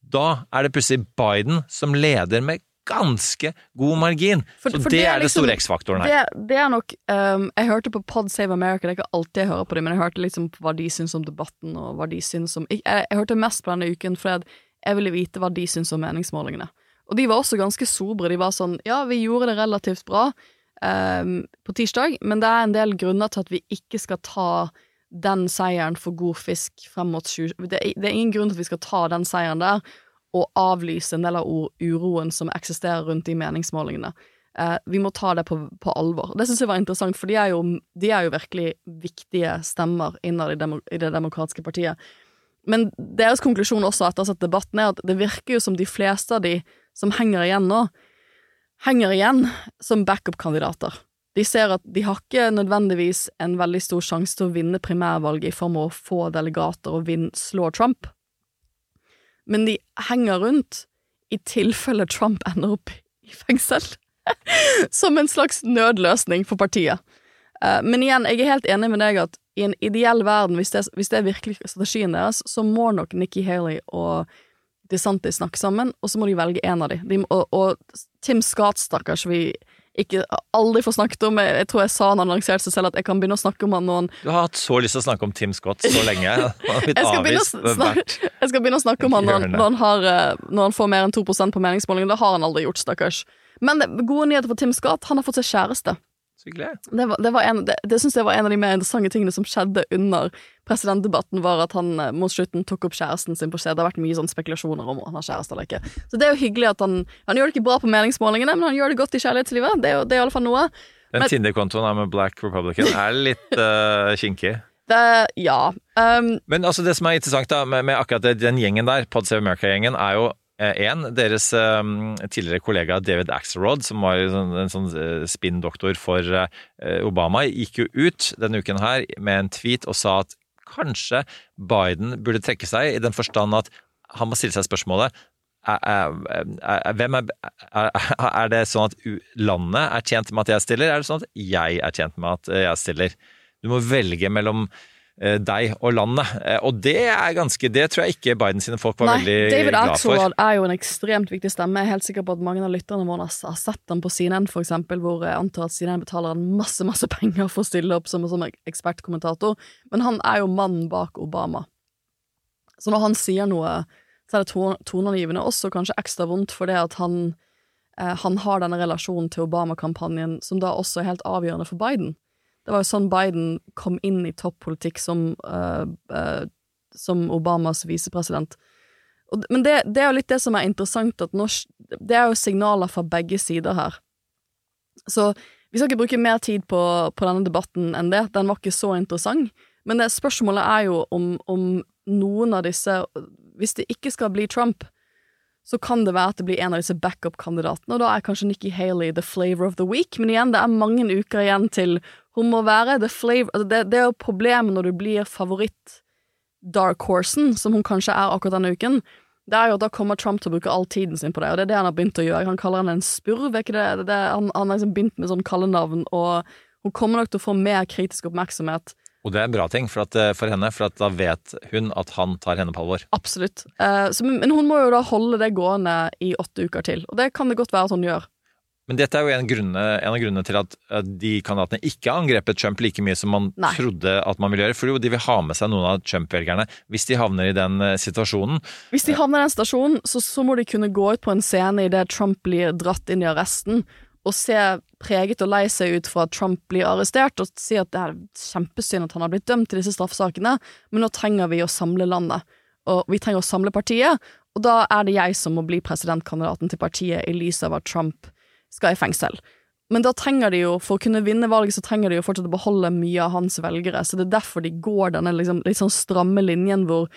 Da 0.03 0.45
er 0.53 0.66
det 0.66 0.74
plutselig 0.74 1.07
Biden 1.16 1.62
som 1.70 1.95
leder 1.95 2.43
med 2.45 2.61
ganske 2.89 3.53
god 3.78 3.99
margin. 3.99 4.43
For, 4.59 4.70
så 4.70 4.80
for 4.83 4.91
det, 4.91 4.99
det, 4.99 5.07
er, 5.07 5.22
liksom, 5.22 5.22
det 5.22 5.30
store 5.30 5.57
X-faktoren 5.57 6.03
her. 6.03 6.11
Det, 6.11 6.45
det, 6.51 6.59
er 6.59 6.68
nok 6.72 6.95
um, 7.12 7.47
Jeg 7.57 7.68
hørte 7.70 7.93
på 7.95 8.03
Pod 8.03 8.30
Save 8.33 8.53
America, 8.53 8.87
det 8.87 8.97
er 8.97 8.99
ikke 8.99 9.14
alltid 9.14 9.45
jeg 9.45 9.53
hører 9.53 9.68
på 9.70 9.78
dem, 9.78 9.87
men 9.87 9.95
jeg 9.95 10.03
hørte 10.03 10.24
liksom 10.24 10.51
hva 10.59 10.74
de 10.76 10.91
syns 10.91 11.14
om 11.14 11.26
debatten, 11.26 11.76
og 11.78 11.99
hva 12.01 12.11
de 12.11 12.20
syns 12.24 12.57
om 12.59 12.66
jeg, 12.70 12.83
jeg, 12.83 13.18
hørte 13.18 13.39
mest 13.39 13.64
på 13.64 13.74
denne 13.74 13.93
uken 13.95 14.18
fordi 14.18 14.51
jeg 14.83 14.99
ville 14.99 15.14
vite 15.14 15.39
hva 15.39 15.53
de 15.55 15.66
syns 15.70 15.95
om 15.95 16.03
meningsmålingene. 16.03 16.66
Og 17.13 17.19
de 17.19 17.29
var 17.29 17.43
også 17.43 17.61
ganske 17.61 17.87
sobre. 17.89 18.31
De 18.33 18.41
var 18.41 18.55
sånn 18.57 18.79
Ja, 18.89 19.03
vi 19.09 19.21
gjorde 19.21 19.51
det 19.53 19.59
relativt 19.61 20.07
bra 20.09 20.31
um, 20.81 21.43
på 21.67 21.75
tirsdag, 21.77 22.17
men 22.25 22.41
det 22.41 22.49
er 22.49 22.65
en 22.65 22.77
del 22.77 22.97
grunner 22.97 23.29
til 23.33 23.45
at 23.45 23.53
vi 23.53 23.61
ikke 23.75 24.01
skal 24.01 24.21
ta 24.25 24.53
den 25.13 25.45
seieren 25.53 25.99
for 26.01 26.17
god 26.17 26.41
fisk 26.41 26.87
frem 26.89 27.13
mot 27.13 27.29
20... 27.29 27.69
Det 27.69 27.77
er, 27.77 27.93
det 28.01 28.09
er 28.09 28.17
ingen 28.17 28.33
grunn 28.33 28.49
til 28.49 28.57
at 28.57 28.63
vi 28.65 28.71
skal 28.71 28.81
ta 28.81 29.05
den 29.13 29.29
seieren 29.29 29.61
der 29.61 29.85
og 30.33 30.49
avlyse 30.57 31.13
en 31.13 31.27
del 31.27 31.37
av 31.37 31.45
uroen 31.45 32.33
som 32.33 32.49
eksisterer 32.57 33.05
rundt 33.05 33.27
de 33.29 33.35
meningsmålingene. 33.37 34.15
Eh, 34.59 34.77
vi 34.89 35.01
må 35.01 35.11
ta 35.13 35.35
det 35.37 35.45
på, 35.49 35.59
på 35.81 35.93
alvor. 35.97 36.33
Det 36.37 36.47
syns 36.49 36.63
jeg 36.65 36.71
var 36.71 36.81
interessant, 36.81 37.17
for 37.17 37.29
de 37.29 37.37
er, 37.37 37.53
jo, 37.53 37.61
de 37.93 38.13
er 38.13 38.27
jo 38.27 38.35
virkelig 38.35 38.73
viktige 39.05 39.59
stemmer 39.65 40.17
innad 40.25 40.55
i, 40.55 40.59
demo, 40.61 40.81
i, 40.89 41.01
det 41.01 41.13
demokratiske 41.13 41.65
partiet. 41.65 42.01
Men 42.69 42.91
deres 42.97 43.43
konklusjon 43.45 43.85
også 43.85 44.07
etter 44.09 44.23
å 44.23 44.27
ha 44.27 44.33
sett 44.33 44.45
debatten, 44.45 44.81
er 44.81 44.93
at 44.93 45.05
det 45.05 45.19
virker 45.21 45.57
jo 45.57 45.63
som 45.65 45.77
de 45.77 45.89
fleste 45.89 46.37
av 46.37 46.45
de 46.45 46.59
som 46.97 47.14
henger 47.16 47.47
igjen 47.47 47.68
nå, 47.70 47.86
henger 48.86 49.14
igjen 49.14 49.47
som 49.82 50.07
backup-kandidater. 50.09 50.95
De 51.32 51.45
ser 51.49 51.72
at 51.72 51.84
de 51.88 52.03
har 52.05 52.18
ikke 52.20 52.51
nødvendigvis 52.53 53.28
en 53.40 53.55
veldig 53.61 53.80
stor 53.80 54.05
sjanse 54.05 54.36
til 54.36 54.51
å 54.51 54.55
vinne 54.57 54.82
primærvalget 54.82 55.49
i 55.49 55.57
form 55.57 55.78
av 55.80 55.88
å 55.88 55.95
få 56.11 56.26
delegater 56.34 56.93
og 56.99 57.07
vinne, 57.09 57.32
slå 57.38 57.70
Trump 57.72 58.11
men 59.45 59.64
de 59.64 59.78
henger 60.09 60.38
rundt 60.38 60.84
i 61.30 61.38
tilfelle 61.49 62.07
Trump 62.07 62.43
ender 62.49 62.76
opp 62.76 62.93
i 63.22 63.34
fengsel. 63.34 63.82
Som 64.90 65.18
en 65.18 65.28
slags 65.28 65.62
nødløsning 65.64 66.45
for 66.47 66.61
partiet. 66.61 67.03
Eh, 67.64 67.80
men 67.82 68.05
igjen, 68.05 68.28
jeg 68.28 68.43
er 68.43 68.53
helt 68.53 68.68
enig 68.70 68.93
med 68.93 69.03
deg 69.03 69.22
at 69.24 69.38
i 69.59 69.66
en 69.66 69.74
ideell 69.84 70.22
verden, 70.24 70.57
hvis 70.57 70.72
det, 70.72 70.86
hvis 70.97 71.11
det 71.12 71.20
er 71.20 71.28
virkelig 71.28 71.59
strategien 71.64 72.14
deres, 72.16 72.40
så 72.49 72.64
må 72.64 72.93
nok 72.97 73.16
Nikki 73.18 73.43
Haley 73.45 73.82
og 73.93 74.30
DeSantis 74.93 75.40
snakker 75.40 75.61
sammen, 75.61 75.93
og 76.01 76.11
så 76.11 76.20
må 76.20 76.28
de 76.28 76.38
velge 76.38 76.62
én 76.64 76.82
av 76.84 76.93
dem. 76.93 77.05
De, 77.09 77.22
og, 77.28 77.47
og, 77.51 78.03
Tim 78.22 78.43
Scott, 78.45 78.78
stakkars, 78.78 79.24
vi 79.26 79.51
ikke 79.99 80.22
aldri 80.57 80.80
får 80.84 80.95
snakket 80.97 81.26
om. 81.28 81.40
Jeg, 81.43 81.57
jeg 81.61 81.68
tror 81.68 81.82
jeg 81.82 81.93
sa 81.93 82.11
han 82.12 82.22
annonserte 82.22 82.64
seg 82.64 82.74
selv 82.76 82.93
at 82.93 82.97
jeg 82.97 83.05
kan 83.05 83.20
begynne 83.20 83.36
å 83.36 83.43
snakke 83.43 83.66
om 83.66 83.74
han 83.76 83.84
noen 83.88 84.09
Du 84.22 84.30
har 84.30 84.47
hatt 84.47 84.57
så 84.57 84.78
lyst 84.80 84.97
til 84.97 85.03
å 85.03 85.05
snakke 85.05 85.26
om 85.28 85.34
Tim 85.36 85.53
Scott 85.57 85.84
så 85.84 86.05
lenge. 86.07 86.32
jeg, 86.88 86.95
skal 86.97 87.74
snakke, 87.74 88.07
jeg 88.30 88.53
skal 88.53 88.62
begynne 88.62 88.80
å 88.80 88.84
snakke 88.84 89.09
om 89.09 89.18
han 89.18 89.28
når, 89.28 89.49
når, 89.53 89.66
han 89.66 89.78
har, 89.82 90.07
eh, 90.14 90.47
når, 90.49 90.62
han 90.70 90.76
får 90.78 90.93
mer 90.95 91.09
enn 91.09 91.16
2% 91.18 91.57
på 91.57 91.64
meningsmålingen. 91.66 92.14
Det 92.14 92.20
har 92.22 92.38
han 92.38 92.47
aldri 92.49 92.64
gjort, 92.64 92.80
stakkars. 92.80 93.24
Men 93.61 93.84
gode 94.07 94.30
nyheter 94.30 94.49
for 94.51 94.59
Tim 94.59 94.72
Scott. 94.76 95.05
Han 95.11 95.20
har 95.20 95.26
fått 95.26 95.43
seg 95.43 95.51
kjæreste. 95.51 95.99
Det, 96.45 97.07
var, 97.07 97.16
det, 97.22 97.30
var 97.34 97.47
en, 97.47 97.62
det, 97.68 97.76
det 97.88 97.99
synes 98.03 98.16
jeg 98.18 98.26
var 98.26 98.38
en 98.38 98.49
av 98.49 98.53
de 98.53 98.59
mer 98.61 98.74
interessante 98.76 99.12
tingene 99.14 99.34
som 99.34 99.47
skjedde 99.47 99.84
under 99.95 100.32
presidentdebatten, 100.68 101.43
var 101.45 101.62
at 101.64 101.76
han 101.76 101.93
eh, 102.03 102.11
mot 102.16 102.32
slutten 102.32 102.66
tok 102.68 102.88
opp 102.88 102.97
kjæresten 102.99 103.38
sin 103.38 103.53
på 103.53 103.61
skje. 103.61 103.74
Det 103.76 103.82
har 103.82 103.90
vært 103.90 104.03
mye 104.03 104.16
sånn 104.18 104.30
spekulasjoner 104.30 104.88
om 104.88 105.03
han 105.05 105.18
har 105.18 105.28
kjæreste 105.28 105.57
eller 105.57 105.68
ikke. 105.68 105.82
Så 106.11 106.18
det 106.18 106.26
er 106.26 106.34
jo 106.34 106.43
hyggelig 106.43 106.72
at 106.72 106.84
han 106.84 106.99
Han 107.28 107.38
gjør 107.38 107.49
det 107.49 107.55
ikke 107.57 107.66
bra 107.66 107.78
på 107.82 107.90
meningsmålingene, 107.90 108.57
men 108.59 108.68
han 108.70 108.76
gjør 108.76 108.93
det 108.93 108.99
godt 109.01 109.16
i 109.16 109.22
kjærlighetslivet. 109.22 109.80
Det 109.82 109.95
er 109.95 110.05
det 110.05 110.16
er 110.16 110.20
i 110.20 110.24
alle 110.24 110.34
fall 110.34 110.45
noe. 110.47 110.66
Den 111.12 111.28
Tinder-kontoen 111.28 111.97
med 111.99 112.12
Black 112.12 112.40
Republican 112.43 112.88
er 112.88 113.16
litt 113.16 113.59
uh, 113.59 114.12
kinkig. 114.22 114.57
Det, 114.90 115.26
ja. 115.40 115.72
Um, 115.97 116.36
men 116.51 116.64
altså 116.68 116.84
det 116.84 116.97
som 116.99 117.09
er 117.09 117.18
interessant 117.18 117.51
da, 117.53 117.62
med, 117.68 117.84
med 117.88 117.99
akkurat 117.99 118.24
den 118.40 118.61
gjengen 118.61 118.88
der, 118.88 119.07
Pod 119.12 119.28
Save 119.28 119.45
America-gjengen, 119.45 119.95
er 119.95 120.18
jo 120.18 120.30
Eh, 120.63 121.07
deres 121.17 121.49
um, 121.57 122.13
tidligere 122.29 122.63
kollega 122.63 123.01
David 123.03 123.33
Axelrod, 123.35 123.83
som 123.83 124.05
var 124.05 124.21
en, 124.23 124.53
en 124.63 124.71
sånn 124.71 124.87
uh, 124.95 125.25
spinndoktor 125.27 125.99
for 125.99 126.23
Obama, 127.03 127.45
gikk 127.49 127.83
jo 127.83 127.89
ut 127.97 128.33
denne 128.39 128.63
uken 128.63 128.81
her 128.83 129.07
med 129.19 129.41
en 129.41 129.51
tweet 129.55 129.89
og 129.91 129.97
sa 129.99 130.21
at 130.23 130.37
kanskje 130.73 131.25
Biden 131.59 132.17
burde 132.25 132.43
trekke 132.45 132.69
seg, 132.69 132.95
i 132.95 133.03
den 133.03 133.15
forstand 133.17 133.57
at 133.59 133.69
han 134.19 134.31
må 134.31 134.39
stille 134.39 134.55
seg 134.55 134.67
spørsmålet 134.67 135.13
er, 135.63 135.79
er, 135.87 136.15
er, 136.67 137.91
er, 138.29 138.49
det 138.51 138.65
sånn 138.67 138.89
at 138.89 138.97
landet 139.39 139.85
er 139.85 140.07
tjent 140.11 140.33
med 140.33 140.43
at 140.43 140.57
jeg 140.57 140.65
stiller, 140.65 140.91
er 140.91 141.03
det 141.03 141.09
sånn 141.09 141.23
at 141.23 141.29
jeg 141.39 141.79
er 141.79 141.95
tjent 141.95 142.19
med 142.19 142.41
at 142.41 142.51
jeg 142.65 142.81
stiller? 142.81 143.15
Du 143.63 143.71
må 143.71 143.79
velge 143.87 144.31
mellom 144.33 144.67
Eh, 144.67 144.91
deg 145.21 145.75
og 145.81 145.93
landet. 145.93 146.31
Eh, 146.41 146.59
og 146.65 146.79
det 146.83 146.97
er 147.13 147.35
ganske 147.37 147.69
Det 147.69 147.85
tror 147.93 148.07
jeg 148.07 148.17
ikke 148.17 148.37
Biden 148.41 148.63
sine 148.65 148.79
folk 148.81 148.97
var 148.99 149.11
Nei, 149.11 149.17
veldig 149.21 149.51
David 149.53 149.69
glad 149.75 149.93
for. 150.01 150.15
David 150.15 150.23
Axelrod 150.25 150.37
er 150.45 150.55
jo 150.57 150.65
en 150.65 150.75
ekstremt 150.75 151.33
viktig 151.35 151.53
stemme. 151.53 151.83
Jeg 151.83 151.91
er 151.91 151.93
helt 151.93 152.07
sikker 152.09 152.27
på 152.27 152.37
at 152.39 152.45
mange 152.49 152.65
av 152.65 152.73
lytterne 152.73 153.07
våre 153.07 153.29
har 153.29 153.59
sett 153.61 153.93
ham 153.93 154.01
på 154.03 154.11
CNN, 154.13 154.49
for 154.51 154.65
eksempel, 154.65 155.03
hvor 155.05 155.27
jeg 155.27 155.37
antar 155.37 155.69
at 155.69 155.77
CNN 155.77 156.03
betaler 156.07 156.35
han 156.35 156.47
masse, 156.57 156.87
masse 156.89 157.07
penger 157.13 157.51
for 157.53 157.63
å 157.63 157.69
stille 157.69 157.99
opp 158.01 158.09
som, 158.11 158.25
som 158.31 158.47
ekspertkommentator. 158.49 159.59
Men 159.93 160.07
han 160.07 160.23
er 160.25 160.41
jo 160.43 160.51
mannen 160.51 160.89
bak 160.93 161.21
Obama. 161.21 161.67
Så 162.83 162.91
når 162.91 163.05
han 163.05 163.15
sier 163.15 163.47
noe, 163.47 163.83
så 164.31 164.41
er 164.41 164.47
det 164.47 164.81
toneangivende, 164.89 165.45
også 165.45 165.71
kanskje 165.71 165.99
ekstra 166.01 166.27
vondt 166.31 166.55
fordi 166.57 166.75
at 166.81 166.97
han, 166.99 167.35
eh, 168.01 168.15
han 168.25 168.41
har 168.43 168.63
denne 168.65 168.81
relasjonen 168.81 169.29
til 169.31 169.45
Obama-kampanjen, 169.45 170.39
som 170.43 170.59
da 170.63 170.73
også 170.73 171.03
er 171.03 171.11
helt 171.13 171.25
avgjørende 171.29 171.69
for 171.69 171.79
Biden. 171.79 172.15
Det 172.63 172.75
var 172.75 172.83
jo 172.83 172.91
sånn 172.91 173.09
Biden 173.11 173.57
kom 173.79 173.99
inn 174.07 174.21
i 174.27 174.35
toppolitikk 174.39 175.01
som, 175.03 175.33
uh, 175.47 175.85
uh, 176.13 176.45
som 176.95 177.25
Obamas 177.35 177.85
visepresident. 177.89 178.55
Men 179.49 179.65
det, 179.65 179.79
det, 179.89 180.03
er 180.03 180.11
jo 180.11 180.19
litt 180.19 180.31
det 180.31 180.39
som 180.45 180.57
er 180.59 180.69
interessant, 180.69 181.25
at 181.25 181.35
norsk, 181.37 181.67
det 181.99 182.19
er 182.19 182.29
jo 182.31 182.39
signaler 182.39 182.91
fra 182.93 183.03
begge 183.03 183.41
sider 183.41 183.75
her. 183.77 183.97
Så 185.09 185.33
vi 185.73 185.81
skal 185.81 185.89
ikke 185.89 186.03
bruke 186.03 186.21
mer 186.21 186.39
tid 186.45 186.67
på, 186.69 186.81
på 187.17 187.27
denne 187.27 187.47
debatten 187.47 187.95
enn 187.97 188.13
det, 188.13 188.27
den 188.37 188.51
var 188.51 188.61
ikke 188.61 188.75
så 188.77 188.93
interessant. 188.99 189.51
Men 189.89 190.03
det 190.03 190.13
spørsmålet 190.13 190.63
er 190.63 190.89
jo 190.91 191.01
om, 191.11 191.33
om 191.51 191.65
noen 192.07 192.55
av 192.55 192.63
disse 192.67 193.01
Hvis 193.59 193.75
det 193.79 193.89
ikke 193.91 194.13
skal 194.13 194.31
bli 194.35 194.47
Trump, 194.51 194.85
så 195.63 195.79
kan 195.79 196.03
det 196.05 196.15
være 196.17 196.35
at 196.35 196.41
det 196.41 196.47
blir 196.49 196.61
en 196.61 196.75
av 196.75 196.83
disse 196.83 196.97
backup-kandidatene, 196.99 197.95
og 197.95 198.03
da 198.03 198.11
er 198.11 198.25
kanskje 198.27 198.49
Nikki 198.51 198.73
Haley 198.75 199.13
the 199.15 199.23
flavor 199.23 199.65
of 199.69 199.77
the 199.79 199.87
week. 199.87 200.19
Men 200.19 200.33
igjen, 200.33 200.55
det 200.55 200.61
er 200.61 200.73
mange 200.73 201.07
uker 201.07 201.45
igjen 201.45 201.69
til 201.73 201.99
hun 202.37 202.49
må 202.51 202.63
være 202.67 202.99
the 203.03 203.11
flavor 203.13 203.53
altså 203.53 203.69
det, 203.69 203.83
det, 203.93 204.01
er 204.01 204.09
jo 204.09 204.17
problemet 204.25 204.75
når 204.75 204.89
du 204.89 204.93
blir 204.97 205.29
favoritt 205.29 206.01
dark 206.63 207.03
horsen, 207.07 207.53
som 207.59 207.75
hun 207.77 207.85
kanskje 207.87 208.15
er 208.15 208.35
akkurat 208.35 208.57
denne 208.59 208.73
uken. 208.75 209.01
Det 209.51 209.59
er 209.59 209.71
jo 209.71 209.79
at 209.79 209.83
Da 209.83 209.91
kommer 209.91 210.19
Trump 210.19 210.41
til 210.41 210.51
å 210.51 210.57
bruke 210.57 210.71
all 210.71 210.87
tiden 210.87 211.19
sin 211.19 211.35
på 211.35 211.43
det, 211.43 211.51
og 211.51 211.59
det 211.59 211.67
er 211.67 211.73
det 211.73 211.79
han 211.79 211.89
har 211.91 211.97
begynt 211.97 212.19
å 212.23 212.27
gjøre. 212.27 212.47
Han 212.47 212.61
kaller 212.61 212.83
henne 212.83 212.99
en 212.99 213.07
spurv, 213.07 213.55
ikke 213.59 213.75
det? 213.75 214.07
det 214.07 214.19
han, 214.19 214.51
han 214.55 214.71
har 214.71 214.79
liksom 214.79 214.95
begynt 214.95 215.19
med 215.19 215.31
sånn 215.31 215.47
kallenavn, 215.47 216.05
og 216.15 216.47
hun 216.83 216.95
kommer 216.95 217.23
nok 217.23 217.33
til 217.33 217.43
å 217.43 217.47
få 217.47 217.57
mer 217.59 217.87
kritisk 217.91 218.31
oppmerksomhet 218.31 218.95
og 219.23 219.35
det 219.35 219.41
er 219.41 219.49
en 219.49 219.55
bra 219.55 219.68
ting 219.70 219.89
for, 219.91 220.05
at, 220.07 220.18
eh, 220.18 220.33
for 220.35 220.51
henne, 220.51 220.70
for 220.75 220.91
da 220.99 221.09
vet 221.14 221.55
hun 221.70 221.93
at 221.99 222.11
han 222.16 222.37
tar 222.43 222.59
henne 222.59 222.75
på 222.75 222.83
alvor. 222.83 223.07
Absolutt. 223.14 223.64
Eh, 223.79 224.11
så, 224.11 224.27
men 224.27 224.51
hun 224.51 224.68
må 224.68 224.81
jo 224.83 224.93
da 224.95 225.03
holde 225.07 225.39
det 225.43 225.53
gående 225.57 225.97
i 226.23 226.33
åtte 226.39 226.66
uker 226.66 226.87
til, 226.87 227.07
og 227.09 227.18
det 227.20 227.33
kan 227.37 227.53
det 227.53 227.61
godt 227.61 227.75
være 227.75 227.91
at 227.91 227.97
hun 227.97 228.09
gjør. 228.09 228.29
Men 228.91 228.99
dette 228.99 229.14
er 229.14 229.23
jo 229.23 229.31
en, 229.31 229.47
grunne, 229.47 229.83
en 230.03 230.11
av 230.11 230.18
grunnene 230.18 230.43
til 230.45 230.59
at 230.59 230.75
de 231.07 231.37
kandidatene 231.47 231.87
ikke 231.87 232.11
har 232.11 232.25
angrepet 232.25 232.59
Trump 232.59 232.83
like 232.83 233.05
mye 233.05 233.14
som 233.16 233.31
man 233.31 233.47
Nei. 233.62 233.70
trodde 233.79 234.16
at 234.27 234.43
man 234.43 234.51
ville 234.51 234.66
gjøre. 234.66 234.77
For 234.77 234.99
de 234.99 235.12
vil 235.14 235.23
ha 235.23 235.37
med 235.47 235.57
seg 235.57 235.70
noen 235.70 235.87
av 235.93 236.03
Trump-velgerne 236.03 236.66
hvis 236.91 237.07
de 237.09 237.18
havner 237.20 237.53
i 237.53 237.57
den 237.57 237.79
eh, 237.79 237.95
situasjonen. 238.03 238.59
Hvis 238.91 239.07
de 239.07 239.14
havner 239.16 239.39
i 239.39 239.47
den 239.47 239.55
situasjonen, 239.55 240.01
så, 240.03 240.20
så 240.25 240.43
må 240.45 240.59
de 240.59 240.66
kunne 240.66 240.91
gå 240.91 241.12
ut 241.14 241.23
på 241.23 241.33
en 241.33 241.45
scene 241.47 241.87
idet 241.87 242.09
Trump 242.11 242.43
blir 242.43 242.75
dratt 242.75 243.14
inn 243.14 243.23
i 243.23 243.31
arresten 243.31 243.85
og 244.27 244.35
se 244.37 244.59
preget 245.03 245.43
og 245.45 245.51
lei 245.53 245.65
seg 245.73 245.99
ut 245.99 246.11
for 246.11 246.25
at 246.25 246.35
Trump 246.35 246.61
blir 246.73 246.87
arrestert, 246.89 247.41
og 247.43 247.51
si 247.61 247.79
at 247.81 247.91
det 247.95 248.01
er 248.01 248.19
kjempesynd 248.39 249.09
at 249.09 249.17
han 249.17 249.25
har 249.27 249.33
blitt 249.33 249.49
dømt 249.51 249.73
i 249.75 249.81
disse 249.81 249.95
straffesakene, 249.97 250.57
men 250.91 251.05
nå 251.05 251.11
trenger 251.15 251.51
vi 251.53 251.63
å 251.65 251.71
samle 251.71 252.09
landet, 252.09 252.47
og 252.91 253.05
vi 253.11 253.21
trenger 253.23 253.43
å 253.43 253.47
samle 253.47 253.75
partiet, 253.75 254.23
og 254.53 254.65
da 254.67 254.83
er 254.91 255.09
det 255.09 255.17
jeg 255.17 255.37
som 255.39 255.57
må 255.57 255.65
bli 255.67 255.81
presidentkandidaten 255.85 256.71
til 256.71 256.81
partiet 256.81 257.27
i 257.29 257.35
lys 257.37 257.63
av 257.67 257.77
at 257.79 257.87
Trump 257.89 258.29
skal 258.73 258.95
i 258.95 258.99
fengsel. 258.99 259.39
Men 259.93 260.05
da 260.05 260.15
trenger 260.17 260.53
de 260.53 260.63
jo, 260.63 260.77
for 260.81 260.97
å 260.97 261.03
kunne 261.05 261.21
vinne 261.25 261.51
valget, 261.53 261.77
så 261.77 261.85
trenger 261.85 262.13
de 262.13 262.19
jo 262.19 262.25
fortsatt 262.25 262.49
å 262.49 262.53
beholde 262.53 262.93
mye 262.95 263.27
av 263.27 263.35
hans 263.35 263.59
velgere, 263.61 264.01
så 264.05 264.17
det 264.17 264.29
er 264.29 264.39
derfor 264.39 264.65
de 264.65 264.73
går 264.85 265.17
denne 265.17 265.35
liksom, 265.37 265.61
litt 265.67 265.81
sånn 265.81 265.93
stramme 265.93 266.45
linjen 266.45 266.87
hvor 266.89 267.11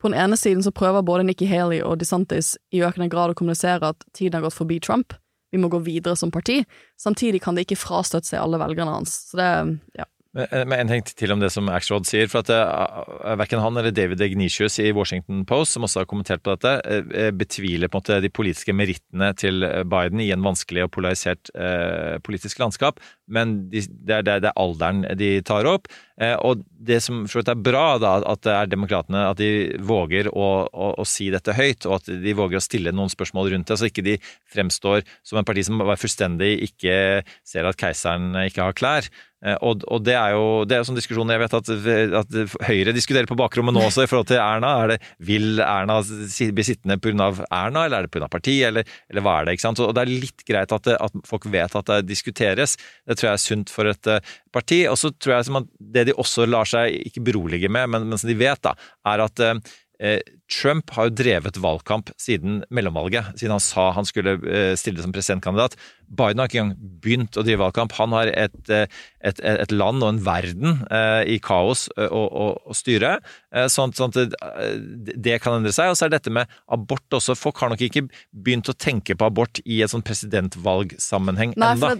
på 0.00 0.10
den 0.10 0.18
ene 0.18 0.36
siden 0.36 0.64
så 0.64 0.74
prøver 0.74 1.06
både 1.06 1.24
Nikki 1.26 1.46
Haley 1.48 1.80
og 1.86 2.00
DeSantis 2.00 2.54
i 2.74 2.82
økende 2.84 3.08
grad 3.12 3.32
å 3.32 3.38
kommunisere 3.38 3.94
at 3.94 4.04
tiden 4.12 4.36
har 4.36 4.44
gått 4.44 4.58
forbi 4.58 4.80
Trump, 4.82 5.14
vi 5.56 5.62
må 5.62 5.70
gå 5.72 5.80
videre 5.86 6.16
som 6.18 6.32
parti. 6.34 6.60
Samtidig 7.00 7.42
kan 7.44 7.56
det 7.56 7.66
ikke 7.66 7.80
frastøtte 7.80 8.30
seg 8.30 8.42
alle 8.42 8.60
velgerne 8.62 8.98
hans. 8.98 9.16
Så 9.30 9.40
det, 9.40 9.50
ja. 9.98 10.06
Men 10.36 10.82
en 10.82 10.90
ting 10.90 11.04
til 11.16 11.32
om 11.32 11.40
det 11.40 11.48
som 11.54 11.70
Axrod 11.72 12.04
sier. 12.08 12.28
for 12.28 12.44
at 12.44 12.50
uh, 12.52 13.36
Verken 13.40 13.62
han 13.62 13.76
eller 13.80 13.94
David 13.94 14.20
Ignatius 14.20 14.78
i 14.82 14.90
Washington 14.92 15.44
Post, 15.48 15.76
som 15.76 15.86
også 15.86 16.02
har 16.02 16.08
kommentert 16.10 16.42
på 16.44 16.52
dette, 16.52 17.32
betviler 17.32 17.88
på 17.88 17.96
en 17.96 18.04
måte 18.04 18.20
de 18.20 18.32
politiske 18.32 18.74
merittene 18.76 19.32
til 19.38 19.64
Biden 19.88 20.20
i 20.20 20.30
en 20.34 20.44
vanskelig 20.44 20.84
og 20.84 20.92
polarisert 20.98 21.48
politisk 22.26 22.60
landskap. 22.60 23.00
Men 23.26 23.56
de, 23.72 23.82
det, 23.88 24.20
er, 24.20 24.28
er, 24.36 24.52
alderen 24.60 25.06
de 25.18 25.30
tar 25.46 25.66
opp. 25.70 25.88
Og 26.44 26.62
det 26.86 27.00
som 27.04 27.24
for 27.28 27.44
er 27.46 27.58
bra, 27.60 27.96
da, 28.00 28.16
at 28.24 28.44
det 28.46 28.52
er 28.54 28.70
demokratene 28.70 29.24
at 29.30 29.40
de 29.40 29.76
våger 29.84 30.30
å, 30.30 30.48
å, 30.68 30.90
å, 31.00 31.06
si 31.08 31.28
dette 31.32 31.54
høyt, 31.56 31.88
og 31.88 31.98
at 31.98 32.10
de 32.22 32.36
våger 32.36 32.60
å 32.60 32.64
stille 32.64 32.94
noen 32.94 33.12
spørsmål 33.12 33.52
rundt 33.52 33.72
det, 33.72 33.78
så 33.80 33.90
ikke 33.90 34.06
de 34.06 34.18
fremstår 34.52 35.04
som 35.26 35.40
en 35.40 35.48
parti 35.48 35.66
som 35.66 35.82
fullstendig 35.82 36.54
ikke 36.70 36.98
ser 37.46 37.68
at 37.68 37.80
keiseren 37.80 38.36
ikke 38.46 38.68
har 38.68 38.78
klær. 38.78 39.10
Eh, 39.44 39.56
og, 39.60 39.84
og, 39.92 40.00
det 40.06 40.14
er 40.16 40.32
jo 40.32 40.64
det 40.64 40.78
er 40.78 40.86
sånn 40.88 40.96
diskusjon 40.96 41.28
jeg 41.28 41.42
vet 41.42 41.56
at, 41.58 41.70
at, 42.22 42.38
Høyre 42.66 42.94
diskuterer 42.96 43.28
på 43.28 43.36
bakrommet 43.36 43.76
nå 43.76 43.82
også 43.84 44.06
i 44.06 44.10
forhold 44.10 44.30
til 44.30 44.40
Erna. 44.40 44.72
Er 44.82 44.94
det, 44.94 44.98
vil 45.28 45.60
Erna 45.60 45.98
bli 46.00 46.66
sittende 46.66 46.98
pga. 47.02 47.30
Erna, 47.50 47.84
eller 47.84 47.98
er 47.98 48.08
det 48.08 48.14
pga. 48.14 48.30
partiet, 48.32 48.70
eller, 48.70 48.96
eller, 49.10 49.26
hva 49.26 49.38
er 49.40 49.48
det? 49.48 49.56
ikke 49.56 49.66
sant? 49.66 49.84
Og 49.84 49.94
det 49.96 50.04
er 50.06 50.14
litt 50.24 50.46
greit 50.48 50.72
at, 50.72 50.88
det, 50.88 50.96
at, 51.04 51.20
folk 51.28 51.48
vet 51.52 51.78
at 51.78 51.92
det 51.92 52.00
diskuteres. 52.08 52.76
Det 53.04 53.18
tror 53.18 53.30
jeg 53.30 53.38
er 53.38 53.44
sunt 53.44 53.72
for 53.72 53.92
et 53.92 54.12
eh, 54.12 54.34
parti. 54.54 54.82
Og 54.90 54.98
så 55.00 55.12
tror 55.12 55.36
jeg 55.36 55.48
at 55.60 55.72
det 55.96 56.08
de 56.10 56.16
også 56.16 56.48
lar 56.48 56.68
seg 56.68 56.96
ikke 57.10 57.24
berolige 57.28 57.70
med, 57.72 57.90
men, 57.92 58.08
men 58.10 58.20
som 58.20 58.30
de 58.30 58.38
vet, 58.40 58.62
da, 58.64 58.74
er 59.06 59.26
at 59.26 59.44
Eh, 59.46 59.74
Trump 60.52 60.90
har 60.94 61.08
jo 61.08 61.14
drevet 61.16 61.56
valgkamp 61.58 62.10
siden 62.20 62.60
mellomvalget, 62.70 63.32
siden 63.38 63.54
han 63.56 63.62
sa 63.64 63.88
han 63.96 64.06
skulle 64.06 64.36
eh, 64.44 64.74
stille 64.78 65.02
som 65.02 65.14
presidentkandidat. 65.14 65.76
Biden 66.06 66.38
har 66.38 66.50
ikke 66.50 66.60
engang 66.60 66.98
begynt 67.02 67.38
å 67.38 67.42
drive 67.46 67.62
valgkamp. 67.64 67.94
Han 67.98 68.14
har 68.14 68.30
et, 68.30 68.58
eh, 68.70 68.84
et, 69.26 69.40
et 69.40 69.72
land 69.74 70.04
og 70.04 70.12
en 70.12 70.20
verden 70.26 70.82
i 71.26 71.38
kaos 71.42 71.86
å, 71.96 72.20
å, 72.22 72.46
å 72.68 72.76
styre. 72.76 73.16
Sånn, 73.72 73.94
sånn 73.96 74.12
at 74.12 74.36
det 75.16 75.38
kan 75.42 75.58
endre 75.58 75.72
seg. 75.74 75.90
Og 75.90 75.98
så 75.98 76.06
er 76.06 76.14
dette 76.14 76.32
med 76.34 76.50
abort 76.72 77.16
også. 77.16 77.34
Folk 77.38 77.58
har 77.62 77.72
nok 77.72 77.82
ikke 77.88 78.04
begynt 78.30 78.70
å 78.70 78.76
tenke 78.76 79.16
på 79.18 79.26
abort 79.26 79.62
i 79.64 79.80
et 79.82 79.92
sånn 79.92 80.04
presidentvalgsammenheng 80.06 81.56
ennå. 81.56 81.96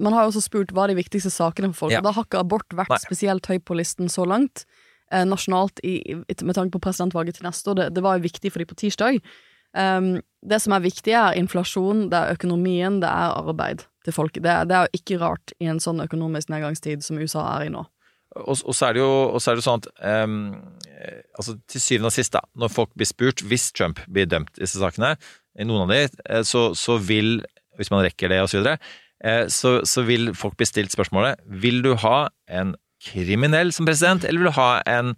Man 0.00 0.16
har 0.16 0.24
jo 0.24 0.32
også 0.32 0.44
spurt 0.44 0.72
hva 0.74 0.86
er 0.86 0.92
de 0.92 1.00
viktigste 1.00 1.30
sakene 1.32 1.70
for 1.72 1.86
folk, 1.86 1.94
ja. 1.94 2.00
og 2.00 2.08
da 2.08 2.14
har 2.16 2.26
ikke 2.26 2.40
abort 2.40 2.74
vært 2.76 2.92
Nei. 2.92 3.00
spesielt 3.04 3.48
høy 3.48 3.58
på 3.60 3.76
listen 3.78 4.10
så 4.12 4.24
langt 4.28 4.64
eh, 5.12 5.24
nasjonalt 5.28 5.82
i, 5.86 5.94
med 6.42 6.56
tanke 6.56 6.74
på 6.74 6.82
presidentvalget 6.82 7.38
til 7.38 7.48
neste 7.48 7.72
år. 7.72 7.78
Det, 7.80 7.88
det 7.96 8.04
var 8.04 8.18
jo 8.18 8.26
viktig 8.26 8.52
for 8.52 8.62
de 8.62 8.68
på 8.68 8.78
tirsdag. 8.82 9.20
Um, 9.72 10.18
det 10.44 10.58
som 10.60 10.74
er 10.76 10.84
viktig, 10.84 11.14
er 11.16 11.38
inflasjon, 11.40 12.08
det 12.12 12.18
er 12.18 12.36
økonomien, 12.36 13.00
det 13.00 13.08
er 13.08 13.36
arbeid 13.38 13.86
til 14.04 14.16
folk. 14.16 14.36
Det, 14.36 14.56
det 14.68 14.76
er 14.76 14.88
jo 14.88 15.00
ikke 15.00 15.20
rart 15.22 15.54
i 15.62 15.70
en 15.72 15.80
sånn 15.80 16.02
økonomisk 16.04 16.52
nedgangstid 16.52 17.04
som 17.06 17.20
USA 17.22 17.46
er 17.54 17.68
i 17.68 17.72
nå. 17.72 17.86
Og, 18.32 18.56
og, 18.56 18.72
så 18.72 18.88
er 18.88 18.96
det 18.96 19.02
jo 19.02 19.12
er 19.36 19.58
det 19.58 19.64
sånn 19.64 19.82
at 19.82 19.88
um, 20.24 20.36
altså 21.36 21.56
til 21.68 21.84
syvende 21.84 22.08
og 22.08 22.16
sist, 22.16 22.32
da, 22.34 22.42
når 22.58 22.72
folk 22.72 22.92
blir 22.96 23.08
spurt, 23.08 23.44
hvis 23.48 23.70
Trump 23.76 24.00
blir 24.12 24.28
dømt 24.28 24.52
i 24.56 24.64
disse 24.64 24.80
sakene, 24.80 25.14
i 25.58 25.66
noen 25.68 25.84
av 25.84 25.92
de, 25.92 26.04
eh, 26.28 26.44
så, 26.48 26.70
så 26.78 26.98
vil, 27.02 27.40
hvis 27.78 27.92
man 27.92 28.04
rekker 28.06 28.32
det 28.32 28.40
og 28.42 28.50
så 28.50 28.60
videre, 28.60 28.78
eh, 29.24 29.44
så, 29.52 29.80
så 29.88 30.04
vil 30.08 30.32
folk 30.38 30.56
bli 30.60 30.68
stilt 30.68 30.94
spørsmålet 30.94 31.42
vil 31.62 31.82
du 31.84 31.92
ha 32.00 32.26
en 32.48 32.74
kriminell 33.02 33.72
som 33.74 33.88
president, 33.88 34.24
eller 34.24 34.42
vil 34.42 34.50
du 34.52 34.58
ha 34.58 34.70
en 34.88 35.14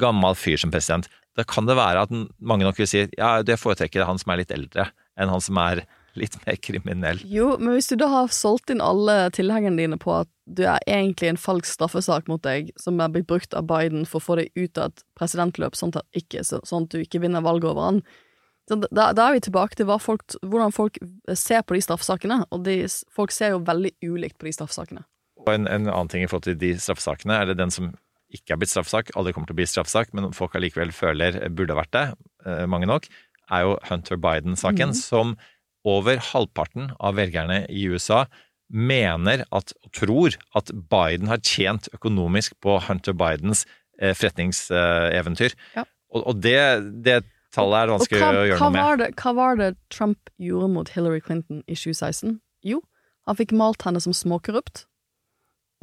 gammel 0.00 0.36
fyr 0.38 0.60
som 0.60 0.72
president? 0.74 1.08
Da 1.38 1.44
kan 1.46 1.68
det 1.68 1.78
være 1.78 2.06
at 2.06 2.14
mange 2.40 2.66
nok 2.66 2.80
vil 2.80 2.90
si 2.90 3.04
ja, 3.04 3.38
det 3.46 3.60
foretrekker 3.60 4.08
han 4.08 4.18
som 4.18 4.34
er 4.34 4.42
litt 4.42 4.54
eldre, 4.54 4.88
enn 5.18 5.30
han 5.32 5.44
som 5.44 5.60
er 5.62 5.84
litt 6.18 6.34
mer 6.46 6.56
kriminell. 6.58 7.20
Jo, 7.28 7.52
men 7.60 7.76
hvis 7.76 7.90
du 7.92 7.98
da 8.00 8.08
har 8.10 8.32
solgt 8.34 8.72
inn 8.72 8.82
alle 8.82 9.28
tilhengerne 9.34 9.78
dine 9.78 9.98
på 10.00 10.16
at 10.16 10.30
du 10.48 10.64
er 10.64 10.80
egentlig 10.88 11.30
en 11.30 11.40
falsk 11.40 11.68
straffesak 11.68 12.30
mot 12.30 12.42
deg, 12.42 12.72
som 12.80 12.98
er 13.00 13.12
blitt 13.14 13.28
brukt 13.30 13.54
av 13.54 13.68
Biden 13.68 14.06
for 14.08 14.18
å 14.18 14.24
få 14.24 14.38
deg 14.40 14.50
ut 14.56 14.80
av 14.80 14.90
et 14.90 15.04
presidentløp, 15.18 15.76
sånn 15.78 15.92
at, 15.94 16.08
ikke, 16.16 16.42
sånn 16.42 16.88
at 16.88 16.94
du 16.94 17.02
ikke 17.02 17.20
vinner 17.22 17.44
valget 17.44 17.70
over 17.70 17.90
han, 17.90 18.02
da, 18.68 19.12
da, 19.16 19.28
er 19.28 19.38
vi 19.38 19.44
tilbake 19.46 19.78
til 19.78 19.88
folk, 20.02 20.34
hvordan 20.44 20.74
folk 20.74 20.98
ser 21.32 21.62
på 21.64 21.76
de 21.76 21.84
straffesakene, 21.84 22.42
og 22.52 22.66
de, 22.66 22.82
folk 23.14 23.32
ser 23.32 23.54
jo 23.54 23.62
veldig 23.64 23.94
ulikt 24.04 24.36
på 24.36 24.48
de 24.48 24.52
straffesakene. 24.58 25.06
Og 25.48 25.54
en, 25.56 25.68
en, 25.70 25.88
annen 25.88 26.12
ting 26.12 26.24
i 26.24 26.28
forhold 26.30 26.46
til 26.46 26.58
de 26.60 26.74
straffesakene, 26.76 27.40
er 27.40 27.50
det 27.50 27.58
den 27.60 27.72
som 27.74 27.94
ikke 28.34 28.54
er 28.54 28.60
blitt 28.60 28.72
straffesak, 28.74 29.14
aldri 29.16 29.32
kommer 29.32 29.48
til 29.48 29.56
å 29.56 29.60
bli 29.62 29.68
straffesak, 29.68 30.10
men 30.16 30.34
folk 30.36 30.56
allikevel 30.58 30.92
føler 30.92 31.38
burde 31.48 31.72
ha 31.72 31.80
vært 31.80 31.94
det, 31.96 32.02
eh, 32.44 32.66
mange 32.68 32.88
nok, 32.90 33.08
er 33.48 33.64
jo 33.64 33.78
Hunter 33.88 34.20
Biden-saken, 34.20 34.92
mm. 34.92 34.98
som 34.98 35.38
over 35.88 36.20
halvparten 36.20 36.90
av 37.00 37.16
velgerne 37.16 37.62
i 37.72 37.86
USA 37.88 38.26
mener 38.68 39.46
at, 39.54 39.72
og 39.80 39.92
tror 39.96 40.36
at 40.58 40.72
Biden 40.92 41.30
har 41.30 41.40
tjent 41.40 41.88
økonomisk 41.96 42.58
på 42.64 42.76
Hunter 42.84 43.16
Bidens 43.16 43.64
eh, 43.96 44.12
forretningseventyr. 44.12 45.56
Ja. 45.78 45.86
Og, 46.12 46.26
og 46.28 46.42
det, 46.44 46.60
det, 47.04 47.22
tallet 47.56 47.86
er 47.86 47.94
vanskelig 47.94 48.20
hva, 48.20 48.28
å 48.28 48.44
gjøre 48.50 48.60
noe 48.60 48.74
med. 48.76 49.00
Det, 49.00 49.08
hva 49.22 49.32
var 49.38 49.58
det 49.60 49.70
Trump 49.94 50.32
gjorde 50.36 50.68
mot 50.74 50.92
Hillary 50.92 51.24
Clinton 51.24 51.64
i 51.64 51.78
2016? 51.78 52.36
Jo, 52.68 52.82
han 53.28 53.40
fikk 53.40 53.56
malt 53.56 53.88
henne 53.88 54.02
som 54.04 54.16
småkorrupt. 54.16 54.84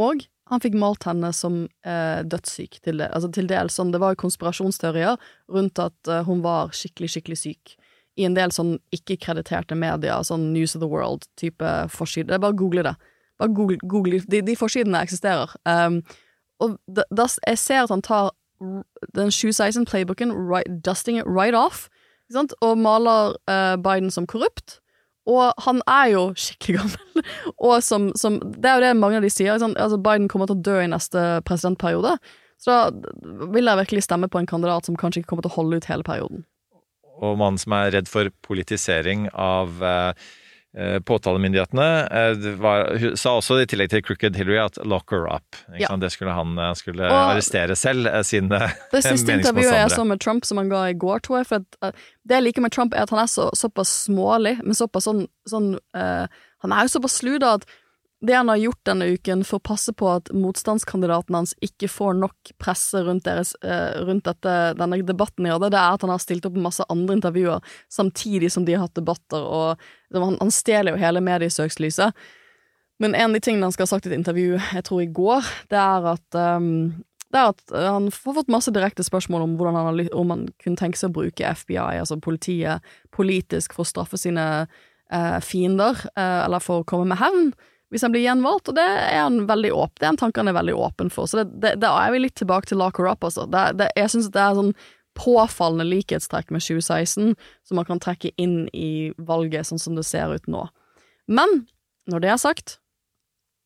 Og 0.01 0.25
han 0.51 0.61
fikk 0.61 0.75
malt 0.77 1.07
henne 1.07 1.31
som 1.33 1.63
eh, 1.87 2.21
dødssyk, 2.27 2.79
til, 2.85 2.99
det. 3.01 3.09
altså, 3.15 3.31
til 3.33 3.47
dels. 3.49 3.77
Sånn, 3.79 3.93
det 3.93 4.01
var 4.03 4.13
jo 4.13 4.21
konspirasjonsteorier 4.25 5.17
rundt 5.51 5.81
at 5.81 6.11
eh, 6.11 6.21
hun 6.27 6.43
var 6.45 6.75
skikkelig, 6.75 7.15
skikkelig 7.15 7.39
syk. 7.41 7.75
I 8.15 8.27
en 8.27 8.37
del 8.37 8.53
sånn 8.55 8.75
ikke-krediterte 8.95 9.75
medier, 9.75 10.21
sånn 10.23 10.51
News 10.53 10.75
of 10.77 10.83
the 10.83 10.91
World-type 10.91 11.71
forsider. 11.91 12.37
Er 12.37 12.43
bare 12.45 12.55
google 12.55 12.85
det. 12.85 12.93
Bare 13.41 13.51
google, 13.51 13.79
google 13.83 14.21
de, 14.31 14.43
de, 14.45 14.55
forsidene 14.55 15.01
eksisterer. 15.03 15.51
Um, 15.67 15.99
og 16.63 16.77
da, 16.87 17.03
da, 17.11 17.25
jeg 17.49 17.59
ser 17.59 17.81
at 17.83 17.91
han 17.91 18.05
tar 18.05 18.31
den 19.17 19.33
2016-playbooken, 19.33 20.31
right, 20.31 20.69
dusting 20.85 21.19
it 21.19 21.27
right 21.27 21.57
off, 21.57 21.89
og 22.61 22.77
maler 22.79 23.35
uh, 23.51 23.75
Biden 23.75 24.13
som 24.13 24.27
korrupt. 24.27 24.79
Og 25.25 25.53
han 25.65 25.81
er 25.89 26.09
jo 26.13 26.23
skikkelig 26.37 26.79
gammel. 26.79 27.27
Og 27.67 27.77
som, 27.83 28.11
som, 28.19 28.39
Det 28.45 28.69
er 28.69 28.79
jo 28.79 28.85
det 28.85 28.95
mange 28.99 29.19
av 29.19 29.25
de 29.25 29.31
sier. 29.33 29.57
Sånn, 29.61 29.77
altså 29.81 29.97
Biden 30.01 30.29
kommer 30.31 30.49
til 30.49 30.59
å 30.59 30.65
dø 30.67 30.79
i 30.83 30.89
neste 30.91 31.23
presidentperiode. 31.47 32.17
Så 32.61 32.71
da 32.71 33.47
vil 33.51 33.67
jeg 33.67 33.81
virkelig 33.81 34.05
stemme 34.05 34.29
på 34.31 34.39
en 34.39 34.49
kandidat 34.49 34.87
som 34.87 34.97
kanskje 34.99 35.21
ikke 35.21 35.33
kommer 35.33 35.45
til 35.45 35.53
å 35.53 35.57
holde 35.57 35.81
ut 35.81 35.89
hele 35.89 36.05
perioden. 36.07 36.45
Og 37.15 37.37
mannen 37.39 37.59
som 37.61 37.75
er 37.77 37.93
redd 37.95 38.09
for 38.11 38.29
politisering 38.45 39.29
av 39.31 39.83
eh, 39.83 40.27
påtalemyndighetene 41.07 41.87
eh, 42.07 42.49
var, 42.61 42.95
sa 43.19 43.37
også 43.39 43.61
i 43.63 43.67
tillegg 43.69 43.91
til 43.93 44.03
Crooked 44.05 44.35
Hillary 44.35 44.59
at 44.63 44.79
'lock 44.83 45.11
her 45.11 45.27
up'. 45.27 45.61
Ja. 45.79 45.91
Det 45.95 46.11
skulle 46.11 46.31
han 46.35 46.57
han 46.57 46.75
skulle 46.75 47.03
Og- 47.03 47.35
arrestere 47.35 47.75
selv, 47.75 48.07
sine 48.23 48.45
meningsmotstandere. 48.49 48.71
Det 48.91 49.03
siste 49.03 49.33
intervjuet 49.33 49.73
jeg 49.73 49.91
så 49.91 50.05
med 50.05 50.19
Trump, 50.19 50.45
som 50.45 50.57
han 50.57 50.69
ga 50.69 50.89
i 50.89 50.93
går, 50.93 51.19
tror 51.19 51.37
jeg. 51.39 51.47
For 51.47 51.55
at, 51.55 51.77
eh, 51.81 51.91
det 52.27 52.35
jeg 52.39 52.43
liker 52.43 52.61
med 52.61 52.71
Trump, 52.71 52.93
er 52.93 53.03
at 53.03 53.09
han 53.09 53.19
er 53.19 53.31
så, 53.31 53.49
såpass 53.55 54.07
smålig, 54.07 54.57
men 54.63 54.73
såpass 54.73 55.07
sånn, 55.07 55.27
sånn 55.49 55.75
uh, 55.95 56.27
Han 56.63 56.71
er 56.73 56.85
jo 56.87 56.95
såpass 56.95 57.19
slu, 57.19 57.37
da, 57.39 57.55
at 57.59 57.65
det 58.21 58.33
han 58.33 58.49
har 58.49 58.57
gjort 58.57 58.85
denne 58.87 59.07
uken 59.11 59.43
for 59.45 59.59
å 59.59 59.65
passe 59.67 59.91
på 59.93 60.07
at 60.09 60.31
motstandskandidaten 60.33 61.35
hans 61.35 61.51
ikke 61.65 61.89
får 61.91 62.15
nok 62.21 62.53
presse 62.61 63.01
rundt, 63.03 63.25
deres, 63.27 63.53
eh, 63.61 63.99
rundt 64.07 64.25
dette, 64.25 64.53
denne 64.79 65.01
debatten 65.03 65.45
de 65.45 65.51
hadde, 65.51 65.69
det 65.73 65.81
er 65.81 65.97
at 65.97 66.05
han 66.05 66.13
har 66.13 66.23
stilt 66.23 66.47
opp 66.47 66.55
masse 66.57 66.85
andre 66.89 67.19
intervjuer 67.19 67.75
samtidig 67.91 68.53
som 68.55 68.65
de 68.65 68.77
har 68.77 68.87
hatt 68.87 68.95
debatter, 68.97 69.43
og 69.43 69.81
han, 70.15 70.39
han 70.39 70.53
stjeler 70.53 70.95
jo 70.95 71.03
hele 71.03 71.21
mediesøkslyset. 71.25 72.15
Men 73.03 73.15
en 73.15 73.33
av 73.33 73.35
de 73.35 73.43
tingene 73.43 73.67
han 73.67 73.75
skal 73.75 73.83
ha 73.83 73.91
sagt 73.91 74.07
i 74.07 74.13
et 74.13 74.17
intervju, 74.17 74.55
jeg 74.55 74.87
tror 74.87 75.03
i 75.03 75.11
går, 75.11 75.51
det 75.73 75.81
er 75.81 76.09
at 76.15 76.39
um, 76.39 76.95
det 77.35 77.41
er 77.41 77.51
at 77.51 77.75
eh, 77.75 77.91
han 77.91 78.07
har 78.07 78.15
fått 78.15 78.51
masse 78.51 78.71
direkte 78.71 79.03
spørsmål 79.03 79.43
om 79.43 79.55
hvordan 79.59 79.75
han, 79.75 79.87
har, 79.89 80.09
om 80.15 80.31
han 80.31 80.45
kunne 80.63 80.79
tenke 80.79 80.99
seg 80.99 81.11
å 81.11 81.17
bruke 81.19 81.53
FBI, 81.59 81.99
altså 81.99 82.19
politiet, 82.23 82.85
politisk 83.15 83.75
for 83.75 83.83
å 83.83 83.89
straffe 83.89 84.19
sine 84.21 84.45
eh, 84.63 85.39
fiender, 85.43 85.99
eh, 86.15 86.41
eller 86.45 86.63
for 86.63 86.81
å 86.81 86.87
komme 86.87 87.09
med 87.11 87.19
hevn, 87.19 87.51
hvis 87.93 88.03
han 88.05 88.13
blir 88.13 88.25
gjenvalgt, 88.25 88.69
og 88.71 88.77
det 88.77 88.85
er 88.85 89.21
han 89.21 89.43
veldig 89.49 89.71
åpen, 89.75 89.99
det 90.01 90.07
er 90.07 90.13
en 90.13 90.19
tanke 90.19 90.41
han 90.41 90.49
er 90.51 90.57
veldig 90.57 90.75
åpen 90.87 91.11
for. 91.13 91.29
Så 91.29 91.43
det, 91.43 91.59
det, 91.61 91.75
da 91.83 91.93
er 92.01 92.13
vi 92.15 92.23
litt 92.23 92.35
tilbake 92.39 92.69
til 92.71 92.81
lock 92.81 92.97
her 92.99 93.11
up, 93.11 93.23
altså. 93.23 93.45
Det, 93.51 93.65
det, 93.79 93.91
jeg 93.99 94.13
synes 94.15 94.31
det 94.33 94.41
er 94.41 94.57
sånn 94.57 94.73
påfallende 95.15 95.85
likhetstrekk 95.87 96.49
med 96.51 96.63
2016 96.65 97.35
som 97.63 97.79
man 97.79 97.87
kan 97.87 98.01
trekke 98.03 98.33
inn 98.41 98.65
i 98.75 99.13
valget 99.15 99.69
sånn 99.69 99.79
som 99.79 99.95
det 99.95 100.03
ser 100.07 100.33
ut 100.33 100.49
nå. 100.51 100.65
Men 101.31 101.61
når 102.11 102.25
det 102.25 102.33
er 102.33 102.41
sagt, 102.41 102.77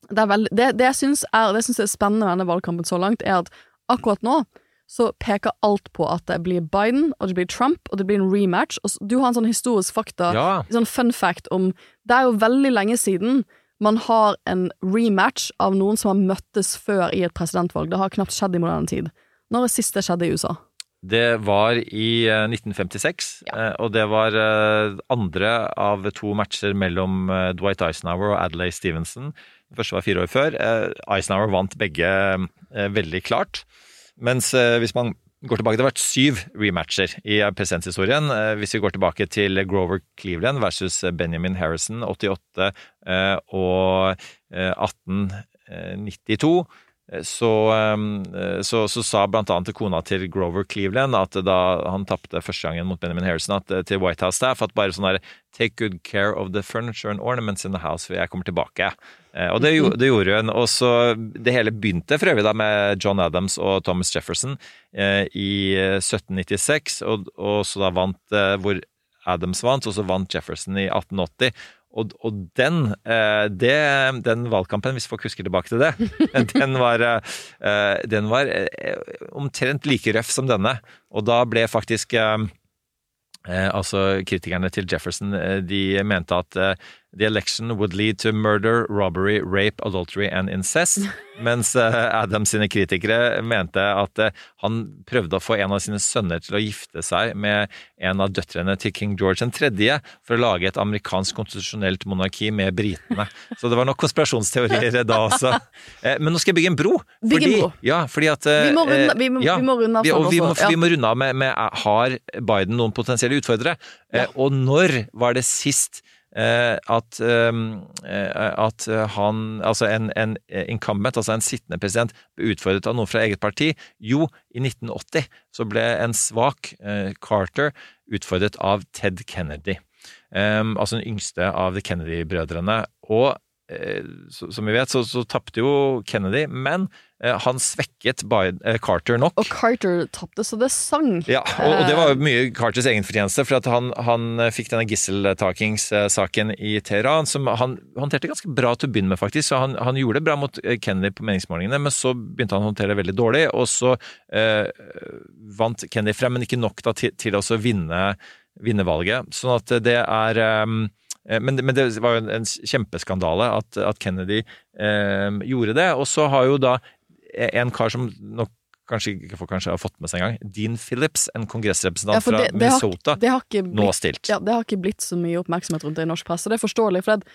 det, 0.10 0.22
er 0.22 0.30
veldig, 0.30 0.52
det, 0.56 0.68
det 0.78 0.90
jeg 0.92 1.00
syns 1.00 1.26
er, 1.34 1.56
er 1.58 1.90
spennende 1.90 2.28
med 2.28 2.36
denne 2.36 2.50
valgkampen 2.50 2.88
så 2.88 3.00
langt, 3.02 3.26
er 3.26 3.42
at 3.42 3.50
akkurat 3.90 4.22
nå 4.26 4.44
så 4.90 5.12
peker 5.22 5.54
alt 5.62 5.92
på 5.94 6.06
at 6.10 6.26
det 6.26 6.40
blir 6.46 6.64
Biden, 6.66 7.12
og 7.20 7.30
det 7.30 7.36
blir 7.38 7.50
Trump, 7.50 7.82
og 7.92 8.00
det 8.00 8.08
blir 8.10 8.18
en 8.18 8.32
rematch. 8.32 8.80
Og 8.82 8.96
du 9.06 9.20
har 9.20 9.30
en 9.30 9.38
sånn 9.38 9.50
historisk 9.50 9.94
fakta, 9.94 10.32
Ja. 10.34 10.64
sånn 10.74 10.88
fun 10.90 11.12
fact 11.14 11.48
om 11.52 11.74
Det 12.08 12.16
er 12.16 12.24
jo 12.26 12.40
veldig 12.42 12.72
lenge 12.74 12.98
siden 12.98 13.46
man 13.84 14.00
har 14.06 14.38
en 14.50 14.68
rematch 14.84 15.50
av 15.64 15.76
noen 15.78 16.00
som 16.00 16.12
har 16.14 16.24
møttes 16.36 16.76
før 16.80 17.10
i 17.16 17.24
et 17.28 17.36
presidentvalg. 17.36 17.92
Det 17.92 18.00
har 18.02 18.14
knapt 18.14 18.36
skjedd 18.36 18.58
i 18.58 18.64
moderne 18.64 18.90
tid. 18.90 19.12
Når 19.50 19.66
er 19.66 19.74
siste 19.74 20.00
det 20.00 20.08
skjedde 20.08 20.28
i 20.28 20.36
USA? 20.36 20.58
Det 21.00 21.40
var 21.48 21.78
i 21.80 22.28
eh, 22.28 22.44
1956, 22.52 23.30
ja. 23.48 23.70
og 23.80 23.94
det 23.96 24.04
var 24.12 24.36
eh, 24.36 24.98
andre 25.14 25.52
av 25.80 26.04
to 26.12 26.34
matcher 26.36 26.76
mellom 26.76 27.30
eh, 27.32 27.52
Dwight 27.56 27.80
Eisenhower 27.86 28.34
og 28.34 28.42
Adlai 28.42 28.68
Stevenson. 28.76 29.32
Den 29.32 29.80
første 29.80 29.96
var 29.96 30.04
fire 30.04 30.26
år 30.26 30.32
før. 30.34 30.58
Eh, 30.60 30.90
Eisenhower 31.16 31.54
vant 31.56 31.78
begge 31.80 32.10
eh, 32.10 32.90
veldig 32.92 33.24
klart. 33.24 33.64
Mens 34.20 34.52
eh, 34.52 34.76
hvis 34.84 34.96
man 34.98 35.14
går 35.48 35.62
tilbake, 35.62 35.78
det 35.80 35.86
har 35.86 35.92
vært 35.92 36.04
syv 36.04 36.42
rematcher 36.60 37.14
i 37.24 37.40
eh, 37.40 37.54
presidenthistorien. 37.56 38.28
Eh, 38.34 38.56
Hvis 38.60 38.76
vi 38.76 38.82
går 38.84 38.96
tilbake 38.96 39.28
til 39.32 39.62
Grover 39.70 40.02
Cleveland 40.20 40.60
versus 40.60 41.00
Benjamin 41.16 41.56
Harrison 41.56 42.04
88 42.04 42.72
eh, 43.08 43.38
og 43.56 44.16
eh, 44.52 44.74
1892 44.76 46.66
så, 47.26 47.52
eh, 47.74 48.62
så, 48.62 48.84
så 48.88 49.04
sa 49.04 49.24
annet 49.26 49.74
kona 49.74 50.02
til 50.06 50.28
Grover 50.30 50.66
Cleveland 50.70 51.18
at 51.18 51.38
da 51.46 51.60
han 51.90 52.06
tapte 52.06 52.42
første 52.46 52.70
gangen 52.70 52.86
mot 52.90 53.00
Benjamin 53.02 53.26
Harrison 53.26 53.56
at, 53.58 53.72
eh, 53.72 53.82
til 53.82 54.02
White 54.04 54.26
House 54.26 54.38
staff 54.38 54.62
at 54.62 54.76
bare 54.78 54.94
sånn 54.94 55.08
der 55.10 55.24
Take 55.58 55.76
good 55.82 56.04
care 56.06 56.36
of 56.38 56.52
the 56.54 56.62
furniture 56.62 57.10
and 57.10 57.20
ornaments 57.20 57.66
in 57.66 57.74
the 57.74 57.82
house, 57.82 58.06
for 58.06 58.14
jeg 58.14 58.30
kommer 58.30 58.46
tilbake. 58.46 58.92
Eh, 59.34 59.50
Og 59.50 59.64
det, 59.64 59.74
det 59.98 60.12
gjorde 60.12 60.36
hun. 60.38 60.52
Og 60.54 60.70
så 60.70 61.16
Det 61.18 61.52
hele 61.52 61.74
begynte 61.74 62.20
for 62.20 62.30
øvrig 62.30 62.46
da 62.46 62.54
med 62.54 63.02
John 63.02 63.20
Adams 63.20 63.58
og 63.58 63.84
Thomas 63.84 64.14
Jefferson 64.14 64.60
i 64.94 65.74
eh, 65.74 65.98
1796, 65.98 67.02
og, 67.02 67.26
og 67.36 67.66
så 67.66 67.82
da 67.82 67.90
vant 67.98 68.38
hvor 68.62 68.80
Adams 69.30 69.64
vant, 69.66 69.88
og 69.90 69.94
så 69.94 70.06
vant 70.06 70.34
Jefferson 70.34 70.78
i 70.78 70.88
1880. 70.88 71.52
Og, 71.98 72.14
og 72.22 72.44
den, 72.58 72.92
eh, 73.02 73.48
det, 73.50 73.78
den 74.26 74.46
valgkampen, 74.52 74.94
hvis 74.94 75.10
folk 75.10 75.26
husker 75.26 75.46
tilbake 75.46 75.72
til 75.72 75.82
det, 75.82 75.94
den 76.54 76.78
var, 76.78 77.02
eh, 77.02 77.98
den 78.10 78.30
var 78.30 78.50
eh, 78.50 79.18
omtrent 79.34 79.90
like 79.90 80.14
røff 80.14 80.30
som 80.34 80.50
denne. 80.50 80.78
Og 81.10 81.26
da 81.26 81.42
ble 81.50 81.66
faktisk 81.70 82.18
altså 83.50 84.20
Kritikerne 84.28 84.68
til 84.70 84.86
Jefferson 84.92 85.32
de 85.64 86.04
mente 86.06 86.36
at 86.36 86.58
the 87.18 87.26
election 87.26 87.78
would 87.78 87.94
lead 87.94 88.20
to 88.20 88.32
murder, 88.32 88.86
robbery, 88.90 89.42
rape, 89.42 89.82
adultery 89.84 90.30
and 90.30 90.50
incest. 90.50 91.00
Mens 91.40 91.72
eh, 91.80 91.96
Adams 92.20 92.52
sine 92.52 92.68
kritikere 92.68 93.40
mente 93.48 93.80
at 93.80 94.20
eh, 94.20 94.34
han 94.62 94.82
prøvde 95.08 95.38
å 95.38 95.42
få 95.42 95.56
en 95.56 95.72
av 95.72 95.80
sine 95.82 95.98
sønner 96.04 96.42
til 96.44 96.58
å 96.58 96.62
gifte 96.62 97.02
seg 97.06 97.32
med 97.40 97.72
en 98.04 98.20
av 98.22 98.34
døtrene 98.36 98.76
til 98.78 98.92
king 98.94 99.16
George 99.18 99.48
3. 99.56 99.72
for 100.28 100.36
å 100.36 100.42
lage 100.42 100.68
et 100.68 100.78
amerikansk 100.78 101.40
konstitusjonelt 101.40 102.04
monarki 102.12 102.52
med 102.52 102.76
britene. 102.76 103.26
Så 103.58 103.72
det 103.72 103.80
var 103.80 103.88
nok 103.90 104.02
konspirasjonsteorier 104.04 105.02
da 105.08 105.24
også. 105.30 105.56
Eh, 106.00 106.16
men 106.22 106.32
nå 106.32 106.40
skal 106.40 106.54
jeg 106.54 106.60
bygge 106.60 106.70
en 106.72 106.78
bro. 106.80 106.92
Bygge 107.26 107.48
en 107.48 107.54
bro. 107.58 107.70
Ja, 107.84 107.98
fordi 108.12 108.30
at 108.32 108.46
Vi 108.46 108.72
må 108.76 108.84
runde- 108.88 109.16
vi 109.20 109.28
må- 109.34 109.42
ja, 109.44 109.56
vi 109.60 109.66
må 109.68 109.76
runde 109.80 110.00
av 110.00 110.06
sånn 110.08 110.30
vi 110.32 110.40
må, 110.44 110.52
ja. 110.56 110.70
vi 110.70 110.78
må 110.80 110.90
runde 110.94 111.10
av 111.10 111.18
med, 111.20 111.36
med 111.36 111.56
Har 111.84 112.16
Biden 112.36 112.78
noen 112.80 112.94
potensielle 112.96 113.40
utfordrere? 113.40 113.76
Og 114.36 114.54
når 114.56 115.10
var 115.14 115.36
det 115.36 115.44
sist 115.48 116.02
at, 116.38 117.20
um, 117.26 117.82
eh, 118.06 118.30
at 118.54 118.86
eh, 118.88 119.06
han, 119.16 119.62
altså 119.66 119.90
en, 119.90 120.12
en 120.16 120.38
incumbent, 120.70 121.18
altså 121.18 121.34
en 121.34 121.46
sittende 121.46 121.80
president, 121.82 122.14
ble 122.38 122.54
utfordret 122.54 122.90
av 122.90 122.98
noen 122.98 123.10
fra 123.10 123.24
eget 123.26 123.42
parti? 123.42 123.72
Jo, 123.98 124.28
i 124.54 124.62
1980 124.62 125.30
så 125.56 125.66
ble 125.70 125.86
en 125.98 126.14
svak 126.14 126.74
eh, 126.80 127.12
Carter 127.26 127.74
utfordret 128.14 128.60
av 128.62 128.86
Ted 128.94 129.26
Kennedy. 129.30 129.80
Altså 130.30 131.00
den 131.00 131.08
yngste 131.10 131.50
av 131.50 131.74
de 131.76 131.82
Kennedy-brødrene. 131.86 132.84
Og 133.10 133.34
eh, 133.74 134.06
som 134.30 134.70
vi 134.70 134.76
vet, 134.76 134.90
så, 134.90 135.04
så 135.06 135.26
tapte 135.26 135.62
jo 135.62 135.72
Kennedy, 136.08 136.46
men 136.50 136.88
eh, 136.88 137.08
han 137.20 137.58
svekket 137.60 138.24
Biden, 138.32 138.62
eh, 138.64 138.78
Carter 138.80 139.18
nok. 139.20 139.34
Og 139.42 139.50
Carter 139.52 140.06
tapte, 140.16 140.44
så 140.48 140.56
det 140.60 140.70
sang. 140.72 141.20
Ja, 141.28 141.42
og, 141.60 141.74
og 141.74 141.90
det 141.90 141.96
var 141.98 142.14
jo 142.14 142.20
mye 142.24 142.46
Carters 142.56 142.88
egen 142.88 143.04
fortjeneste, 143.04 143.44
for 143.44 143.68
han, 143.74 143.90
han 144.08 144.40
eh, 144.40 144.52
fikk 144.56 144.72
denne 144.72 144.88
gisseltakingssaken 144.88 146.54
i 146.56 146.78
Teheran, 146.80 147.28
som 147.28 147.50
han 147.52 147.76
håndterte 148.00 148.32
ganske 148.32 148.52
bra 148.56 148.72
til 148.80 148.88
å 148.88 148.94
begynne 148.96 149.12
med, 149.12 149.20
faktisk. 149.20 149.50
Så 149.50 149.60
han, 149.60 149.76
han 149.84 150.00
gjorde 150.00 150.22
det 150.22 150.28
bra 150.30 150.38
mot 150.40 150.62
eh, 150.64 150.78
Kennedy 150.80 151.12
på 151.18 151.26
meningsmålingene, 151.28 151.82
men 151.84 151.96
så 151.96 152.14
begynte 152.16 152.56
han 152.56 152.68
å 152.68 152.72
håndtere 152.72 152.94
det 152.94 153.02
veldig 153.02 153.18
dårlig, 153.20 153.42
og 153.52 153.68
så 153.68 153.98
eh, 154.32 154.70
vant 155.60 155.84
Kennedy 155.92 156.16
frem, 156.16 156.38
men 156.38 156.48
ikke 156.48 156.62
nok 156.62 156.86
da, 156.88 156.96
til, 156.96 157.12
til 157.20 157.36
å 157.36 157.44
vinne, 157.60 158.14
vinne 158.64 158.88
valget. 158.88 159.28
Sånn 159.36 159.58
at 159.58 159.76
det 159.84 160.00
er 160.06 160.40
eh, 160.46 160.80
men, 161.30 161.60
men 161.62 161.76
det 161.76 161.92
var 162.02 162.16
jo 162.16 162.22
en, 162.24 162.32
en 162.40 162.48
kjempeskandale 162.48 163.52
at, 163.60 163.78
at 163.92 164.00
Kennedy 164.02 164.40
eh, 164.40 165.28
gjorde 165.46 165.76
det. 165.78 165.90
Og 166.00 166.08
så 166.10 166.26
har 166.32 166.48
jo 166.48 166.56
da 166.62 166.78
en 167.38 167.72
kar 167.72 167.90
som 167.94 168.10
nok 168.22 168.50
kanskje 168.90 169.12
ikke 169.22 169.38
folk 169.38 169.52
kanskje 169.52 169.70
har 169.70 169.78
fått 169.78 169.94
med 170.02 170.10
seg 170.10 170.22
engang, 170.24 170.38
Dean 170.52 170.76
Phillips, 170.82 171.28
en 171.38 171.46
kongressrepresentant 171.46 172.16
Ja, 172.16 172.20
det, 172.20 172.26
fra 172.26 172.58
Minnesota, 172.58 173.16
det 173.22 173.30
har- 173.30 173.44
det 173.52 173.60
har 173.60 173.68
blitt, 173.70 173.76
nå 173.78 173.92
stilt. 173.94 174.30
Ja, 174.32 174.40
det 174.40 174.54
har 174.54 174.64
ikke 174.66 174.82
blitt 174.82 175.02
så 175.06 175.16
mye 175.16 175.38
oppmerksomhet 175.44 175.84
rundt 175.86 175.96
det 175.96 176.08
i 176.08 176.10
norsk 176.10 176.26
presse. 176.26 176.50
Det 176.50 176.58
er 176.58 176.66
forståelig, 176.68 177.04
for 177.06 177.18
det, 177.18 177.28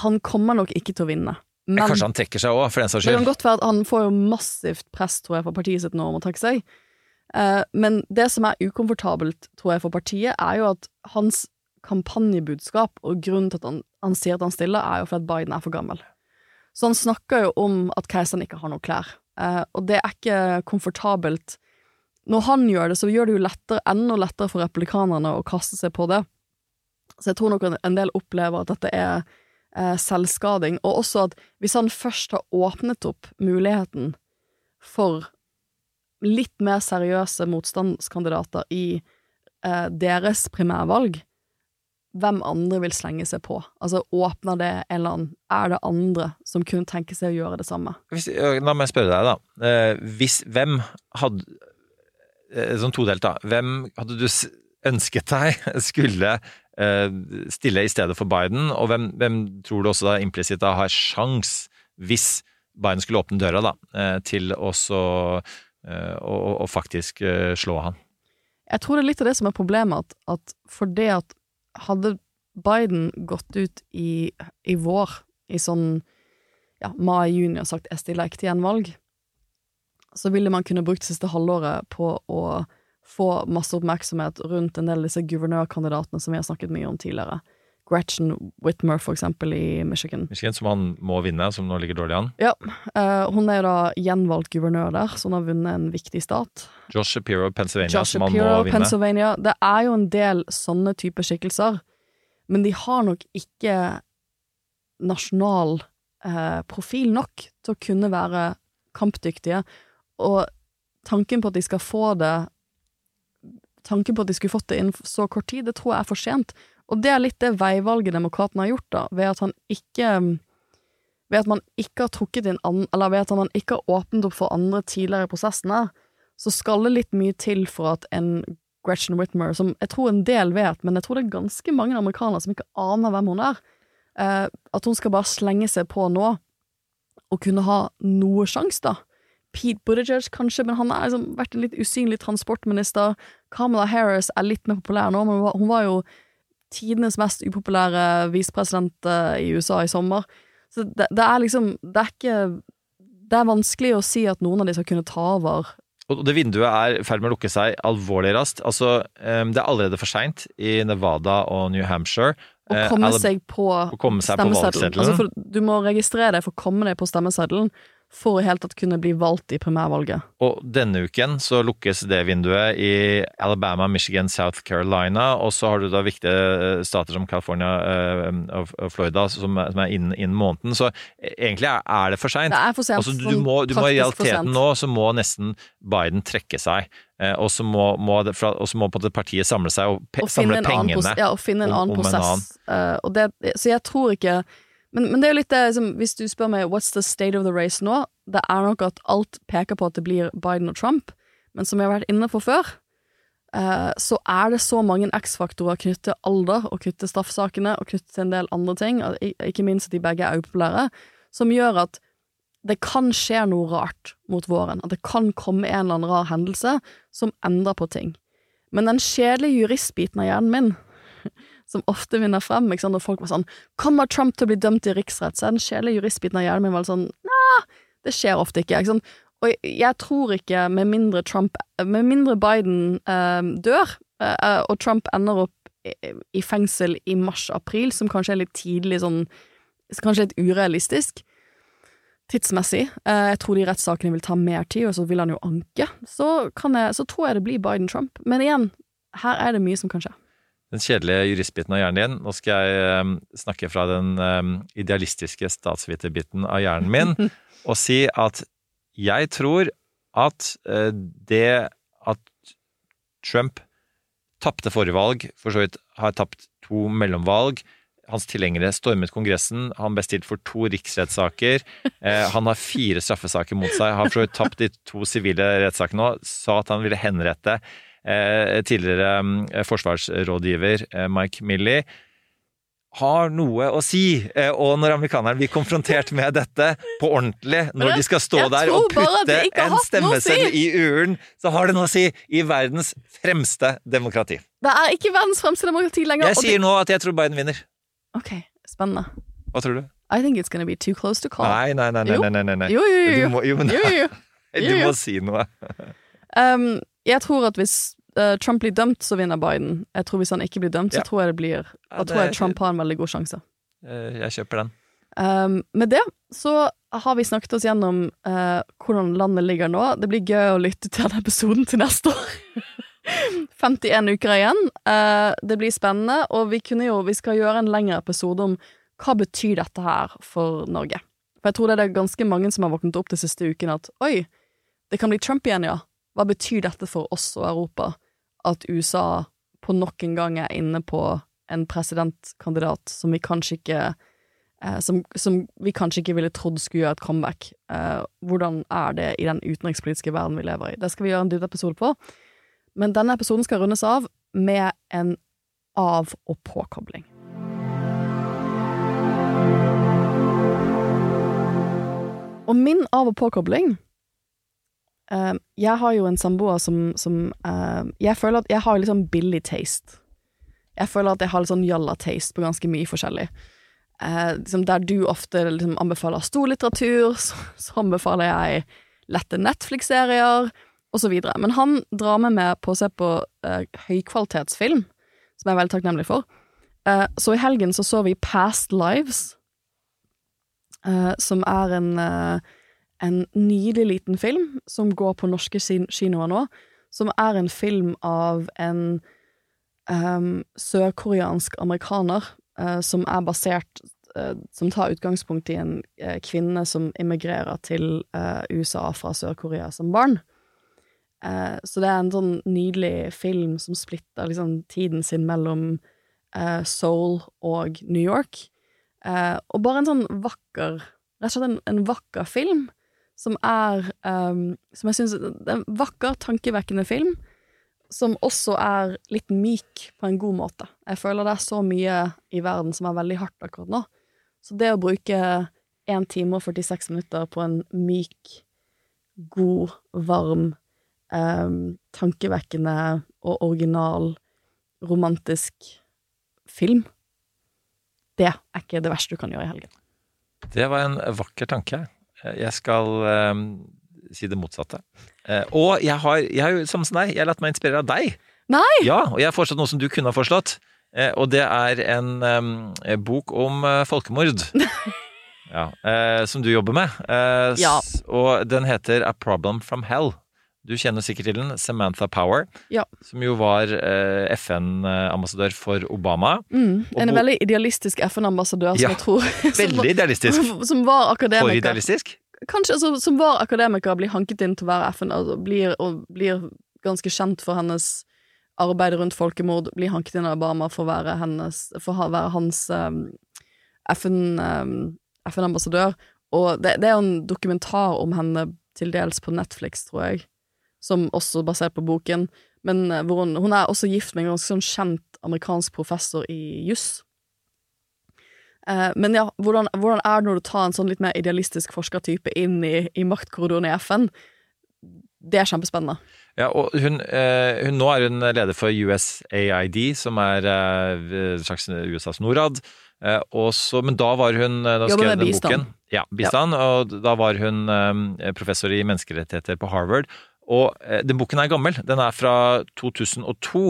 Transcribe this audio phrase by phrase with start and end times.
[0.00, 1.36] han kommer nok ikke til å vinne.
[1.68, 3.84] Men, kanskje han trekker seg òg, for den saks Det kan godt være at han
[3.84, 6.62] får jo massivt press, tror jeg, fra partiet sitt nå om å trekke seg.
[7.34, 11.46] Eh, men det som er ukomfortabelt, tror jeg, for partiet, er jo at hans
[11.86, 15.52] kampanjebudskap, og grunnen til at han, han sier at han stiller, er jo fordi Biden
[15.54, 16.00] er for gammel.
[16.80, 20.14] Så han snakker jo om at keiseren ikke har noen klær, eh, og det er
[20.14, 21.58] ikke komfortabelt.
[22.24, 25.76] Når han gjør det, så gjør det jo lettere, enda lettere for replikanerne å kaste
[25.76, 26.22] seg på det.
[27.18, 29.26] Så jeg tror nok en del opplever at dette er
[29.76, 34.14] eh, selvskading, og også at hvis han først har åpnet opp muligheten
[34.80, 35.28] for
[36.24, 39.02] litt mer seriøse motstandskandidater i
[39.68, 41.20] eh, deres primærvalg,
[42.18, 43.60] hvem andre vil slenge seg på?
[43.82, 47.60] Altså, åpner det en eller annen Er det andre som kunne tenke seg å gjøre
[47.60, 47.94] det samme?
[48.10, 49.68] Hvis, la meg spørre deg, da.
[49.68, 50.80] Eh, Hvis, hvem
[51.20, 51.46] hadde
[52.50, 53.36] eh, Sånn todelt, da.
[53.46, 54.26] Hvem hadde du
[54.90, 56.36] ønsket deg skulle
[56.80, 57.08] eh,
[57.52, 61.68] stille i stedet for Biden, og hvem, hvem tror du også da implisitt har sjans,
[62.00, 62.40] hvis
[62.80, 63.74] Biden skulle åpne døra, da,
[64.24, 65.00] til også
[65.84, 67.20] å, faktisk
[67.60, 67.98] slå han?
[68.70, 71.34] Jeg tror det er litt av det som er problemet, at, at for det at
[71.78, 72.18] hadde
[72.54, 74.32] Biden gått ut i,
[74.66, 75.10] i vår,
[75.48, 76.02] i sånn
[76.80, 78.92] ja, mai-juni, og sagt jeg stiller ikke til gjenvalg,
[80.16, 82.42] så ville man kunne brukt siste halvåret på å
[83.06, 86.98] få masse oppmerksomhet rundt en del av disse guvernørkandidatene som vi har snakket mye om
[87.00, 87.40] tidligere.
[87.90, 90.26] Gretchen Whitmer, for eksempel, i Michigan.
[90.30, 92.28] Michigan, Som han må vinne, som nå ligger dårlig an?
[92.38, 92.52] Ja.
[92.94, 96.68] Uh, hun er jo da gjenvalgt guvernør der, så hun har vunnet en viktig stat.
[96.94, 98.76] Josh Shapiro, Pennsylvania, Josh som han Shapiro, må vinne.
[98.76, 99.32] Pennsylvania.
[99.42, 101.80] Det er jo en del sånne typer skikkelser,
[102.50, 103.76] men de har nok ikke
[105.10, 108.46] nasjonal uh, profil nok til å kunne være
[108.96, 109.64] kampdyktige.
[110.22, 110.44] Og
[111.08, 112.34] tanken på at de skal få det
[113.80, 116.08] Tanken på at de skulle fått det innen så kort tid, det tror jeg er
[116.10, 116.50] for sent.
[116.90, 120.14] Og det er litt det veivalget demokratene har gjort, da, ved at han ikke
[121.30, 124.24] Ved at man ikke har trukket inn an, Eller ved at man ikke har åpnet
[124.26, 125.84] opp for andre tidligere i prosessene,
[126.34, 128.42] så skal det litt mye til for at en
[128.82, 131.98] Gretchen Whitmer, som jeg tror en del vet, men jeg tror det er ganske mange
[131.98, 133.60] amerikanere som ikke aner hvem hun er,
[134.18, 136.32] eh, at hun skal bare slenge seg på nå
[137.30, 138.96] og kunne ha noe sjanse, da.
[139.54, 143.16] Pete Buttigieg, kanskje, men han har liksom vært en litt usynlig transportminister.
[143.54, 145.96] Kamala Harris er litt mer populær nå, men hun var jo
[146.74, 149.10] tidenes mest upopulære visepresident
[149.40, 150.26] i USA i sommer.
[150.70, 152.34] Så det, det, er liksom Det er ikke
[153.26, 155.72] Det er vanskelig å si at noen av de skal kunne ta over.
[156.10, 158.62] Og det vinduet er i ferd med å lukke seg alvorlig raskt.
[158.66, 162.34] Altså, det er allerede for seint i Nevada og New Hampshire.
[162.70, 163.68] Å komme seg på
[164.22, 164.98] stemmeseddelen.
[164.98, 167.70] Altså du må registrere deg for å komme deg på stemmeseddelen
[168.10, 170.24] for å helt tatt kunne bli valgt i primærvalget.
[170.42, 172.92] Og denne uken så lukkes det vinduet i
[173.38, 177.70] Alabama, Michigan, South Carolina, og så har du da viktige stater som California
[178.58, 180.74] og Florida som er innen, innen måneden.
[180.74, 180.90] Så
[181.22, 182.54] egentlig er det for seint.
[182.54, 182.98] Det er for sent.
[182.98, 186.90] Altså, du må, du må i realiteten nå så må nesten Biden trekke seg.
[187.36, 188.22] Og så må, må,
[188.80, 191.14] må partiet samle seg og, pe, og samle pengene.
[191.20, 192.56] Ja, og finne en annen om, om prosess.
[192.66, 192.98] En annen.
[193.04, 194.40] Uh, det, så jeg tror ikke
[194.92, 197.46] men, men, det er litt det, som hvis du spør meg what's the state of
[197.46, 200.78] the race nå, det er nok at alt peker på at det blir Biden og
[200.80, 201.12] Trump,
[201.54, 202.74] men som vi har vært inne på før,
[203.54, 207.90] eh, så er det så mange X-faktorer knyttet til alder, og knyttet til straffesakene, og
[207.90, 210.88] knyttet til en del andre ting, ikke minst at de begge er upopulære,
[211.34, 212.02] som gjør at
[212.66, 216.28] det kan skje noe rart mot våren, at det kan komme en eller annen rar
[216.28, 216.76] hendelse
[217.14, 218.12] som endrer på ting.
[218.74, 220.72] Men den kjedelige juristbiten av hjernen min
[221.70, 222.68] som ofte vinner frem.
[222.72, 222.98] Ikke sant?
[222.98, 223.46] Og folk var sånn
[223.78, 226.72] 'Kommer Trump til å bli dømt i riksrett?' Så den kjedelige juristbiten av hjernen min
[226.72, 227.60] var sånn Nei,
[228.04, 228.80] det skjer ofte ikke.
[228.80, 229.04] ikke sant?
[229.42, 235.08] Og jeg tror ikke, med mindre Trump Med mindre Biden eh, dør, eh, og Trump
[235.14, 235.52] ender opp
[236.34, 239.26] i fengsel i mars-april, som kanskje er litt tidlig sånn
[239.90, 241.24] Kanskje litt urealistisk
[242.30, 242.88] tidsmessig.
[243.04, 245.88] Eh, jeg tror de rettssakene vil ta mer tid, og så vil han jo anke.
[246.06, 248.18] Så, jeg, så tror jeg det blir Biden-Trump.
[248.24, 248.70] Men igjen,
[249.24, 250.12] her er det mye som kan skje
[250.70, 252.18] den kjedelige juristbiten av hjernen din.
[252.24, 257.16] Nå skal jeg um, snakke fra den um, idealistiske statsviterbiten av hjernen min
[257.68, 258.44] og si at
[258.98, 259.72] jeg tror
[260.18, 261.70] at uh, det
[262.06, 262.54] at
[263.26, 263.60] Trump
[264.40, 267.60] tapte forrige valg, for så vidt har tapt to mellomvalg
[268.10, 269.68] hans tilhengere stormet Kongressen.
[269.78, 271.62] Han ble stilt for to riksrettssaker.
[271.86, 273.92] Eh, han har fire straffesaker mot seg.
[273.94, 276.08] Har for så vidt tapt de to sivile rettssakene nå.
[276.26, 279.10] Sa at han ville henrette Eh, tidligere
[279.52, 281.84] eh, forsvarsrådgiver eh, Mike Milley,
[282.98, 284.24] har noe å si.
[284.58, 288.88] Og når amerikanerne blir konfrontert med dette på ordentlig, når de skal stå der og
[288.90, 294.40] putte en stemmeseddel i uren, så har det noe å si i verdens fremste demokrati.
[294.60, 296.32] Det er ikke verdens fremste demokrati lenger.
[296.34, 297.62] Jeg sier nå at jeg tror Biden vinner.
[298.18, 298.34] Ok,
[298.66, 299.06] spennende.
[299.54, 299.86] Hva tror du?
[300.10, 301.46] I think it's gonna be too close to call.
[301.46, 302.04] Nei, nei, nei.
[302.04, 302.68] nei, nei, nei, nei.
[302.74, 303.14] Jo, jo, jo.
[303.14, 304.08] Du må, jo, men, jo, jo.
[304.66, 305.46] du må si noe.
[306.42, 306.80] um,
[307.10, 309.84] jeg tror at hvis uh, Trump blir dømt, så vinner Biden.
[309.96, 311.06] Jeg tror Hvis han ikke blir dømt, så Ja.
[311.06, 313.40] tror jeg det blir Da Ja, tror jeg Trump har en veldig god sjanse.
[313.86, 314.70] Eh, Jeg kjøper den.
[315.16, 316.02] Um, med det
[316.32, 319.96] så har vi snakket oss gjennom uh, hvordan landet ligger nå.
[319.98, 322.30] Det blir gøy å lytte til den episoden til neste år.
[323.60, 324.60] 51 uker igjen.
[324.86, 328.56] Uh, det blir spennende, og vi jo Vi skal gjøre en lengre episode om
[329.00, 331.00] hva betyr dette her for Norge.
[331.40, 333.88] For jeg tror det er ganske mange som har våknet opp de siste ukene at
[334.04, 334.26] oi,
[334.90, 335.78] det kan bli Trump igjen, ja.
[336.14, 337.92] Hva betyr dette for oss og Europa?
[338.44, 339.24] At USA
[339.62, 343.80] på nok en gang er inne på en presidentkandidat som vi kanskje ikke
[344.62, 347.50] eh, som, som, vi kanskje ikke ville trodd skulle gjøre et comeback.
[347.72, 350.80] Eh, hvordan er det i den utenrikspolitiske verden vi lever i?
[350.80, 351.94] Det skal vi gjøre en dybdeepisode på.
[352.78, 355.16] Men denne episoden skal rundes av med en
[355.76, 357.04] av- og påkobling.
[362.50, 363.76] Og min av- og påkobling
[365.12, 368.90] eh, Jeg har jo en samboer som, som uh, Jeg føler at jeg har litt
[368.90, 370.00] sånn billig taste.
[370.78, 373.28] Jeg føler at jeg har litt sånn jalla-taste på ganske mye forskjellig.
[374.00, 378.64] Uh, liksom der du ofte liksom anbefaler storlitteratur, så, så anbefaler jeg
[379.10, 380.50] lette Netflix-serier
[380.94, 381.16] osv.
[381.38, 383.10] Men han drar meg med på å se på
[383.46, 384.84] eh, høykvalitetsfilm,
[385.38, 386.26] som jeg er veldig takknemlig for.
[386.88, 389.36] Eh, så i helgen så så vi Past Lives,
[391.20, 391.88] som er en,
[393.02, 396.44] en nydelig liten film som går på norske kinoer nå.
[396.90, 399.00] Som er en film av en
[399.90, 402.24] um, sørkoreansk amerikaner
[402.60, 403.82] uh, som er basert
[404.16, 408.02] uh, Som tar utgangspunkt i en uh, kvinne som immigrerer til
[408.50, 410.20] USA fra Sør-Korea som barn.
[411.20, 415.74] Så det er en sånn nydelig film som splitter liksom tiden sin mellom
[416.64, 418.46] Seoul og New York.
[419.04, 420.80] Og bare en sånn vakker
[421.20, 422.62] Rett og slett en, en vakker film
[423.20, 427.14] som er um, Som jeg syns er en vakker, tankevekkende film
[427.90, 430.66] som også er litt myk på en god måte.
[430.86, 431.96] Jeg føler det er så mye
[432.30, 433.80] i verden som er veldig hardt akkurat nå.
[434.46, 435.18] Så det å bruke
[435.90, 438.36] 1 time og 46 minutter på en myk,
[439.34, 439.74] god,
[440.06, 440.52] varm,
[441.10, 441.60] um,
[441.98, 442.76] tankevekkende
[443.26, 444.12] og original,
[444.86, 445.74] romantisk
[446.48, 446.86] film,
[448.20, 449.74] det er ikke det verste du kan gjøre i helgen.
[450.54, 451.84] Det var en vakker tanke.
[452.24, 452.90] Jeg skal
[453.32, 453.44] um,
[454.14, 454.82] si det motsatte.
[455.28, 457.88] Uh, og jeg har, jeg har jo, som deg, jeg har latt meg inspirere av
[457.90, 458.16] deg.
[458.50, 458.76] Nei!
[458.82, 460.58] Ja, og jeg har foreslått noe som du kunne ha foreslått.
[460.96, 462.50] Uh, og det er en um,
[463.06, 464.42] bok om uh, folkemord.
[465.50, 466.90] ja, eh, som du jobber med.
[467.08, 467.80] Eh, Ja.
[468.06, 470.12] Og den heter A Problem from Hell.
[470.68, 471.52] Du kjenner sikkert til den.
[471.58, 472.44] Samantha Power.
[472.72, 472.84] Ja.
[473.06, 476.36] Som jo var eh, FN-ambassadør for Obama.
[476.52, 479.24] Mm, en veldig idealistisk FN-ambassadør som Ja, jeg tror
[479.62, 480.52] veldig idealistisk.
[480.70, 481.48] Som var akademiker.
[481.48, 482.16] For idealistisk.
[482.48, 486.06] Kanskje altså, som var akademiker, blir hanket inn til å være FN, altså, blir, og
[486.08, 486.46] blir
[486.84, 487.90] ganske kjent for hennes
[488.60, 492.32] arbeid rundt folkemord, blir hanket inn av Obama for å være, hennes, for å være
[492.32, 493.02] hans um,
[493.92, 494.74] FN, um,
[495.28, 495.96] FN-ambassadør.
[496.36, 498.46] Og det, det er jo en dokumentar om henne
[498.78, 500.24] til dels på Netflix, tror jeg,
[500.80, 502.28] som også er basert på boken,
[502.66, 506.26] men eh, hvor hun, hun er også gift med en ganske sånn kjent amerikansk professor
[506.32, 507.02] i juss.
[508.68, 511.72] Eh, men ja, hvordan, hvordan er det når du tar en sånn litt mer idealistisk
[511.76, 514.08] forskertype inn i, i maktkorridoren i FN?
[515.20, 515.98] Det er kjempespennende.
[516.38, 521.68] Ja, og hun, eh, hun, nå er hun leder for USAID, som er eh, slags
[521.68, 522.62] USAs Norad.
[523.04, 525.52] Eh, og men da var hun Da skrev den bistand.
[525.52, 525.66] boken.
[525.92, 526.54] Ja, bistand.
[526.54, 527.66] Og da var hun
[528.38, 530.06] professor i menneskerettigheter på Harvard.
[530.48, 531.80] Og eh, den boken er gammel.
[531.86, 532.34] Den er fra
[532.80, 533.64] 2002.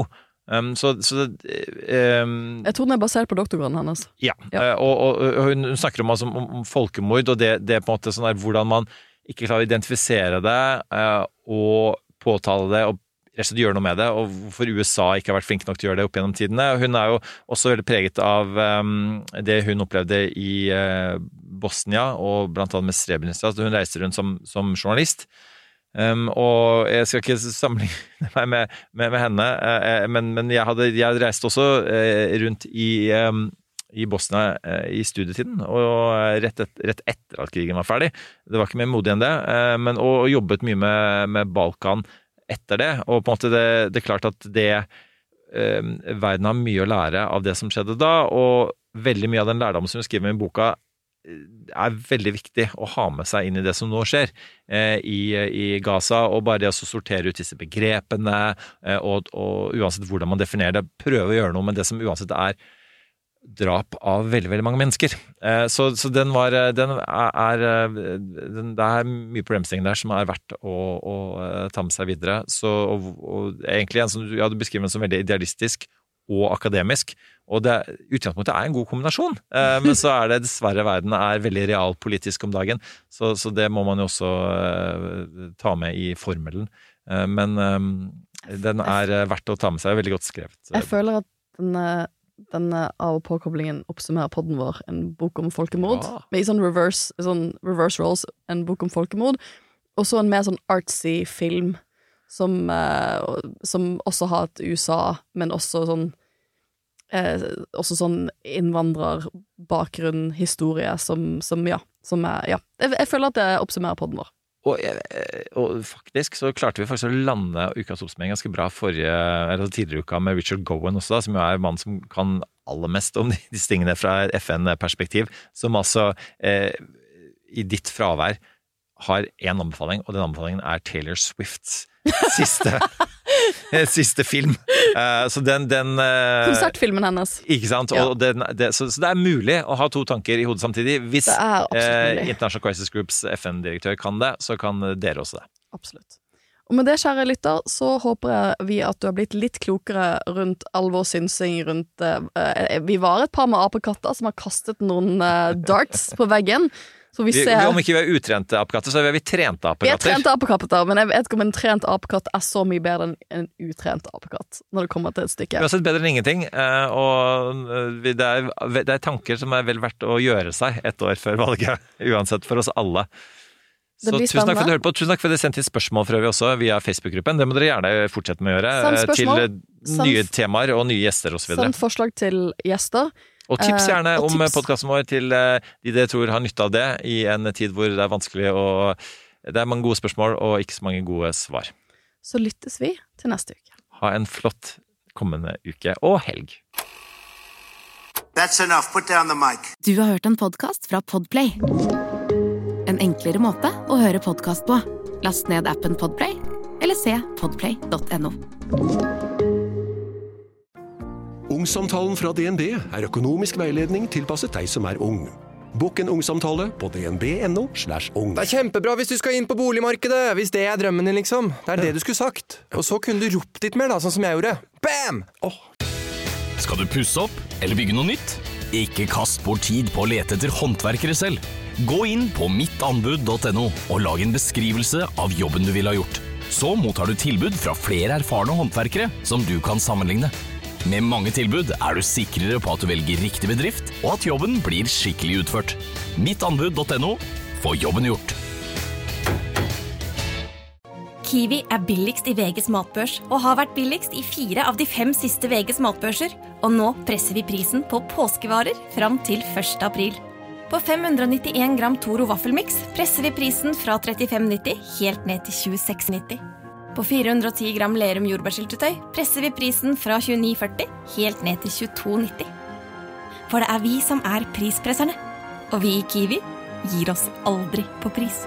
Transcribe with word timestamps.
Um, 0.51 0.73
så, 0.75 0.97
så 1.05 1.29
eh, 1.47 2.23
um, 2.25 2.65
Jeg 2.67 2.75
tror 2.75 2.89
den 2.89 2.97
er 2.97 3.03
basert 3.03 3.29
på 3.31 3.37
doktorgraden 3.39 3.77
hennes. 3.79 4.09
ja, 4.19 4.35
ja. 4.51 4.73
og, 4.83 4.97
og, 4.99 5.21
og 5.39 5.51
hun 5.53 5.77
snakker 5.79 6.03
om, 6.03 6.11
altså, 6.11 6.27
om, 6.27 6.65
folkemord, 6.67 7.29
og 7.31 7.39
det, 7.39 7.53
det 7.63 7.85
på 7.85 7.93
en 7.93 8.01
måte 8.01 8.15
sånn 8.17 8.27
der 8.27 8.41
hvordan 8.41 8.67
man 8.67 8.89
ikke 9.31 9.47
klarer 9.47 9.63
å 9.63 9.69
identifisere 9.69 10.41
det 10.43 10.65
uh, 10.91 11.23
og 11.47 12.01
påtale 12.21 12.67
det 12.73 12.83
og 12.89 12.99
rett 13.39 13.53
og 13.55 13.61
gjøre 13.63 13.77
noe 13.77 13.85
med 13.85 14.01
det, 14.01 14.09
og 14.11 14.33
hvorfor 14.49 14.73
USA 14.75 15.07
ikke 15.17 15.31
har 15.31 15.39
vært 15.39 15.49
flinke 15.49 15.69
nok 15.69 15.79
til 15.79 15.87
å 15.87 15.91
gjøre 15.91 16.01
det 16.01 16.07
opp 16.09 16.19
gjennom 16.19 16.35
tidene. 16.37 16.67
Hun 16.81 16.99
er 16.99 17.13
jo 17.13 17.21
også 17.55 17.73
veldig 17.73 17.87
preget 17.87 18.21
av 18.25 18.59
um, 18.83 19.21
det 19.47 19.61
hun 19.69 19.85
opplevde 19.87 20.25
i 20.35 20.55
uh, 20.75 21.15
Bosnia, 21.63 22.11
og 22.19 22.51
blant 22.57 22.75
annet 22.75 22.91
med 22.91 22.99
Srebrenica. 22.99 23.53
Så 23.53 23.63
hun 23.63 23.77
reiste 23.77 24.03
rundt 24.03 24.19
som, 24.19 24.35
som 24.49 24.75
journalist. 24.75 25.29
Um, 25.91 26.29
og 26.39 26.87
jeg 26.87 27.07
skal 27.09 27.19
ikke 27.25 27.35
sammenligne 27.41 28.29
meg 28.37 28.45
med, 28.53 28.75
med, 28.95 29.11
med 29.11 29.19
henne, 29.19 29.47
uh, 29.59 30.05
men, 30.07 30.29
men 30.37 30.53
jeg 30.55 30.63
hadde 30.69 30.87
jeg 30.95 31.19
reiste 31.19 31.49
også 31.49 31.65
uh, 31.83 32.35
rundt 32.45 32.69
i, 32.71 33.11
um, 33.27 33.49
i 33.91 34.07
Bosnia 34.07 34.53
uh, 34.63 34.87
i 34.87 35.03
studietiden, 35.03 35.59
og 35.67 36.39
rett, 36.45 36.63
et, 36.63 36.85
rett 36.93 37.03
etter 37.11 37.43
at 37.43 37.51
krigen 37.51 37.81
var 37.81 37.89
ferdig. 37.89 38.13
Det 38.47 38.61
var 38.61 38.71
ikke 38.71 38.79
mer 38.85 38.93
modig 38.93 39.17
enn 39.17 39.25
det, 39.25 39.33
men, 39.83 39.99
og, 39.99 40.29
og 40.29 40.31
jobbet 40.31 40.63
mye 40.69 40.79
med, 40.79 41.35
med 41.35 41.55
Balkan 41.59 42.07
etter 42.51 42.79
det. 42.79 42.93
Og 43.09 43.25
på 43.25 43.33
en 43.33 43.35
måte 43.35 43.51
det, 43.51 43.67
det 43.91 44.03
er 44.03 44.07
klart 44.07 44.31
at 44.31 44.47
det 44.47 44.73
Verden 45.51 46.47
har 46.47 46.55
mye 46.55 46.85
å 46.85 46.87
lære 46.87 47.25
av 47.27 47.43
det 47.43 47.57
som 47.59 47.73
skjedde 47.75 47.97
da, 47.99 48.29
og 48.31 48.71
veldig 48.95 49.31
mye 49.33 49.43
av 49.43 49.49
den 49.51 49.59
lærdommen 49.59 49.91
som 49.91 49.99
hun 49.99 50.07
skriver 50.07 50.31
i 50.31 50.39
boka, 50.39 50.77
er 51.25 51.97
veldig 52.09 52.33
viktig 52.39 52.67
å 52.81 52.89
ha 52.95 53.07
med 53.13 53.29
seg 53.29 53.49
inn 53.49 53.61
i 53.61 53.65
det 53.65 53.75
som 53.77 53.91
nå 53.93 54.03
skjer 54.09 54.33
eh, 54.73 54.97
i, 55.05 55.21
i 55.37 55.67
Gaza. 55.85 56.25
Og 56.33 56.45
bare 56.47 56.65
det 56.65 56.71
å 56.73 56.77
sortere 56.77 57.31
ut 57.31 57.41
disse 57.41 57.59
begrepene, 57.61 58.55
eh, 58.85 58.99
og, 58.99 59.31
og 59.37 59.77
uansett 59.77 60.09
hvordan 60.09 60.33
man 60.33 60.41
definerer 60.41 60.81
det, 60.81 60.87
prøve 61.01 61.33
å 61.33 61.39
gjøre 61.39 61.57
noe 61.57 61.69
med 61.69 61.81
det 61.81 61.87
som 61.89 62.01
uansett 62.01 62.33
er 62.37 62.57
drap 63.41 63.97
av 64.05 64.27
veldig 64.29 64.51
veldig 64.53 64.65
mange 64.67 64.81
mennesker. 64.83 65.15
Eh, 65.45 65.65
så, 65.73 65.91
så 65.97 66.11
den 66.13 66.33
var 66.35 66.53
den 66.77 66.93
er, 66.99 67.31
er 67.31 67.95
den, 67.95 68.75
Det 68.77 68.85
er 68.85 69.09
mye 69.09 69.47
problemstillinger 69.47 69.89
der 69.89 70.01
som 70.03 70.13
er 70.13 70.29
verdt 70.29 70.57
å, 70.61 70.75
å 71.01 71.15
eh, 71.47 71.71
ta 71.73 71.85
med 71.85 71.97
seg 71.97 72.11
videre. 72.13 72.43
Så, 72.53 72.69
og, 72.69 73.09
og 73.21 73.65
egentlig 73.65 74.05
en 74.05 74.13
som 74.13 74.29
ja, 74.37 74.49
du 74.49 74.59
beskriver 74.61 74.89
den 74.89 74.93
som 74.93 75.05
veldig 75.05 75.25
idealistisk 75.25 75.89
og 76.31 76.51
akademisk. 76.53 77.17
Og 77.51 77.65
det, 77.67 77.75
utgangspunktet 78.15 78.53
er 78.55 78.69
en 78.69 78.75
god 78.77 78.87
kombinasjon, 78.87 79.35
eh, 79.59 79.77
men 79.83 79.97
så 79.99 80.13
er 80.15 80.31
det 80.31 80.45
dessverre 80.45 80.85
verden 80.87 81.15
er 81.17 81.43
veldig 81.43 81.67
realpolitisk 81.73 82.47
om 82.47 82.55
dagen. 82.55 82.79
Så, 83.11 83.33
så 83.41 83.51
det 83.55 83.67
må 83.75 83.83
man 83.87 83.99
jo 83.99 84.07
også 84.07 84.31
eh, 84.55 85.49
ta 85.59 85.75
med 85.79 85.99
i 85.99 86.13
formelen. 86.19 86.69
Eh, 87.11 87.27
men 87.27 87.59
den 88.63 88.83
er 88.85 89.15
verdt 89.31 89.51
å 89.51 89.59
ta 89.59 89.73
med 89.75 89.83
seg. 89.83 89.99
Veldig 89.99 90.15
godt 90.15 90.29
skrevet. 90.29 90.59
Jeg 90.71 90.87
føler 90.87 91.19
at 91.25 91.29
denne, 91.59 92.07
denne 92.55 92.85
av- 93.03 93.19
og 93.19 93.25
påkoblingen 93.27 93.83
oppsummerer 93.91 94.31
podden 94.33 94.61
vår, 94.61 94.79
en 94.87 95.03
bok 95.19 95.43
om 95.43 95.51
folkemord. 95.55 96.07
Ja. 96.07 96.23
Med 96.31 96.45
i 96.45 96.49
sånn 96.53 96.63
reverse, 96.63 97.11
sånn 97.19 97.49
reverse 97.67 97.99
roles, 98.03 98.23
en 98.53 98.63
bok 98.69 98.87
om 98.87 98.95
folkemord. 98.95 99.43
Og 99.99 100.07
så 100.07 100.23
en 100.23 100.31
mer 100.31 100.47
sånn 100.47 100.61
artsy 100.71 101.25
film 101.29 101.75
som, 102.31 102.71
som 103.67 103.97
også 104.07 104.31
har 104.31 104.47
et 104.47 104.63
USA, 104.71 105.01
men 105.35 105.51
også 105.51 105.83
sånn 105.91 106.13
eh, 107.13 107.47
Også 107.79 107.97
sånn 107.99 108.19
innvandrerbakgrunn, 108.47 110.31
historie, 110.39 110.93
som, 110.99 111.39
som 111.45 111.67
ja. 111.69 111.81
Som 112.07 112.25
er, 112.25 112.47
ja. 112.55 112.61
Jeg, 112.81 112.95
jeg 112.97 113.11
føler 113.11 113.33
at 113.33 113.39
det 113.39 113.49
oppsummerer 113.61 113.99
podden 114.01 114.23
vår. 114.23 114.31
Og, 114.69 114.77
eh, 114.85 115.47
og, 115.57 115.81
faktisk 115.89 116.37
så 116.37 116.51
klarte 116.53 116.83
vi 116.83 116.89
faktisk 116.89 117.09
å 117.09 117.23
lande 117.29 117.71
ukas 117.79 118.03
oppsummering 118.05 118.35
ganske 118.35 118.53
bra 118.53 118.69
forrige, 118.73 119.13
eller 119.55 119.73
tidligere 119.73 120.05
uka 120.05 120.21
med 120.21 120.37
Richard 120.37 120.67
Gowan 120.69 121.01
også, 121.01 121.15
da, 121.17 121.21
som 121.25 121.37
jo 121.39 121.43
er 121.45 121.63
mannen 121.65 121.81
som 121.81 122.01
kan 122.13 122.41
aller 122.71 122.93
mest 122.93 123.17
om 123.21 123.33
disse 123.33 123.69
tingene 123.73 123.97
fra 123.97 124.27
et 124.27 124.35
FN-perspektiv. 124.37 125.31
Som 125.57 125.79
altså, 125.81 126.11
eh, 126.45 126.73
i 127.51 127.65
ditt 127.65 127.91
fravær, 127.93 128.41
har 129.07 129.25
én 129.41 129.63
anbefaling, 129.63 130.03
og 130.05 130.13
den 130.13 130.27
anbefalingen 130.27 130.61
er 130.61 130.83
Taylor 130.85 131.17
Swifts 131.17 131.87
siste, 132.37 132.77
siste 133.97 134.25
film. 134.25 134.55
Uh, 134.97 135.29
så 135.29 135.43
den, 135.45 135.69
den 135.71 135.99
uh, 135.99 136.47
Konsertfilmen 136.51 137.05
hennes. 137.07 137.39
Ikke 137.47 137.71
sant. 137.71 137.95
Ja. 137.97 138.09
Den, 138.19 138.45
det, 138.57 138.73
så, 138.77 138.91
så, 138.91 139.03
det 139.03 139.13
er 139.13 139.21
mulig 139.21 139.61
å 139.65 139.77
ha 139.81 139.91
to 139.93 140.05
tanker 140.09 140.41
i 140.41 140.47
hodet 140.49 140.65
samtidig. 140.65 141.01
Hvis 141.13 141.31
uh, 141.31 141.67
International 142.27 142.65
Crisis 142.65 142.93
Groups 142.93 143.23
FN-direktør 143.37 143.99
kan 144.01 144.21
det, 144.23 144.35
så 144.43 144.59
kan 144.61 144.83
dere 145.01 145.25
også 145.25 145.41
det. 145.41 145.47
Absolutt. 145.77 146.21
Og 146.71 146.77
med 146.79 146.87
det, 146.87 147.01
kjære 147.03 147.25
lytter, 147.27 147.65
så 147.67 147.97
håper 147.99 148.53
vi 148.63 148.79
at 148.87 149.01
du 149.03 149.09
har 149.09 149.15
blitt 149.17 149.35
litt 149.35 149.59
klokere 149.63 150.21
rundt 150.31 150.63
all 150.77 150.93
vår 150.95 151.09
synsing 151.09 151.65
rundt 151.67 152.05
Vi 152.87 152.99
var 153.03 153.25
et 153.25 153.33
par 153.35 153.49
med 153.51 153.59
apekatter 153.59 154.15
som 154.15 154.29
har 154.29 154.37
kastet 154.39 154.79
noen 154.79 155.19
darts 155.67 156.13
på 156.15 156.29
veggen. 156.31 156.69
Vi 157.19 157.45
om 157.67 157.79
ikke 157.81 157.95
vi 157.97 157.99
er 157.99 158.13
utrente 158.15 158.59
apekatter, 158.61 158.93
så 158.95 159.01
er 159.03 159.15
vi 159.15 159.23
trente 159.25 159.67
apekatter. 159.67 159.89
Vi 159.89 159.93
er 159.93 159.99
trente 159.99 160.31
apekatter, 160.31 160.85
men 160.87 161.01
jeg 161.03 161.11
vet 161.11 161.27
ikke 161.27 161.39
om 161.41 161.43
en 161.43 161.53
trent 161.55 161.87
apekatt 161.91 162.31
er 162.37 162.45
så 162.45 162.63
mye 162.69 162.83
bedre 162.85 163.09
enn 163.09 163.17
en 163.35 163.49
utrent 163.67 164.07
apekatt. 164.15 164.61
Når 164.71 164.87
det 164.87 164.93
kommer 164.95 165.17
til 165.17 165.27
et 165.27 165.35
stykke. 165.35 165.65
Uansett 165.65 165.83
bedre 165.87 166.01
enn 166.05 166.13
ingenting. 166.13 166.47
Eh, 166.47 166.95
og 166.95 167.67
eh, 167.67 168.15
det 168.15 168.15
er, 168.29 168.49
det 168.79 168.95
er 168.95 169.03
tanker 169.03 169.41
som 169.41 169.57
er 169.59 169.67
vel 169.67 169.83
verdt 169.83 170.07
å 170.07 170.21
gjøre 170.23 170.55
seg 170.55 170.79
et 170.87 171.03
år 171.03 171.19
før 171.21 171.41
valget. 171.43 171.91
Uansett, 172.13 172.47
for 172.47 172.63
oss 172.63 172.71
alle. 172.79 173.09
Så 174.01 174.15
tusen 174.17 174.47
takk 174.47 174.55
for 174.57 174.63
at 174.63 174.71
du 174.71 174.75
hørte 174.77 174.87
på. 174.87 174.95
Tusen 174.97 175.11
takk 175.13 175.21
for 175.21 175.29
at 175.29 175.35
dere 175.35 175.43
sendte 175.43 175.61
inn 175.61 175.67
spørsmål 175.67 176.07
for 176.09 176.17
øvrig 176.17 176.31
også 176.31 176.55
via 176.63 176.79
Facebook-gruppen. 176.81 177.43
Det 177.43 177.49
må 177.49 177.59
dere 177.59 177.69
gjerne 177.69 178.07
fortsette 178.13 178.47
med 178.47 178.55
å 178.55 178.61
gjøre. 178.61 179.03
Til 179.19 179.99
nye 180.07 180.23
temaer 180.33 180.73
og 180.73 180.87
nye 180.89 181.03
gjester 181.03 181.37
osv. 181.37 181.53
Send 181.59 181.77
forslag 181.77 182.15
til 182.17 182.49
gjester. 182.65 183.11
Og 183.51 183.59
tips 183.59 183.87
eh, 183.87 183.91
gjerne 183.91 184.15
uh, 184.17 184.23
og 184.23 184.31
om 184.31 184.45
podkasten 184.55 184.91
vår 184.91 185.09
til 185.11 185.35
uh, 185.35 185.59
de 185.83 185.95
dere 185.95 186.11
tror 186.11 186.31
har 186.31 186.43
nytte 186.45 186.67
av 186.67 186.73
det 186.75 186.87
i 187.09 187.25
en 187.31 187.51
tid 187.57 187.75
hvor 187.75 187.91
det 187.91 187.99
er 187.99 188.13
vanskelig 188.13 188.53
og 188.55 189.09
Det 189.41 189.57
er 189.57 189.69
mange 189.69 189.87
gode 189.87 189.97
spørsmål 189.97 190.37
og 190.37 190.61
ikke 190.61 190.77
så 190.77 190.85
mange 190.85 191.05
gode 191.05 191.33
svar. 191.33 191.71
Så 192.23 192.39
lyttes 192.39 192.77
vi 192.81 192.93
til 193.19 193.33
neste 193.33 193.57
uke. 193.57 193.73
Ha 194.03 194.13
en 194.15 194.29
flott 194.29 194.77
kommende 195.17 195.57
uke 195.65 195.95
og 196.05 196.21
helg. 196.27 196.61
Du 199.85 199.97
har 200.01 200.13
hørt 200.13 200.27
en 200.27 200.37
podkast 200.37 200.87
fra 200.93 201.01
Podplay. 201.01 201.57
En 202.89 203.01
enklere 203.01 203.41
måte 203.43 203.73
å 203.89 204.01
høre 204.01 204.23
podkast 204.23 204.69
på. 204.69 204.81
Last 205.25 205.51
ned 205.53 205.69
appen 205.69 205.97
Podplay 205.99 206.37
eller 206.81 206.97
se 206.97 207.17
podplay.no. 207.41 209.50
Ungsamtalen 211.51 212.13
fra 212.15 212.31
DNB 212.31 212.61
er 212.79 213.05
økonomisk 213.09 213.57
veiledning 213.59 214.05
tilpasset 214.07 214.55
deg 214.55 214.69
som 214.71 214.85
er 214.87 215.01
ung. 215.03 215.25
Bokk 215.81 215.99
en 216.03 216.11
ungsamtale 216.13 216.69
på 216.79 216.87
dnb.no. 216.95 217.65
slash 217.75 218.13
ung. 218.15 218.37
Det 218.37 218.45
er 218.45 218.51
kjempebra 218.53 218.95
hvis 218.99 219.11
du 219.11 219.17
skal 219.19 219.35
inn 219.35 219.49
på 219.51 219.57
boligmarkedet! 219.59 220.37
Hvis 220.39 220.53
det 220.55 220.63
er 220.71 220.79
drømmen 220.79 221.11
din, 221.11 221.19
liksom. 221.19 221.51
Det 221.67 221.75
er 221.75 221.83
det 221.83 221.97
du 221.97 222.01
skulle 222.03 222.19
sagt. 222.19 222.61
Og 222.71 222.87
så 222.87 223.01
kunne 223.03 223.23
du 223.23 223.35
ropt 223.35 223.59
litt 223.67 223.79
mer, 223.79 223.91
da, 223.91 223.99
sånn 224.03 224.15
som 224.15 224.27
jeg 224.27 224.39
gjorde. 224.39 224.53
Bam! 224.87 225.25
Oh. 225.47 225.59
Skal 226.63 226.79
du 226.79 226.87
pusse 226.91 227.27
opp 227.27 227.35
eller 227.59 227.79
bygge 227.79 227.99
noe 227.99 228.13
nytt? 228.13 228.37
Ikke 228.71 229.09
kast 229.11 229.43
bort 229.43 229.67
tid 229.67 229.91
på 229.91 230.05
å 230.05 230.11
lete 230.11 230.39
etter 230.39 230.55
håndverkere 230.55 231.19
selv. 231.19 231.43
Gå 231.91 232.05
inn 232.13 232.29
på 232.37 232.47
mittanbud.no 232.47 233.67
og 233.67 234.05
lag 234.07 234.23
en 234.23 234.39
beskrivelse 234.39 235.03
av 235.19 235.35
jobben 235.35 235.67
du 235.67 235.75
ville 235.75 235.91
ha 235.91 235.99
gjort. 235.99 236.23
Så 236.51 236.77
mottar 236.79 237.11
du 237.11 237.19
tilbud 237.19 237.59
fra 237.59 237.75
flere 237.79 238.21
erfarne 238.21 238.55
håndverkere 238.55 239.11
som 239.27 239.43
du 239.47 239.57
kan 239.65 239.83
sammenligne. 239.83 240.31
Med 240.89 241.05
mange 241.05 241.29
tilbud 241.37 241.75
er 241.77 241.97
du 241.97 242.01
sikrere 242.05 242.61
på 242.63 242.73
at 242.73 242.81
du 242.81 242.89
velger 242.89 243.21
riktig 243.21 243.51
bedrift, 243.51 243.93
og 244.01 244.15
at 244.15 244.25
jobben 244.25 244.61
blir 244.65 244.89
skikkelig 244.89 245.43
utført. 245.43 245.75
Mittanbud.no 246.17 247.17
få 247.61 247.75
jobben 247.77 248.09
gjort. 248.09 248.33
Kiwi 251.31 251.61
er 251.71 251.83
billigst 251.87 252.27
i 252.27 252.35
VGs 252.35 252.67
matbørs 252.75 253.21
og 253.29 253.37
har 253.45 253.61
vært 253.61 253.77
billigst 253.77 254.17
i 254.19 254.23
fire 254.27 254.65
av 254.67 254.81
de 254.81 254.87
fem 254.89 255.13
siste 255.15 255.47
VGs 255.53 255.79
matbørser. 255.85 256.35
Og 256.65 256.75
nå 256.75 256.91
presser 257.07 257.39
vi 257.39 257.47
prisen 257.47 257.85
på 257.87 258.03
påskevarer 258.11 258.75
fram 258.97 259.21
til 259.29 259.45
1. 259.53 259.85
april. 259.87 260.17
På 260.71 260.81
591 260.83 261.77
gram 261.79 261.99
Toro 262.03 262.27
vaffelmiks 262.31 262.81
presser 262.97 263.29
vi 263.29 263.35
prisen 263.37 263.77
fra 263.79 264.01
35,90 264.03 264.81
helt 264.99 265.29
ned 265.31 265.45
til 265.47 265.77
26,90. 265.77 266.50
På 267.01 267.05
410 267.09 267.71
gram 267.79 267.95
Lerum 267.97 268.27
jordbærsyltetøy 268.29 268.99
presser 269.17 269.41
vi 269.41 269.49
prisen 269.57 269.95
fra 269.97 270.19
29,40 270.21 270.85
helt 271.15 271.41
ned 271.47 271.63
til 271.63 271.89
22,90. 271.97 272.45
For 273.49 273.65
det 273.65 273.71
er 273.73 273.81
vi 273.81 273.95
som 274.05 274.21
er 274.21 274.45
prispresserne. 274.53 275.15
Og 275.73 275.81
vi 275.81 275.95
i 275.97 276.05
Kiwi 276.13 276.43
gir 276.93 277.15
oss 277.15 277.31
aldri 277.49 277.87
på 278.03 278.13
pris. 278.13 278.45